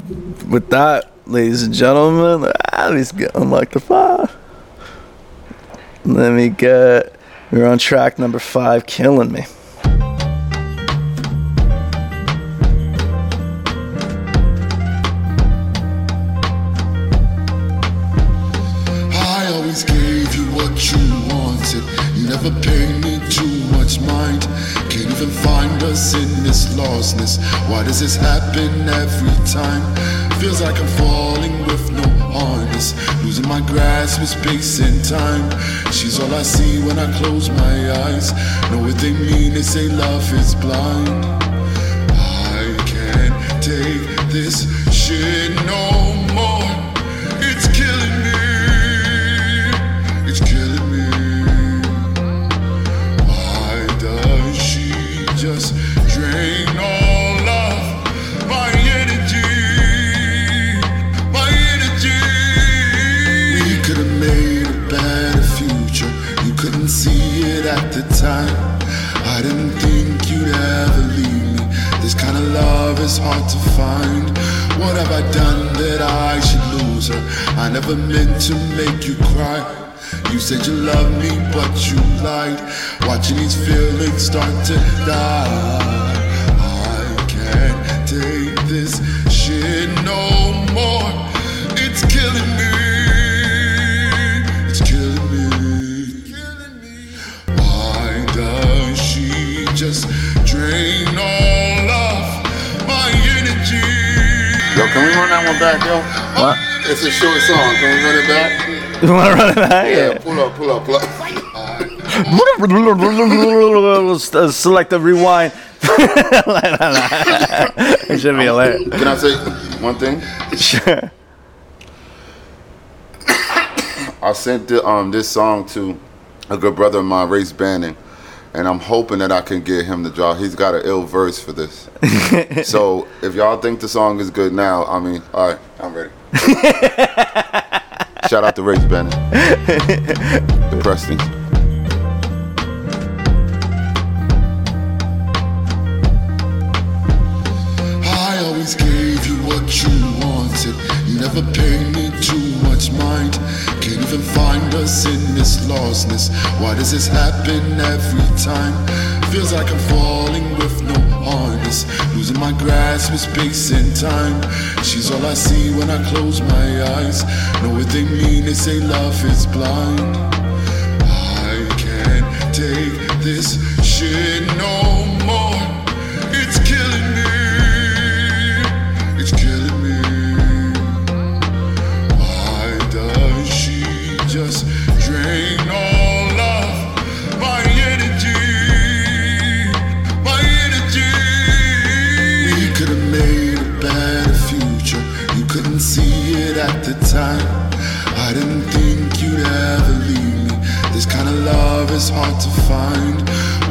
with 0.49 0.69
that, 0.71 1.11
ladies 1.27 1.63
and 1.63 1.73
gentlemen, 1.73 2.51
ah, 2.71 2.89
let's 2.91 3.11
unlock 3.11 3.71
the 3.71 3.79
fire. 3.79 4.29
Let 6.05 6.31
me 6.33 6.49
get. 6.49 7.15
We're 7.51 7.67
on 7.67 7.77
track 7.77 8.17
number 8.17 8.39
five, 8.39 8.85
killing 8.85 9.31
me. 9.31 9.43
I 19.13 19.51
always 19.53 19.83
gave 19.83 20.35
you 20.35 20.45
what 20.55 20.91
you 20.91 20.99
wanted. 21.29 21.83
You 22.15 22.29
never 22.29 22.51
paid 22.61 23.03
me 23.03 23.19
mind. 23.95 24.41
Can't 24.91 25.09
even 25.15 25.29
find 25.29 25.81
us 25.83 26.13
in 26.13 26.43
this 26.43 26.75
lostness. 26.75 27.39
Why 27.69 27.83
does 27.83 28.01
this 28.01 28.17
happen 28.17 28.71
every 28.89 29.37
time? 29.45 29.83
Feels 30.41 30.61
like 30.61 30.77
I'm 30.77 30.87
falling 30.99 31.55
with 31.67 31.89
no 31.91 32.07
harness. 32.35 32.93
Losing 33.23 33.47
my 33.47 33.61
grasp 33.61 34.21
of 34.21 34.27
space 34.27 34.79
and 34.79 34.97
time. 35.05 35.47
She's 35.91 36.19
all 36.19 36.33
I 36.33 36.43
see 36.43 36.83
when 36.85 36.99
I 36.99 37.07
close 37.17 37.49
my 37.49 37.77
eyes. 38.05 38.33
Know 38.69 38.79
what 38.79 38.97
they 38.97 39.13
mean, 39.13 39.53
they 39.53 39.63
say 39.63 39.87
love 39.87 40.33
is 40.33 40.53
blind. 40.55 41.25
I 42.11 42.75
can't 42.85 43.63
take 43.63 44.03
this 44.35 44.67
shit 44.91 45.55
no 45.65 45.96
I 67.99 69.41
didn't 69.41 69.71
think 69.71 70.29
you'd 70.29 70.53
ever 70.53 71.01
leave 71.17 71.57
me. 71.57 71.65
This 71.99 72.13
kind 72.13 72.37
of 72.37 72.43
love 72.53 72.99
is 72.99 73.17
hard 73.17 73.49
to 73.49 73.57
find. 73.73 74.29
What 74.79 74.95
have 74.97 75.11
I 75.11 75.21
done 75.31 75.73
that 75.73 76.01
I 76.01 76.39
should 76.39 76.63
lose 76.77 77.07
her? 77.07 77.19
I 77.59 77.69
never 77.69 77.95
meant 77.95 78.39
to 78.49 78.53
make 78.77 79.07
you 79.07 79.15
cry. 79.33 79.65
You 80.31 80.37
said 80.39 80.67
you 80.67 80.73
loved 80.73 81.17
me, 81.17 81.31
but 81.51 81.73
you 81.89 81.97
lied. 82.21 82.61
Watching 83.07 83.37
these 83.37 83.55
feelings 83.65 84.21
start 84.27 84.53
to 84.67 84.75
die. 85.07 85.47
I 86.59 87.25
can't 87.27 88.07
take 88.07 88.59
this 88.67 89.01
shit 89.33 89.89
no 90.05 90.53
more. 90.71 91.09
It's 91.81 92.05
killing 92.13 92.57
me. 92.57 92.76
Just 99.77 100.09
drain 100.43 101.05
all 101.13 101.85
of 101.85 102.25
my 102.89 103.13
energy? 103.37 103.77
Yo, 104.73 104.89
can 104.89 105.05
we 105.05 105.13
run 105.13 105.29
that 105.29 105.45
one 105.45 105.59
back, 105.61 105.77
yo? 105.85 106.01
What? 106.41 106.57
It's 106.89 107.03
a 107.03 107.11
short 107.11 107.39
song. 107.41 107.75
Can 107.75 107.95
we 107.95 108.03
run 108.03 108.15
it 108.17 108.27
back? 108.27 108.67
You 109.03 109.13
want 109.13 109.29
to 109.29 109.35
run 109.37 109.49
it 109.51 109.55
back? 109.55 109.85
Yeah, 109.95 110.17
pull 110.17 110.39
up, 110.39 110.55
pull 110.55 110.71
up, 110.71 110.83
pull 110.83 110.95
up. 110.95 111.03
Select 114.51 114.89
the 114.89 114.99
rewind. 114.99 115.53
it 118.09 118.19
should 118.19 118.35
be 118.35 118.45
hilarious. 118.45 118.89
Can 118.89 119.07
I 119.07 119.15
say 119.15 119.35
one 119.79 119.99
thing? 119.99 120.21
Sure. 120.57 121.11
I 124.23 124.33
sent 124.33 124.67
the, 124.69 124.83
um 124.83 125.11
this 125.11 125.29
song 125.29 125.67
to 125.67 125.95
a 126.49 126.57
good 126.57 126.75
brother 126.75 126.97
of 126.99 127.05
mine, 127.05 127.29
Race 127.29 127.51
Bannon, 127.51 127.95
and 128.53 128.67
I'm 128.67 128.79
hoping 128.79 129.19
that 129.19 129.31
I 129.31 129.41
can 129.41 129.61
get 129.61 129.85
him 129.85 130.03
to 130.03 130.09
draw. 130.09 130.33
He's 130.33 130.55
got 130.55 130.75
an 130.75 130.81
ill 130.85 131.03
verse 131.03 131.39
for 131.39 131.53
this. 131.53 131.89
so 132.69 133.07
if 133.21 133.35
y'all 133.35 133.57
think 133.57 133.79
the 133.79 133.87
song 133.87 134.19
is 134.19 134.29
good 134.29 134.53
now, 134.53 134.85
I 134.85 134.99
mean, 134.99 135.21
all 135.33 135.49
right, 135.49 135.59
I'm 135.79 135.93
ready. 135.93 136.11
Shout 138.29 138.43
out 138.43 138.55
to 138.55 138.63
Race 138.63 138.83
Bannon, 138.85 139.11
the 139.31 140.79
Preston. 140.81 141.17
I 148.03 148.43
always 148.43 148.75
gave 148.75 149.25
you 149.25 149.35
what 149.47 149.81
you 149.81 149.89
wanted. 150.19 150.75
You 151.07 151.19
never 151.21 151.41
paid 151.53 151.95
me 151.95 152.11
too 152.21 152.55
much 152.67 152.91
mind. 152.91 153.37
Even 154.01 154.21
find 154.21 154.73
us 154.75 155.05
in 155.05 155.35
this 155.35 155.65
lostness. 155.67 156.29
Why 156.61 156.75
does 156.75 156.91
this 156.91 157.07
happen 157.07 157.79
every 157.79 158.29
time? 158.37 158.75
Feels 159.31 159.51
like 159.51 159.69
I'm 159.69 159.79
falling 159.89 160.49
with 160.57 160.81
no 160.83 160.99
harness. 161.23 161.85
Losing 162.15 162.39
my 162.39 162.51
grasp 162.53 163.13
of 163.13 163.19
space 163.19 163.71
and 163.71 163.95
time. 163.95 164.41
She's 164.83 165.11
all 165.11 165.25
I 165.25 165.33
see 165.33 165.71
when 165.77 165.89
I 165.89 166.01
close 166.09 166.41
my 166.41 166.83
eyes. 166.95 167.23
Know 167.61 167.73
what 167.73 167.87
they 167.89 168.05
mean, 168.05 168.45
they 168.45 168.53
say 168.53 168.79
love 168.79 169.23
is 169.25 169.45
blind. 169.47 170.17
I 171.03 171.67
can't 171.77 172.55
take 172.55 173.23
this 173.23 173.57
shit 173.83 174.45
no 174.57 174.96
time. 197.01 197.45
I 198.17 198.33
didn't 198.33 198.63
think 198.71 199.21
you'd 199.21 199.39
ever 199.39 199.93
leave 200.09 200.35
me. 200.47 200.55
This 200.93 201.05
kind 201.05 201.27
of 201.29 201.35
love 201.45 201.91
is 201.91 202.09
hard 202.09 202.39
to 202.41 202.49
find. 202.69 203.19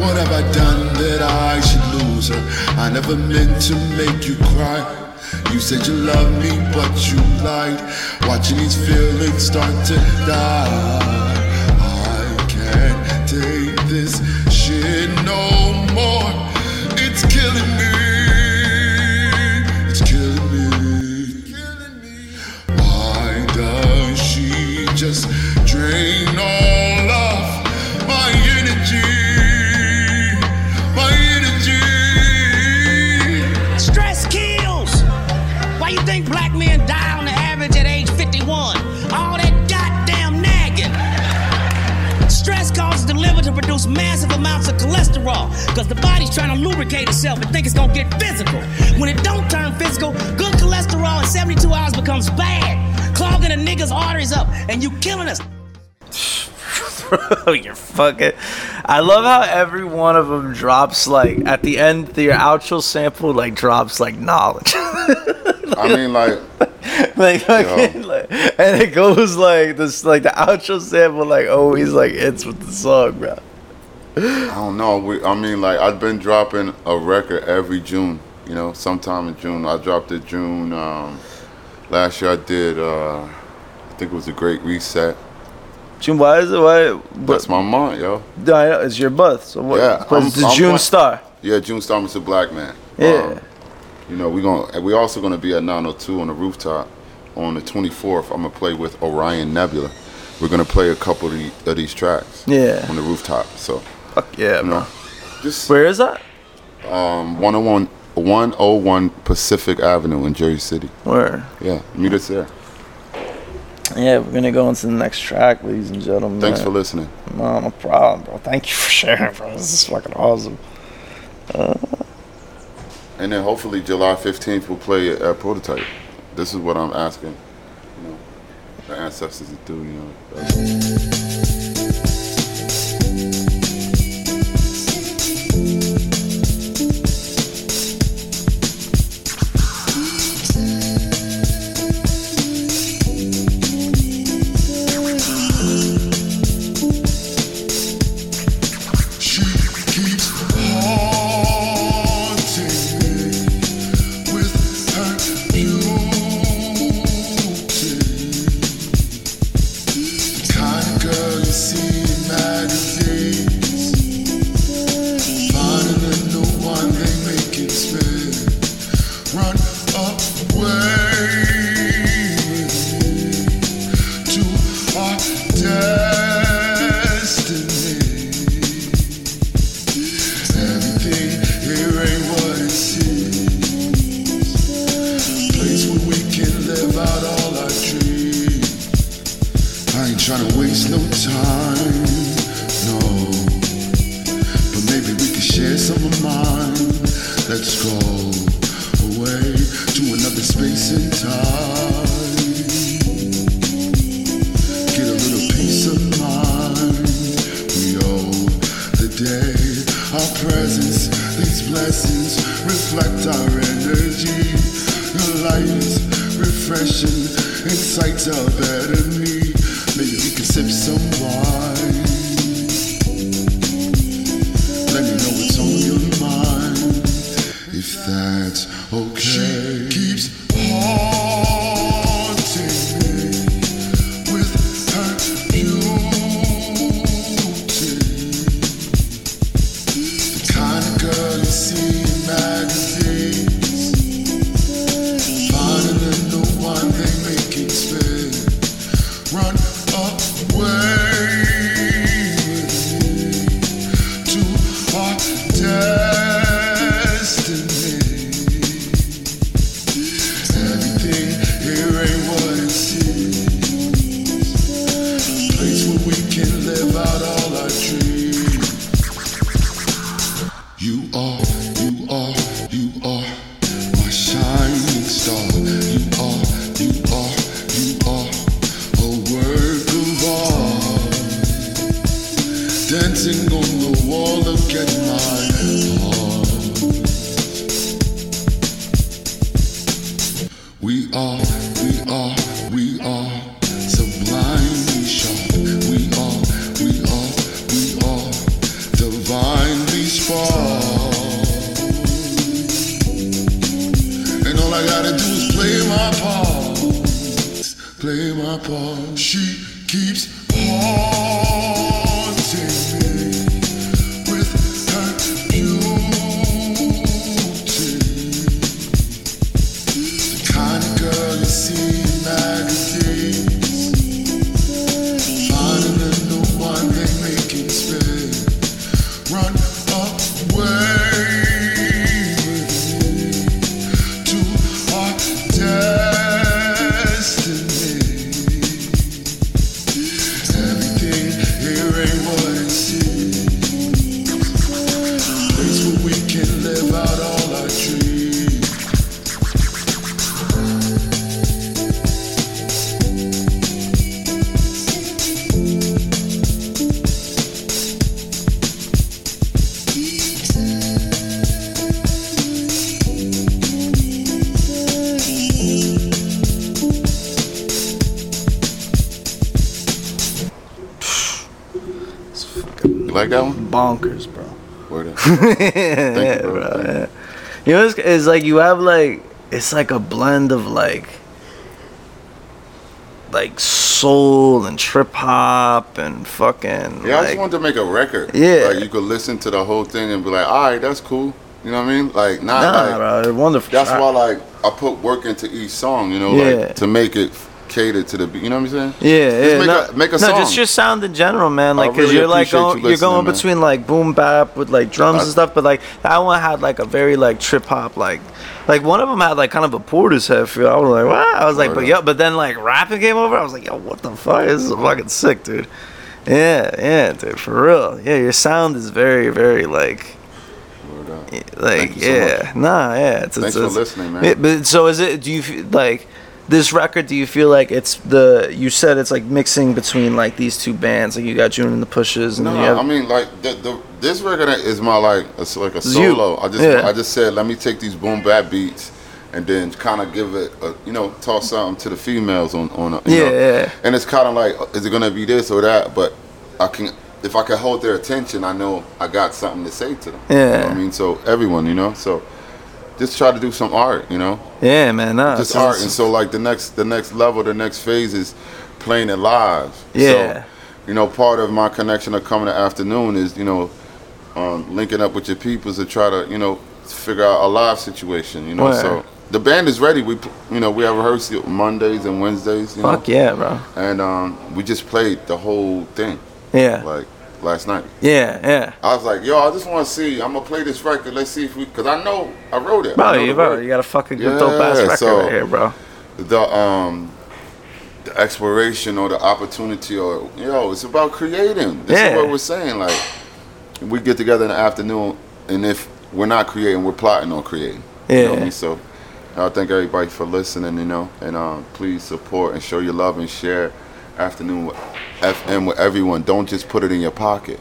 What 0.00 0.16
have 0.16 0.32
I 0.32 0.42
done 0.52 0.94
that 0.94 1.22
I 1.22 1.60
should 1.60 1.86
lose 1.96 2.28
her? 2.28 2.42
I 2.78 2.90
never 2.90 3.16
meant 3.16 3.60
to 3.68 3.74
make 3.96 4.26
you 4.28 4.36
cry. 4.54 4.80
You 5.52 5.60
said 5.60 5.86
you 5.86 5.94
loved 5.94 6.42
me, 6.42 6.52
but 6.72 6.92
you 7.10 7.18
lied. 7.42 7.80
Watching 8.28 8.58
these 8.58 8.76
feelings 8.86 9.46
start 9.46 9.74
to 9.86 9.94
die. 10.26 11.36
I 11.80 12.46
can't 12.48 13.28
take 13.28 13.76
this 13.88 14.20
shit 14.50 15.10
no 15.24 15.72
more. 15.94 16.30
It's 16.98 17.22
killing 17.32 17.70
me. 17.78 17.95
Just 25.06 25.28
drain 25.64 26.26
all 26.36 27.06
my 28.08 28.28
energy? 28.58 29.06
My 30.96 31.12
energy. 31.36 31.78
Stress 33.78 34.26
kills. 34.26 35.02
Why 35.78 35.90
you 35.90 36.00
think 36.00 36.26
black 36.26 36.52
men 36.54 36.80
die 36.88 37.18
on 37.18 37.24
the 37.24 37.30
average 37.30 37.76
at 37.76 37.86
age 37.86 38.10
51? 38.10 38.48
All 39.12 39.36
that 39.36 39.54
goddamn 39.70 40.42
nagging. 40.42 40.90
Stress 42.28 42.72
causes 42.72 43.06
the 43.06 43.14
liver 43.14 43.42
to 43.42 43.52
produce 43.52 43.86
massive 43.86 44.32
amounts 44.32 44.66
of 44.68 44.74
cholesterol 44.74 45.50
because 45.68 45.86
the 45.86 45.94
body's 45.96 46.34
trying 46.34 46.50
to 46.56 46.68
lubricate 46.68 47.08
itself 47.08 47.40
and 47.40 47.50
think 47.52 47.64
it's 47.66 47.76
gonna 47.76 47.94
get 47.94 48.12
physical. 48.20 48.60
When 48.98 49.08
it 49.08 49.22
don't 49.22 49.48
turn 49.48 49.72
physical, 49.74 50.14
good 50.36 50.54
cholesterol 50.54 51.20
in 51.20 51.26
72 51.28 51.72
hours 51.72 51.94
becomes 51.94 52.28
bad, 52.30 52.95
clogging 53.16 53.50
a 53.50 53.54
nigga's 53.54 53.90
arteries 53.90 54.32
up, 54.32 54.46
and 54.68 54.82
you 54.82 54.90
killing 54.98 55.26
us. 55.26 55.40
Bro, 57.08 57.52
you're 57.62 57.74
fucking. 57.74 58.32
I 58.84 59.00
love 59.00 59.24
how 59.24 59.40
every 59.40 59.84
one 59.84 60.16
of 60.16 60.28
them 60.28 60.52
drops 60.52 61.06
like 61.06 61.38
at 61.46 61.62
the 61.62 61.78
end. 61.78 62.16
Your 62.18 62.34
outro 62.34 62.82
sample 62.82 63.32
like 63.32 63.54
drops 63.54 64.00
like 64.00 64.18
knowledge. 64.18 64.72
I 64.76 65.88
mean, 65.88 66.12
like, 66.12 66.38
like, 67.16 67.42
fucking, 67.42 68.02
like, 68.02 68.30
and 68.30 68.80
it 68.80 68.94
goes 68.94 69.36
like 69.36 69.76
this, 69.76 70.04
like 70.04 70.22
the 70.22 70.30
outro 70.30 70.80
sample, 70.80 71.24
like 71.24 71.48
always 71.48 71.92
like 71.92 72.12
ends 72.12 72.44
with 72.44 72.60
the 72.60 72.72
song, 72.72 73.18
bro. 73.18 73.38
I 74.16 74.52
don't 74.54 74.76
know. 74.76 74.98
We, 74.98 75.22
I 75.22 75.34
mean, 75.34 75.60
like, 75.60 75.78
I've 75.78 76.00
been 76.00 76.18
dropping 76.18 76.74
a 76.84 76.96
record 76.96 77.44
every 77.44 77.80
June. 77.80 78.20
You 78.46 78.54
know, 78.54 78.72
sometime 78.72 79.28
in 79.28 79.36
June. 79.36 79.66
I 79.66 79.76
dropped 79.76 80.12
it 80.12 80.24
June. 80.24 80.72
Um, 80.72 81.18
last 81.90 82.20
year 82.20 82.30
I 82.32 82.36
did. 82.36 82.78
Uh, 82.78 83.22
I 83.24 83.98
think 83.98 84.12
it 84.12 84.14
was 84.14 84.28
a 84.28 84.32
Great 84.32 84.60
Reset. 84.62 85.16
June, 86.00 86.18
why 86.18 86.40
is 86.40 86.52
it? 86.52 86.58
Why? 86.58 87.00
That's 87.24 87.48
my 87.48 87.62
month, 87.62 88.00
yo. 88.00 88.22
No, 88.36 88.54
I 88.54 88.68
know, 88.68 88.80
it's 88.80 88.98
your 88.98 89.10
month. 89.10 89.44
So 89.44 89.62
what? 89.62 89.78
Yeah, 89.78 90.04
I'm- 90.10 90.26
it's 90.26 90.36
the 90.36 90.46
I'm 90.46 90.54
June 90.56 90.78
Star. 90.78 91.20
Yeah, 91.42 91.58
Junestar, 91.58 92.02
Mr. 92.04 92.22
Blackman. 92.24 92.74
Yeah. 92.98 93.08
Um, 93.08 93.40
you 94.10 94.16
know, 94.16 94.28
we 94.28 94.42
going 94.42 94.70
to 94.72 94.80
we 94.80 94.92
also 94.94 95.20
gonna 95.20 95.38
be 95.38 95.54
at 95.54 95.62
902 95.62 96.20
on 96.20 96.26
the 96.28 96.32
rooftop 96.32 96.88
on 97.36 97.54
the 97.54 97.60
24th. 97.60 98.24
I'm 98.30 98.42
gonna 98.42 98.50
play 98.50 98.74
with 98.74 99.00
Orion 99.02 99.52
Nebula. 99.54 99.90
We're 100.40 100.48
gonna 100.48 100.64
play 100.64 100.90
a 100.90 100.94
couple 100.96 101.28
of, 101.28 101.34
the, 101.34 101.70
of 101.70 101.76
these 101.76 101.94
tracks. 101.94 102.44
Yeah. 102.46 102.84
On 102.88 102.96
the 102.96 103.02
rooftop. 103.02 103.46
So. 103.56 103.78
Fuck 104.14 104.38
yeah, 104.38 104.60
you 104.62 104.68
know, 104.68 104.86
just 105.42 105.68
Where 105.68 105.84
is 105.86 105.98
that? 105.98 106.20
um 106.88 107.38
101 107.40 107.88
101 108.16 109.10
Pacific 109.24 109.78
Avenue 109.80 110.24
in 110.26 110.34
Jersey 110.34 110.58
City. 110.58 110.86
Where? 111.04 111.46
Yeah, 111.60 111.82
meet 111.94 112.12
us 112.12 112.28
there. 112.28 112.46
Yeah, 113.94 114.18
we're 114.18 114.32
gonna 114.32 114.50
go 114.52 114.68
into 114.68 114.86
the 114.86 114.92
next 114.92 115.20
track, 115.20 115.62
ladies 115.62 115.90
and 115.90 116.02
gentlemen. 116.02 116.40
Thanks 116.40 116.60
for 116.60 116.70
listening. 116.70 117.08
No, 117.34 117.60
no 117.60 117.70
problem, 117.70 118.24
bro. 118.24 118.38
Thank 118.38 118.68
you 118.68 118.74
for 118.74 118.90
sharing, 119.00 119.32
bro. 119.34 119.52
This 119.52 119.72
is 119.72 119.86
fucking 119.86 120.14
awesome. 120.14 120.58
Uh, 121.54 121.74
And 123.18 123.32
then 123.32 123.42
hopefully 123.44 123.80
July 123.82 124.14
15th 124.14 124.68
we'll 124.68 124.78
play 124.78 125.10
at 125.10 125.38
Prototype. 125.38 125.84
This 126.34 126.52
is 126.52 126.58
what 126.58 126.76
I'm 126.76 126.92
asking, 126.92 127.34
you 128.02 128.08
know, 128.10 128.18
the 128.88 128.96
ancestors 128.96 129.48
to 129.48 129.56
do, 129.64 129.74
you 129.84 129.92
know. 129.92 131.42
away. 169.96 171.45
We 291.06 291.12
are, 291.12 291.38
we 291.82 292.00
are, 292.10 292.34
we 292.72 293.00
are 293.00 293.30
sublimely 293.62 295.04
sharp. 295.04 295.52
We 295.54 296.10
are, 296.18 296.38
we 296.82 296.98
are, 297.06 297.30
we 297.70 297.80
are 298.02 298.26
divinely 298.96 300.04
spark. 300.06 300.82
And 304.46 304.58
all 304.58 304.74
I 304.74 304.84
gotta 304.84 305.12
do 305.16 305.28
is 305.30 305.54
play 305.54 305.78
my 305.86 306.10
part. 306.18 306.76
Play 308.00 308.32
my 308.32 308.58
part. 308.58 309.15
Word 375.46 375.52
up. 375.52 375.74
yeah, 375.74 376.36
you, 376.36 376.40
bro. 376.50 376.52
bro. 376.52 376.82
yeah. 376.84 377.06
You 377.64 377.72
know, 377.72 377.86
it's, 377.86 377.98
it's 377.98 378.26
like 378.26 378.44
you 378.44 378.56
have 378.56 378.78
like 378.80 379.22
it's 379.50 379.72
like 379.72 379.90
a 379.90 379.98
blend 379.98 380.52
of 380.52 380.66
like 380.66 381.08
like 383.32 383.58
soul 383.58 384.66
and 384.66 384.78
trip 384.78 385.12
hop 385.12 385.98
and 385.98 386.26
fucking 386.26 387.04
Yeah, 387.04 387.20
I 387.20 387.24
just 387.26 387.38
wanted 387.38 387.52
to 387.52 387.60
make 387.60 387.76
a 387.76 387.84
record. 387.84 388.30
Yeah. 388.34 388.70
Like 388.72 388.82
you 388.82 388.88
could 388.88 389.02
listen 389.02 389.38
to 389.40 389.50
the 389.50 389.64
whole 389.64 389.84
thing 389.84 390.10
and 390.12 390.22
be 390.24 390.30
like, 390.30 390.46
all 390.46 390.70
right, 390.70 390.80
that's 390.80 391.00
cool. 391.00 391.34
You 391.64 391.72
know 391.72 391.82
what 391.82 391.88
I 391.90 391.96
mean? 392.02 392.12
Like 392.12 392.42
not 392.42 392.62
nah, 392.62 392.82
like 392.82 392.96
bro, 392.96 393.22
they're 393.22 393.34
wonderful. 393.34 393.72
that's 393.72 393.90
why 393.90 394.10
like 394.10 394.38
I 394.64 394.70
put 394.70 394.98
work 395.00 395.24
into 395.24 395.52
each 395.52 395.70
song, 395.70 396.12
you 396.12 396.18
know, 396.20 396.36
Yeah. 396.36 396.66
like 396.66 396.76
to 396.76 396.86
make 396.86 397.16
it 397.16 397.32
cater 397.68 398.02
to 398.02 398.16
the. 398.16 398.38
You 398.38 398.48
know 398.50 398.56
what 398.60 398.62
I'm 398.62 398.68
saying? 398.68 398.94
Yeah, 399.00 399.30
Just 399.30 399.50
yeah. 399.52 399.58
make 399.58 399.66
no, 399.66 399.86
a- 399.88 399.92
make 399.92 400.08
a 400.10 400.12
no, 400.12 400.18
song. 400.18 400.40
just 400.40 400.56
your 400.56 400.66
sound 400.66 401.04
in 401.04 401.14
general, 401.14 401.50
man. 401.50 401.78
I 401.78 401.86
Like, 401.86 401.90
cause 401.90 401.98
really 401.98 402.14
you're 402.16 402.26
like 402.26 402.50
going, 402.50 402.82
you 402.82 402.88
you're 402.88 402.98
going 402.98 403.24
man. 403.24 403.32
between 403.34 403.60
like 403.60 403.86
boom 403.86 404.12
bap 404.12 404.56
with 404.56 404.70
like 404.70 404.90
drums 404.90 405.18
I- 405.20 405.22
and 405.22 405.30
stuff, 405.32 405.54
but 405.54 405.64
like 405.64 405.80
that 406.02 406.18
one 406.18 406.40
had 406.40 406.60
like 406.60 406.78
a 406.78 406.84
very 406.84 407.16
like 407.16 407.40
trip 407.40 407.64
hop, 407.66 407.96
like, 407.96 408.20
like 408.68 408.82
one 408.82 409.00
of 409.00 409.08
them 409.08 409.20
had 409.20 409.36
like 409.36 409.50
kind 409.50 409.64
of 409.64 409.74
a 409.74 409.80
Portishead 409.80 410.48
feel. 410.48 410.68
I 410.68 410.76
was 410.76 410.90
like, 410.90 411.06
wow. 411.06 411.32
I 411.36 411.44
was 411.46 411.56
like, 411.56 411.74
but 411.74 411.84
up. 411.84 411.88
yeah, 411.88 412.00
but 412.00 412.18
then 412.18 412.36
like 412.36 412.56
rapping 412.58 413.00
came 413.00 413.16
over. 413.16 413.36
I 413.36 413.42
was 413.42 413.52
like, 413.52 413.64
yo, 413.66 413.76
what 413.76 414.00
the 414.02 414.14
fuck? 414.16 414.46
This 414.46 414.62
is 414.62 414.72
fucking 414.72 415.08
sick, 415.08 415.42
dude. 415.44 415.66
Yeah, 416.26 416.74
yeah, 416.78 417.12
dude, 417.12 417.38
for 417.38 417.62
real. 417.62 418.00
Yeah, 418.00 418.16
your 418.16 418.32
sound 418.32 418.74
is 418.76 418.90
very, 418.90 419.28
very 419.28 419.66
like. 419.66 420.14
Like 421.56 421.92
so 421.92 421.98
yeah, 422.06 422.42
much. 422.46 422.54
nah, 422.56 422.94
yeah. 422.94 423.24
It's, 423.24 423.36
Thanks 423.36 423.48
it's, 423.48 423.56
for 423.56 423.60
it's- 423.62 423.74
listening, 423.74 424.12
man. 424.12 424.24
Yeah, 424.24 424.34
but 424.34 424.66
so 424.66 424.86
is 424.86 425.00
it? 425.00 425.22
Do 425.22 425.32
you 425.32 425.42
feel 425.42 425.64
like 425.66 426.06
this 426.48 426.72
record? 426.72 427.06
Do 427.06 427.14
you 427.16 427.26
feel 427.26 427.48
like 427.48 427.70
it's 427.72 427.96
the? 427.96 428.52
You 428.56 428.70
said 428.70 428.98
it's 428.98 429.10
like 429.10 429.24
mixing 429.24 429.74
between 429.74 430.16
like 430.16 430.36
these 430.36 430.56
two 430.58 430.72
bands. 430.74 431.16
Like 431.16 431.24
you 431.24 431.34
got 431.34 431.50
June 431.52 431.72
and 431.72 431.82
the 431.82 431.86
Pushas, 431.86 432.36
and 432.36 432.44
No, 432.44 432.52
you 432.54 432.58
have. 432.60 432.78
I 432.78 432.82
mean 432.82 433.08
like 433.08 433.28
the, 433.42 433.54
the 433.54 433.80
this 434.00 434.20
record 434.20 434.48
is 434.48 434.80
my 434.80 434.96
like 434.96 435.26
it's 435.38 435.56
like 435.56 435.72
a 435.72 435.76
you. 435.76 435.80
solo. 435.80 436.36
I 436.38 436.48
just 436.48 436.62
Yeah. 436.62 436.86
I 436.86 436.92
just 436.92 437.12
said 437.12 437.34
let 437.34 437.46
me 437.46 437.54
take 437.56 437.80
these 437.80 437.94
boom 437.94 438.22
bap 438.22 438.50
beats 438.50 438.92
and 439.32 439.46
then 439.46 439.70
kind 439.72 440.00
of 440.00 440.12
give 440.14 440.34
it 440.34 440.52
a, 440.62 440.74
you 440.86 440.92
know 440.92 441.10
toss 441.20 441.50
something 441.50 441.76
to 441.82 441.88
the 441.90 441.96
females 441.96 442.54
on 442.54 442.70
on 442.70 442.94
a, 442.94 443.02
you 443.10 443.16
Yeah, 443.16 443.28
know. 443.30 443.38
yeah. 443.38 443.70
And 443.84 443.94
it's 443.94 444.04
kind 444.04 444.28
of 444.28 444.34
like 444.34 444.54
is 444.76 444.86
it 444.86 444.90
gonna 444.90 445.10
be 445.10 445.24
this 445.24 445.50
or 445.50 445.60
that? 445.62 445.94
But 445.94 446.14
I 446.60 446.68
can 446.68 446.90
if 447.22 447.34
I 447.34 447.42
can 447.42 447.58
hold 447.58 447.82
their 447.82 447.94
attention, 447.96 448.44
I 448.44 448.52
know 448.52 448.84
I 449.00 449.08
got 449.08 449.34
something 449.34 449.64
to 449.64 449.70
say 449.72 449.94
to 449.96 450.10
them. 450.12 450.20
You 450.28 450.34
know 450.36 450.42
Yeah. 450.52 450.62
what 450.62 450.70
I 450.70 450.74
mean, 450.74 450.92
so 450.92 451.18
everyone, 451.26 451.66
you 451.66 451.74
know, 451.74 451.92
so 451.94 452.22
just 452.98 453.18
try 453.18 453.30
to 453.32 453.38
do 453.40 453.52
some 453.52 453.72
art, 453.74 454.10
you 454.10 454.18
know, 454.18 454.40
yeah, 454.60 454.92
man. 454.92 455.16
Nah, 455.16 455.36
just 455.36 455.54
art. 455.56 455.80
And 455.80 455.90
so 455.90 456.10
like 456.10 456.30
the 456.30 456.38
next 456.38 456.70
the 456.70 456.84
next 456.84 457.12
level, 457.12 457.42
the 457.42 457.54
next 457.54 457.80
phase 457.82 458.14
is 458.14 458.34
playing 458.78 459.10
it 459.10 459.16
live. 459.18 459.74
Yeah. 459.94 460.42
So, 460.42 460.48
you 460.86 460.94
know, 460.94 461.06
part 461.06 461.40
of 461.40 461.50
my 461.50 461.68
connection 461.68 462.14
of 462.14 462.24
coming 462.24 462.46
to 462.46 462.54
afternoon 462.54 463.16
is 463.16 463.36
you 463.36 463.44
know 463.44 463.70
um, 464.34 464.74
linking 464.74 465.00
up 465.00 465.14
with 465.14 465.28
your 465.28 465.36
peoples 465.36 465.76
to 465.76 465.84
try 465.84 466.10
to 466.10 466.26
you 466.30 466.38
know 466.38 466.56
figure 466.84 467.24
out 467.24 467.44
a 467.44 467.48
live 467.48 467.78
situation. 467.78 468.48
You 468.48 468.54
know, 468.54 468.64
Word. 468.64 468.80
so 468.80 469.04
the 469.30 469.40
band 469.40 469.66
is 469.68 469.80
ready. 469.80 470.02
We 470.02 470.18
you 470.50 470.60
know 470.60 470.70
we 470.70 470.84
have 470.84 470.96
rehearsal 470.96 471.48
Mondays 471.48 472.04
and 472.04 472.20
Wednesdays. 472.20 472.76
You 472.76 472.82
fuck 472.82 473.08
know, 473.08 473.14
yeah, 473.14 473.34
bro. 473.34 473.60
and 473.76 474.00
um, 474.00 474.54
we 474.54 474.62
just 474.62 474.86
played 474.86 475.26
the 475.26 475.36
whole 475.36 475.84
thing 475.96 476.18
Yeah, 476.52 476.82
like 476.82 477.06
last 477.46 477.66
night. 477.66 477.84
yeah, 478.02 478.38
yeah. 478.46 478.72
I 478.82 478.94
was 478.94 479.04
like, 479.04 479.24
yo, 479.24 479.38
I 479.38 479.50
just 479.52 479.66
want 479.66 479.86
to 479.86 479.92
see. 479.92 480.20
I'm 480.20 480.34
gonna 480.34 480.44
play 480.44 480.62
this 480.64 480.82
record. 480.82 481.14
Let's 481.14 481.30
see 481.30 481.44
if 481.46 481.56
we, 481.56 481.64
cause 481.66 481.86
I 481.86 482.02
know 482.04 482.30
I 482.52 482.58
wrote 482.58 482.84
it. 482.86 482.96
Bro, 482.96 483.12
you, 483.14 483.26
the 483.28 483.34
bro, 483.34 483.58
you 483.58 483.68
got 483.68 483.80
a 483.80 483.84
fucking 483.84 484.18
good 484.18 484.38
dope 484.38 484.60
ass 484.60 484.78
record 484.78 484.98
so- 484.98 485.20
right 485.22 485.32
here, 485.32 485.46
bro. 485.46 485.72
the 486.18 486.40
um 486.40 487.10
the 488.04 488.16
exploration 488.20 488.98
or 488.98 489.08
the 489.08 489.20
opportunity 489.20 489.96
or 489.98 490.30
you 490.36 490.44
know 490.44 490.70
it's 490.72 490.84
about 490.84 491.10
creating 491.12 491.84
this 491.86 491.98
Yeah. 491.98 492.10
is 492.10 492.16
what 492.16 492.30
we're 492.30 492.38
saying 492.38 492.78
like 492.78 492.96
we 493.82 493.98
get 494.00 494.16
together 494.16 494.44
in 494.44 494.50
the 494.50 494.56
afternoon 494.56 495.16
and 495.48 495.66
if 495.66 495.88
we're 496.12 496.26
not 496.26 496.46
creating, 496.46 496.84
we're 496.84 496.92
plotting 496.92 497.32
on 497.32 497.42
creating. 497.42 497.82
You 498.08 498.16
know 498.16 498.22
what 498.22 498.30
I 498.30 498.34
Yeah. 498.36 498.42
mean? 498.44 498.50
So 498.52 498.78
I 499.36 499.48
thank 499.50 499.70
everybody 499.70 500.08
for 500.08 500.24
listening, 500.24 500.78
you 500.78 500.84
know, 500.84 501.08
and 501.20 501.36
um, 501.36 501.64
please 501.74 502.02
support 502.04 502.54
and 502.54 502.62
show 502.62 502.78
your 502.78 502.94
love 502.94 503.18
and 503.18 503.28
share 503.28 503.72
afternoon 504.18 504.66
with 504.66 504.76
FM 505.20 505.66
with 505.66 505.78
everyone. 505.78 506.22
Don't 506.22 506.48
just 506.48 506.68
put 506.68 506.82
it 506.84 506.92
in 506.92 507.00
your 507.00 507.10
pocket. 507.10 507.60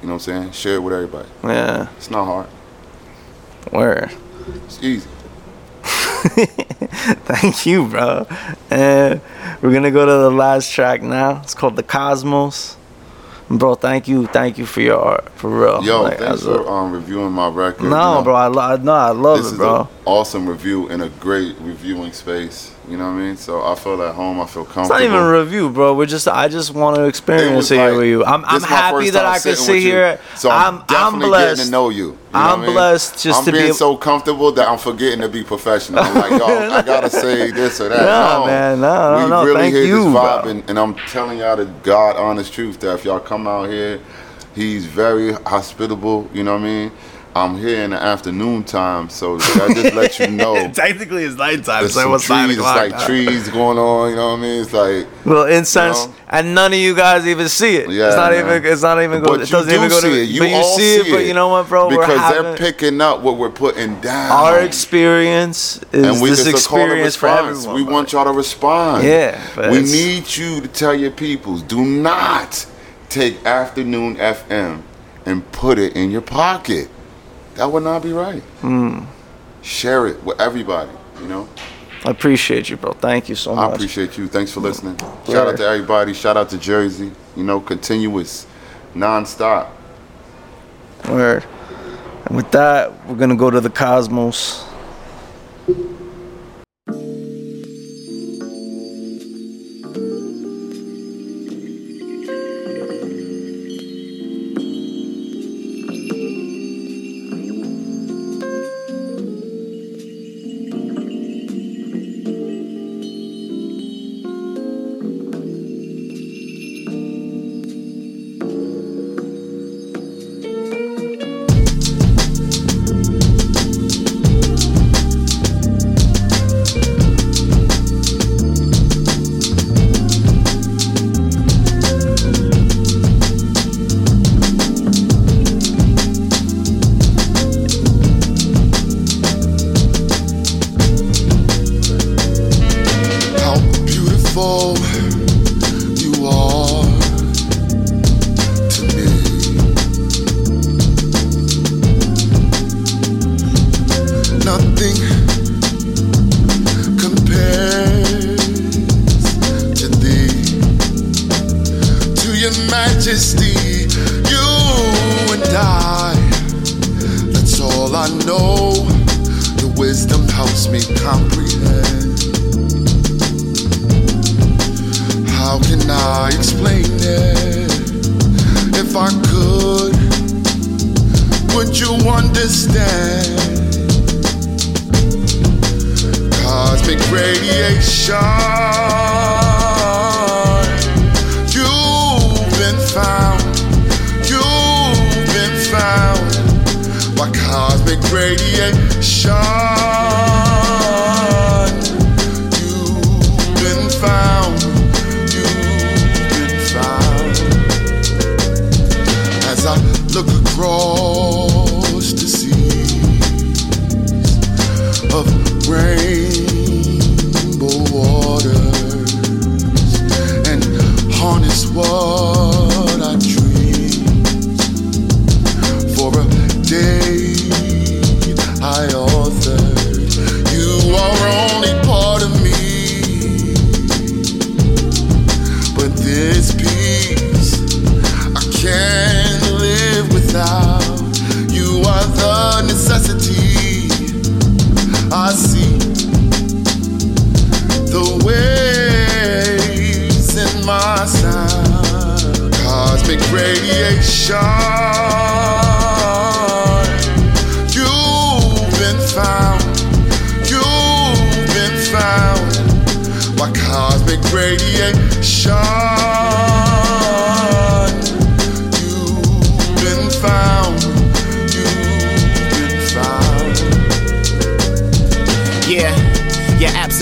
You 0.00 0.08
know 0.08 0.14
what 0.14 0.28
I'm 0.28 0.42
saying? 0.42 0.52
Share 0.52 0.74
it 0.76 0.82
with 0.82 0.92
everybody. 0.94 1.28
Yeah. 1.42 1.88
It's 1.96 2.10
not 2.10 2.24
hard. 2.24 2.46
Where? 3.70 4.10
It's 4.66 4.82
easy. 4.82 5.08
Thank 5.84 7.66
you, 7.66 7.86
bro. 7.88 8.26
And 8.70 9.20
we're 9.62 9.72
gonna 9.72 9.90
go 9.90 10.04
to 10.06 10.12
the 10.12 10.30
last 10.30 10.70
track 10.72 11.02
now. 11.02 11.40
It's 11.42 11.54
called 11.54 11.76
The 11.76 11.82
Cosmos. 11.82 12.76
Bro, 13.50 13.74
thank 13.74 14.08
you, 14.08 14.26
thank 14.26 14.56
you 14.56 14.64
for 14.64 14.80
your 14.80 14.98
art, 14.98 15.28
for 15.34 15.50
real. 15.50 15.84
Yo, 15.84 16.02
Like, 16.02 16.16
thanks 16.18 16.40
as 16.40 16.46
a- 16.46 16.54
for 16.64 16.66
um, 16.68 16.92
reviewing 16.92 17.30
my 17.30 17.48
record. 17.48 17.84
you 17.84 17.90
no, 17.90 18.14
know. 18.14 18.22
bro, 18.22 18.34
I, 18.34 18.46
lo- 18.46 18.76
no, 18.76 18.92
I 18.94 19.10
love 19.10 19.42
this 19.42 19.52
it, 19.52 19.56
bro. 19.56 19.86
awesome 20.06 20.48
review 20.48 20.88
in 20.88 21.02
a 21.02 21.10
great 21.10 21.54
reviewing 21.60 22.12
space. 22.12 22.73
You 22.88 22.98
know 22.98 23.04
what 23.06 23.16
I 23.18 23.22
mean? 23.26 23.36
So 23.38 23.62
I 23.64 23.74
feel 23.76 24.02
at 24.02 24.14
home. 24.14 24.40
I 24.40 24.46
feel 24.46 24.64
comfortable. 24.64 24.82
It's 24.82 24.90
not 24.90 25.02
even 25.02 25.16
a 25.16 25.30
review, 25.40 25.70
bro. 25.70 25.94
We're 25.94 26.04
just, 26.04 26.28
I 26.28 26.48
just 26.48 26.74
want 26.74 26.96
to 26.96 27.04
experience 27.04 27.70
it 27.70 27.76
here 27.76 27.96
with 27.96 28.06
you. 28.06 28.24
I'm, 28.24 28.44
I'm 28.44 28.60
happy 28.62 29.08
that 29.10 29.24
I 29.24 29.38
could 29.38 29.56
sit 29.56 29.80
here. 29.80 30.20
So 30.36 30.50
I'm, 30.50 30.74
I'm, 30.74 30.80
I'm 30.80 30.86
definitely 30.86 31.26
blessed. 31.28 31.56
getting 31.56 31.64
to 31.66 31.70
know 31.70 31.88
you. 31.88 32.04
you 32.04 32.10
know 32.12 32.16
I'm 32.32 32.48
what 32.50 32.58
I 32.58 32.66
mean? 32.66 32.74
blessed 32.74 33.22
just 33.22 33.38
I'm 33.38 33.44
to 33.46 33.52
be 33.52 33.56
being 33.58 33.66
able- 33.68 33.76
so 33.76 33.96
comfortable 33.96 34.52
that 34.52 34.68
I'm 34.68 34.78
forgetting 34.78 35.20
to 35.20 35.28
be 35.30 35.42
professional. 35.44 36.00
I'm 36.00 36.14
like, 36.14 36.30
yo, 36.38 36.46
I 36.46 36.82
gotta 36.86 37.08
say 37.08 37.50
this 37.50 37.80
or 37.80 37.88
that. 37.88 38.02
Nah, 38.04 38.40
no, 38.40 38.46
man, 38.46 38.80
no, 38.80 39.18
no, 39.18 39.24
we 39.24 39.30
no, 39.30 39.44
really 39.46 39.60
thank 39.60 39.74
hear 39.74 39.84
you, 39.84 40.04
this 40.04 40.14
vibe, 40.14 40.42
bro. 40.42 40.50
and, 40.50 40.70
and 40.70 40.78
I'm 40.78 40.94
telling 40.94 41.38
y'all 41.38 41.56
the 41.56 41.64
God 41.82 42.16
honest 42.16 42.52
truth 42.52 42.80
that 42.80 42.94
if 42.94 43.04
y'all 43.06 43.18
come 43.20 43.46
out 43.48 43.70
here, 43.70 43.98
he's 44.54 44.84
very 44.84 45.32
hospitable. 45.32 46.28
You 46.34 46.44
know 46.44 46.52
what 46.52 46.60
I 46.60 46.64
mean? 46.64 46.92
I'm 47.36 47.58
here 47.58 47.82
in 47.82 47.90
the 47.90 48.00
afternoon 48.00 48.62
time, 48.62 49.08
so 49.08 49.34
I 49.36 49.72
just 49.74 49.94
let 49.94 50.18
you 50.20 50.28
know. 50.28 50.70
Technically, 50.72 51.24
it's 51.24 51.34
nighttime. 51.36 51.82
There's 51.82 51.96
It's 51.96 52.06
like 52.06 52.20
some 52.20 52.36
nine 52.36 52.46
trees, 52.46 52.58
it's 52.58 52.64
like 52.64 53.06
trees 53.06 53.48
going 53.48 53.76
on. 53.76 54.10
You 54.10 54.16
know 54.16 54.28
what 54.30 54.38
I 54.38 54.42
mean? 54.42 54.62
It's 54.62 54.72
like 54.72 55.26
Little 55.26 55.44
incense, 55.46 56.02
You 56.02 56.08
know? 56.10 56.14
and 56.28 56.54
none 56.54 56.72
of 56.72 56.78
you 56.78 56.94
guys 56.94 57.26
even 57.26 57.48
see 57.48 57.74
it. 57.74 57.90
Yeah, 57.90 58.06
it's 58.06 58.16
not 58.16 58.30
man. 58.30 58.46
even. 58.58 58.72
It's 58.72 58.82
not 58.82 59.02
even. 59.02 59.20
Go, 59.20 59.26
But 59.30 59.40
it 59.40 59.50
you 59.50 59.56
doesn't 59.56 59.68
do 59.68 59.76
even 59.76 59.88
go 59.88 60.00
to. 60.00 60.06
see 60.06 60.22
it. 60.22 60.28
You 60.28 60.40
but 60.42 60.48
you 60.48 60.54
all 60.54 60.76
see 60.78 60.94
it. 60.94 61.04
see 61.06 61.10
But 61.12 61.26
you 61.26 61.34
know 61.34 61.48
what, 61.48 61.68
bro? 61.68 61.88
We're 61.88 61.98
because 61.98 62.18
having 62.20 62.42
they're 62.44 62.56
picking 62.56 63.00
up 63.00 63.20
what 63.22 63.36
we're 63.36 63.50
putting 63.50 64.00
down. 64.00 64.30
our 64.30 64.60
experience 64.60 65.82
is 65.92 66.06
and 66.06 66.22
we 66.22 66.30
this 66.30 66.38
just 66.44 66.46
a 66.48 66.50
to 66.52 66.56
experience 66.56 67.16
for 67.16 67.28
everyone. 67.28 67.74
We 67.74 67.82
bro. 67.82 67.92
want 67.94 68.12
y'all 68.12 68.24
to 68.26 68.30
respond. 68.32 69.02
Yeah, 69.02 69.40
but 69.56 69.72
we 69.72 69.82
need 69.82 70.36
you 70.36 70.60
to 70.60 70.68
tell 70.68 70.94
your 70.94 71.10
peoples: 71.10 71.62
do 71.62 71.84
not 71.84 72.64
take 73.08 73.44
afternoon 73.44 74.14
FM 74.16 74.82
and 75.26 75.50
put 75.50 75.80
it 75.80 75.96
in 75.96 76.12
your 76.12 76.20
pocket. 76.20 76.88
That 77.54 77.70
would 77.70 77.82
not 77.84 78.02
be 78.02 78.12
right. 78.12 78.42
Hmm. 78.60 79.04
Share 79.62 80.06
it 80.06 80.22
with 80.24 80.40
everybody. 80.40 80.90
You 81.20 81.26
know. 81.28 81.48
I 82.04 82.10
appreciate 82.10 82.68
you, 82.68 82.76
bro. 82.76 82.92
Thank 82.92 83.28
you 83.28 83.34
so 83.34 83.54
much. 83.54 83.70
I 83.70 83.74
appreciate 83.74 84.18
you. 84.18 84.28
Thanks 84.28 84.52
for 84.52 84.60
listening. 84.60 84.98
Shout 85.26 85.48
out 85.48 85.56
to 85.56 85.64
everybody. 85.64 86.12
Shout 86.12 86.36
out 86.36 86.50
to 86.50 86.58
Jersey. 86.58 87.12
You 87.36 87.44
know, 87.44 87.60
continuous, 87.60 88.46
non-stop. 88.94 89.74
Word. 91.08 91.44
And 92.26 92.36
with 92.36 92.50
that, 92.50 93.06
we're 93.06 93.16
gonna 93.16 93.36
go 93.36 93.50
to 93.50 93.60
the 93.60 93.70
cosmos. 93.70 94.64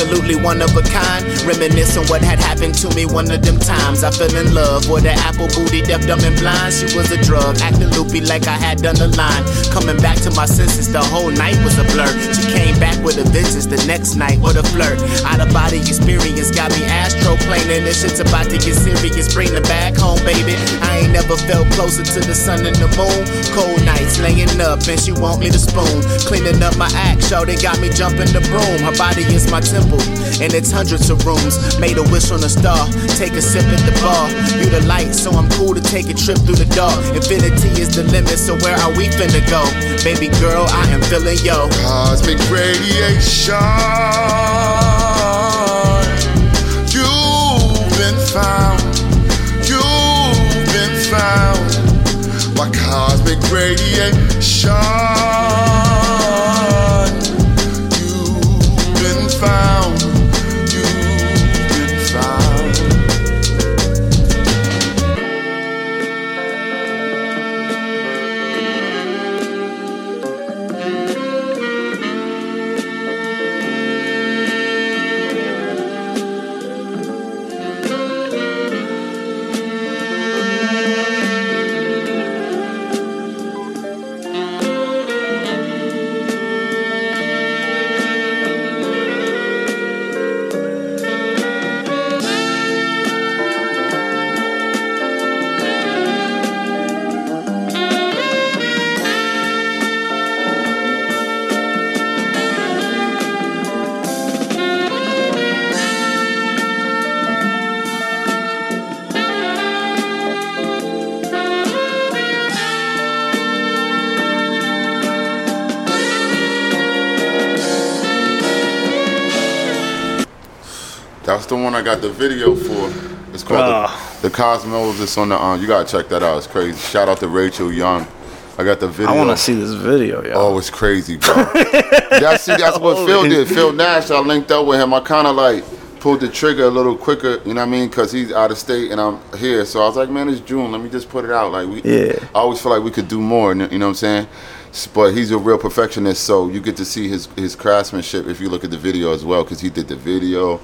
Absolutely 0.03 0.35
one 0.35 0.61
of 0.61 0.75
a 0.77 0.83
kind. 0.83 1.23
Reminisce 1.47 1.97
on 1.97 2.07
what 2.07 2.23
had 2.23 2.39
happened 2.39 2.75
to 2.75 2.91
me 2.95 3.07
one 3.07 3.31
of 3.31 3.43
them 3.43 3.59
times. 3.59 4.03
I 4.03 4.11
fell 4.11 4.35
in 4.35 4.55
love 4.55 4.89
with 4.91 5.07
an 5.07 5.17
apple 5.23 5.47
booty, 5.55 5.83
deaf, 5.83 6.07
dumb, 6.07 6.21
and 6.25 6.37
blind. 6.39 6.75
She 6.75 6.91
was 6.97 7.11
a 7.13 7.21
drug, 7.23 7.59
acting 7.63 7.91
loopy 7.95 8.21
like 8.21 8.47
I 8.47 8.59
had 8.59 8.83
done 8.83 8.97
the 8.97 9.09
line. 9.15 9.45
Coming 9.71 9.97
back 10.03 10.19
to 10.27 10.31
my 10.33 10.47
senses, 10.47 10.91
the 10.91 11.01
whole 11.01 11.31
night 11.31 11.57
was 11.63 11.79
a 11.79 11.85
blur. 11.95 12.11
She 12.35 12.51
came 12.51 12.79
back 12.81 12.99
with 13.05 13.19
a 13.19 13.25
vengeance 13.31 13.67
the 13.67 13.79
next 13.87 14.17
night, 14.17 14.39
with 14.41 14.57
a 14.57 14.67
flirt. 14.75 14.99
Out 15.25 15.41
of 15.41 15.53
body 15.53 15.79
experience 15.79 16.51
got 16.51 16.71
me 16.75 16.83
astro 16.87 17.37
planing. 17.47 17.85
This 17.85 18.03
shit's 18.03 18.21
about 18.21 18.51
to 18.51 18.59
get 18.59 18.75
serious. 18.75 19.33
Bring 19.33 19.55
the 19.55 19.63
back 19.63 19.95
home, 19.97 20.19
baby. 20.27 20.59
I 20.83 21.07
ain't 21.07 21.13
never 21.13 21.37
felt 21.47 21.71
closer 21.79 22.03
to 22.03 22.21
the 22.21 22.35
sun 22.35 22.67
and 22.67 22.77
the 22.77 22.91
moon. 22.99 23.23
Cold 23.55 23.85
nights, 23.87 24.19
laying 24.19 24.61
up, 24.61 24.83
and 24.89 24.99
she 24.99 25.13
want 25.13 25.41
me 25.41 25.51
to 25.51 25.59
spoon. 25.59 26.03
Cleaning 26.27 26.63
up 26.63 26.77
my 26.77 26.91
act, 26.95 27.23
show 27.25 27.45
they 27.45 27.57
got 27.57 27.79
me 27.79 27.89
jumping 27.91 28.31
the 28.35 28.43
broom. 28.51 28.83
Her 28.83 28.97
body 28.99 29.23
is 29.31 29.51
my 29.51 29.61
temple, 29.61 29.92
and 30.41 30.53
it's 30.55 30.71
hundreds 30.71 31.11
of 31.11 31.25
rooms. 31.27 31.59
Made 31.79 31.99
a 31.99 32.03
wish 32.11 32.31
on 32.31 32.43
a 32.45 32.49
star, 32.49 32.89
take 33.19 33.33
a 33.33 33.43
sip 33.43 33.65
at 33.65 33.81
the 33.85 33.93
bar. 34.01 34.29
You 34.59 34.71
the 34.71 34.85
light, 34.87 35.15
so 35.15 35.31
I'm 35.33 35.49
cool 35.51 35.75
to 35.75 35.81
take 35.81 36.09
a 36.09 36.15
trip 36.15 36.39
through 36.39 36.57
the 36.57 36.71
dark. 36.75 36.99
Infinity 37.15 37.81
is 37.81 37.95
the 37.95 38.05
limit, 38.05 38.39
so 38.39 38.57
where 38.59 38.77
are 38.77 38.93
we 38.97 39.09
finna 39.09 39.43
go? 39.49 39.63
Baby 40.05 40.29
girl, 40.41 40.67
I 40.69 40.89
am 40.89 41.03
feeling 41.03 41.39
yo. 41.43 41.69
Cosmic 41.83 42.39
radiation. 42.51 43.57
You've 46.93 47.91
been 47.99 48.19
found. 48.31 48.83
You've 49.67 50.67
been 50.73 50.97
found. 51.11 51.69
By 52.57 52.71
cosmic 52.71 53.41
radiation. 53.51 55.32
That's 121.43 121.51
the 121.51 121.57
one 121.57 121.75
I 121.75 121.83
got 121.83 122.01
the 122.01 122.09
video 122.09 122.55
for. 122.55 123.35
It's 123.35 123.43
called 123.43 123.63
Bruh. 123.63 124.21
the, 124.21 124.29
the 124.29 124.33
Cosmos. 124.33 125.01
It's 125.01 125.19
on 125.19 125.31
the. 125.31 125.43
Um, 125.43 125.61
you 125.61 125.67
gotta 125.67 125.91
check 125.91 126.09
that 126.11 126.23
out. 126.23 126.39
It's 126.39 126.47
crazy. 126.47 126.79
Shout 126.79 127.09
out 127.09 127.19
to 127.19 127.27
Rachel 127.27 127.73
Young. 127.73 128.07
I 128.59 128.63
got 128.63 128.79
the 128.79 128.87
video. 128.87 129.13
I 129.13 129.17
want 129.17 129.31
to 129.31 129.37
see 129.37 129.55
this 129.55 129.73
video, 129.73 130.23
yo. 130.23 130.35
Oh, 130.37 130.59
it's 130.59 130.71
crazy, 130.71 131.17
bro. 131.17 131.35
that's 132.11 132.45
see, 132.45 132.55
that's 132.55 132.79
what 132.79 133.05
Phil 133.09 133.25
did. 133.25 133.49
Phil 133.57 133.73
Nash. 133.73 134.13
I 134.13 134.21
linked 134.21 134.53
up 134.53 134.69
with 134.69 134.81
him. 134.81 134.95
I 134.95 135.01
kind 135.01 135.27
of 135.27 135.35
like 135.35 135.65
pulled 135.99 136.21
the 136.21 136.29
trigger 136.29 136.63
a 136.63 136.71
little 136.71 136.97
quicker. 136.97 137.43
You 137.45 137.55
know 137.55 137.63
what 137.63 137.67
I 137.67 137.71
mean? 137.73 137.89
Because 137.89 138.13
he's 138.13 138.31
out 138.31 138.53
of 138.53 138.59
state 138.59 138.93
and 138.93 139.01
I'm 139.01 139.19
here. 139.37 139.65
So 139.65 139.83
I 139.83 139.87
was 139.87 139.97
like, 139.97 140.11
man, 140.11 140.29
it's 140.29 140.39
June. 140.39 140.71
Let 140.71 140.81
me 140.81 140.91
just 140.91 141.09
put 141.09 141.25
it 141.25 141.33
out. 141.33 141.51
Like 141.51 141.67
we. 141.67 141.83
Yeah. 141.83 142.25
I 142.37 142.39
always 142.39 142.63
feel 142.63 142.71
like 142.71 142.85
we 142.85 142.93
could 142.93 143.09
do 143.09 143.21
more. 143.21 143.53
You 143.53 143.67
know 143.67 143.67
what 143.67 143.83
I'm 143.83 143.95
saying? 143.95 144.29
But 144.95 145.11
he's 145.11 145.33
a 145.33 145.39
real 145.39 145.59
perfectionist, 145.59 146.23
so 146.23 146.49
you 146.49 146.61
get 146.61 146.77
to 146.77 146.85
see 146.85 147.09
his 147.09 147.27
his 147.35 147.57
craftsmanship 147.57 148.29
if 148.29 148.41
you 148.41 148.49
look 148.49 148.63
at 148.63 148.71
the 148.71 148.79
video 148.79 149.13
as 149.13 149.25
well, 149.25 149.43
because 149.43 149.61
he 149.61 149.71
did 149.71 149.89
the 149.89 149.97
video, 149.97 150.61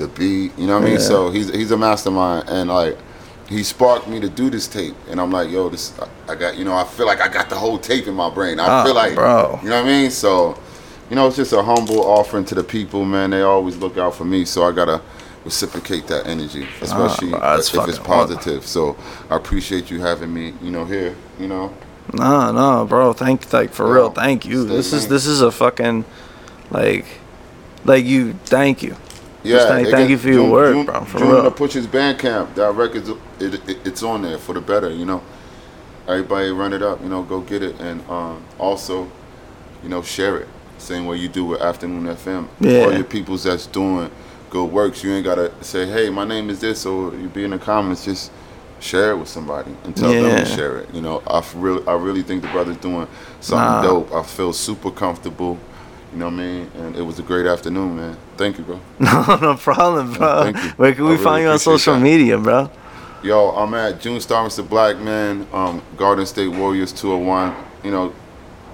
the 0.00 0.08
beat. 0.08 0.58
You 0.58 0.66
know 0.66 0.74
what 0.74 0.82
I 0.82 0.86
mean? 0.86 0.94
Yeah. 0.94 0.98
So 1.06 1.30
he's 1.30 1.48
he's 1.52 1.70
a 1.70 1.76
mastermind, 1.76 2.48
and 2.48 2.68
like 2.70 2.98
he 3.48 3.62
sparked 3.62 4.08
me 4.08 4.18
to 4.20 4.28
do 4.28 4.50
this 4.50 4.66
tape, 4.68 4.94
and 5.08 5.20
I'm 5.20 5.30
like, 5.30 5.50
yo, 5.50 5.68
this 5.68 5.92
I- 6.00 6.32
I 6.32 6.34
got. 6.36 6.56
You 6.56 6.64
know, 6.64 6.74
I 6.74 6.84
feel 6.84 7.06
like 7.06 7.20
I 7.20 7.28
got 7.28 7.48
the 7.48 7.56
whole 7.56 7.78
tape 7.78 8.06
in 8.06 8.14
my 8.14 8.30
brain. 8.30 8.58
I 8.60 8.66
Ah, 8.68 8.84
feel 8.84 8.94
like, 8.94 9.14
bro. 9.14 9.58
you 9.62 9.68
know 9.68 9.76
what 9.76 9.84
I 9.84 9.88
mean? 9.88 10.10
So, 10.10 10.56
you 11.08 11.16
know, 11.16 11.26
it's 11.28 11.36
just 11.36 11.52
a 11.52 11.62
humble 11.62 12.00
offering 12.06 12.44
to 12.46 12.54
the 12.54 12.64
people, 12.64 13.04
man. 13.04 13.30
They 13.30 13.42
always 13.42 13.76
look 13.76 13.98
out 13.98 14.14
for 14.14 14.24
me, 14.24 14.44
so 14.44 14.64
I 14.64 14.72
gotta 14.72 15.00
reciprocate 15.44 16.06
that 16.08 16.26
energy, 16.26 16.66
especially 16.80 17.30
bro, 17.30 17.54
if 17.58 17.88
it's 17.88 17.98
positive. 17.98 18.66
So 18.66 18.96
I 19.30 19.36
appreciate 19.36 19.90
you 19.90 20.00
having 20.00 20.32
me, 20.32 20.54
you 20.62 20.70
know, 20.70 20.84
here. 20.84 21.14
You 21.38 21.48
know. 21.48 21.72
No, 22.12 22.50
no, 22.52 22.84
bro. 22.86 23.12
Thank, 23.12 23.52
like 23.52 23.72
for 23.72 23.86
Yo, 23.86 23.92
real. 23.92 24.10
Thank 24.10 24.44
you. 24.44 24.64
This 24.64 24.92
is 24.92 25.08
this 25.08 25.26
is 25.26 25.40
a 25.42 25.50
fucking, 25.50 26.04
like, 26.70 27.06
like 27.84 28.04
you. 28.04 28.34
Thank 28.44 28.82
you. 28.82 28.96
Just 29.44 29.68
thank, 29.68 29.88
thank 29.88 30.10
you 30.10 30.18
for 30.18 30.28
your 30.28 30.42
June- 30.42 30.50
work, 30.50 30.74
June, 30.74 30.86
bro. 30.86 31.04
For 31.04 31.18
June 31.18 31.28
real. 31.30 31.42
to 31.44 31.50
Pushas 31.50 31.86
Bandcamp. 31.86 32.54
That 32.56 32.72
record's 32.74 33.08
it, 33.08 33.18
it, 33.68 33.78
it's 33.86 34.02
on 34.02 34.22
there 34.22 34.38
for 34.38 34.52
the 34.54 34.60
better, 34.60 34.90
you 34.90 35.04
know. 35.06 35.22
Everybody 36.08 36.50
run 36.50 36.72
it 36.72 36.82
up, 36.82 37.00
you 37.02 37.08
know, 37.08 37.22
go 37.22 37.40
get 37.40 37.62
it, 37.62 37.78
and 37.80 38.02
um, 38.10 38.42
also, 38.58 39.10
you 39.82 39.88
know, 39.88 40.02
share 40.02 40.38
it. 40.38 40.48
Same 40.78 41.06
way 41.06 41.16
you 41.18 41.28
do 41.28 41.44
with 41.44 41.60
Afternoon 41.60 42.04
FM. 42.16 42.48
Yeah. 42.58 42.80
All 42.84 42.92
your 42.92 43.04
peoples 43.04 43.44
that's 43.44 43.66
doing 43.66 44.10
good 44.50 44.64
works, 44.70 45.04
you 45.04 45.12
ain't 45.12 45.24
gotta 45.24 45.52
say, 45.62 45.86
"Hey, 45.86 46.10
my 46.10 46.24
name 46.24 46.50
is 46.50 46.60
this," 46.60 46.84
or 46.84 47.14
you 47.14 47.28
be 47.28 47.44
in 47.44 47.50
the 47.50 47.58
comments. 47.58 48.04
Just 48.04 48.32
share 48.80 49.12
it 49.12 49.16
with 49.18 49.28
somebody 49.28 49.70
and 49.84 49.94
tell 49.94 50.10
them 50.10 50.38
to 50.38 50.44
share 50.46 50.78
it. 50.78 50.92
You 50.94 51.02
know, 51.02 51.22
I 51.26 51.44
really, 51.54 51.86
I 51.86 51.92
really 51.94 52.22
think 52.22 52.42
the 52.42 52.48
brother's 52.48 52.78
doing 52.78 53.06
something 53.40 53.56
Nah. 53.64 53.82
dope. 53.82 54.12
I 54.14 54.22
feel 54.22 54.52
super 54.54 54.90
comfortable. 54.90 55.58
You 56.12 56.18
know 56.18 56.24
what 56.26 56.34
I 56.34 56.36
mean? 56.36 56.70
And 56.76 56.96
it 56.96 57.02
was 57.02 57.18
a 57.18 57.22
great 57.22 57.46
afternoon, 57.46 57.96
man. 57.96 58.16
Thank 58.36 58.58
you, 58.58 58.64
bro. 58.64 58.80
no, 58.98 59.38
no 59.40 59.56
problem, 59.56 60.14
bro. 60.14 60.42
thank 60.44 60.56
you. 60.56 60.70
Where 60.70 60.92
can 60.92 61.02
I 61.02 61.04
we 61.04 61.12
really 61.12 61.24
find 61.24 61.42
you 61.44 61.50
on 61.50 61.58
social 61.58 61.94
that. 61.94 62.00
media, 62.00 62.36
bro? 62.38 62.70
Yo, 63.22 63.50
I'm 63.50 63.74
at 63.74 64.00
Junestar 64.00 64.44
Mr. 64.46 64.66
Blackman, 64.68 65.46
um, 65.52 65.82
Garden 65.96 66.26
State 66.26 66.48
Warriors 66.48 66.92
201. 66.92 67.54
You 67.84 67.90
know, 67.90 68.14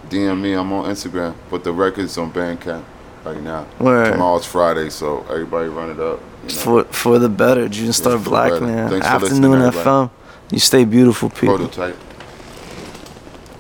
DM 0.09 0.41
me. 0.41 0.55
I'm 0.55 0.72
on 0.72 0.87
Instagram. 0.87 1.34
But 1.51 1.64
the 1.64 1.72
record's 1.72 2.16
on 2.16 2.32
Bandcamp 2.32 2.84
right 3.24 3.43
now. 3.43 3.66
Word. 3.78 4.12
Tomorrow's 4.12 4.47
Friday, 4.47 4.89
so 4.89 5.22
everybody 5.28 5.68
run 5.68 5.91
it 5.91 6.01
up. 6.01 6.20
You 6.43 6.49
know. 6.49 6.55
For 6.55 6.84
for 6.84 7.18
the 7.18 7.28
better, 7.28 7.68
Junestar 7.68 8.12
the 8.12 8.30
Blackman. 8.30 9.03
Afternoon. 9.03 9.72
FM. 9.72 10.11
You 10.53 10.59
stay 10.61 10.84
beautiful, 10.84 11.28
people. 11.28 11.57
Prototype. 11.57 11.97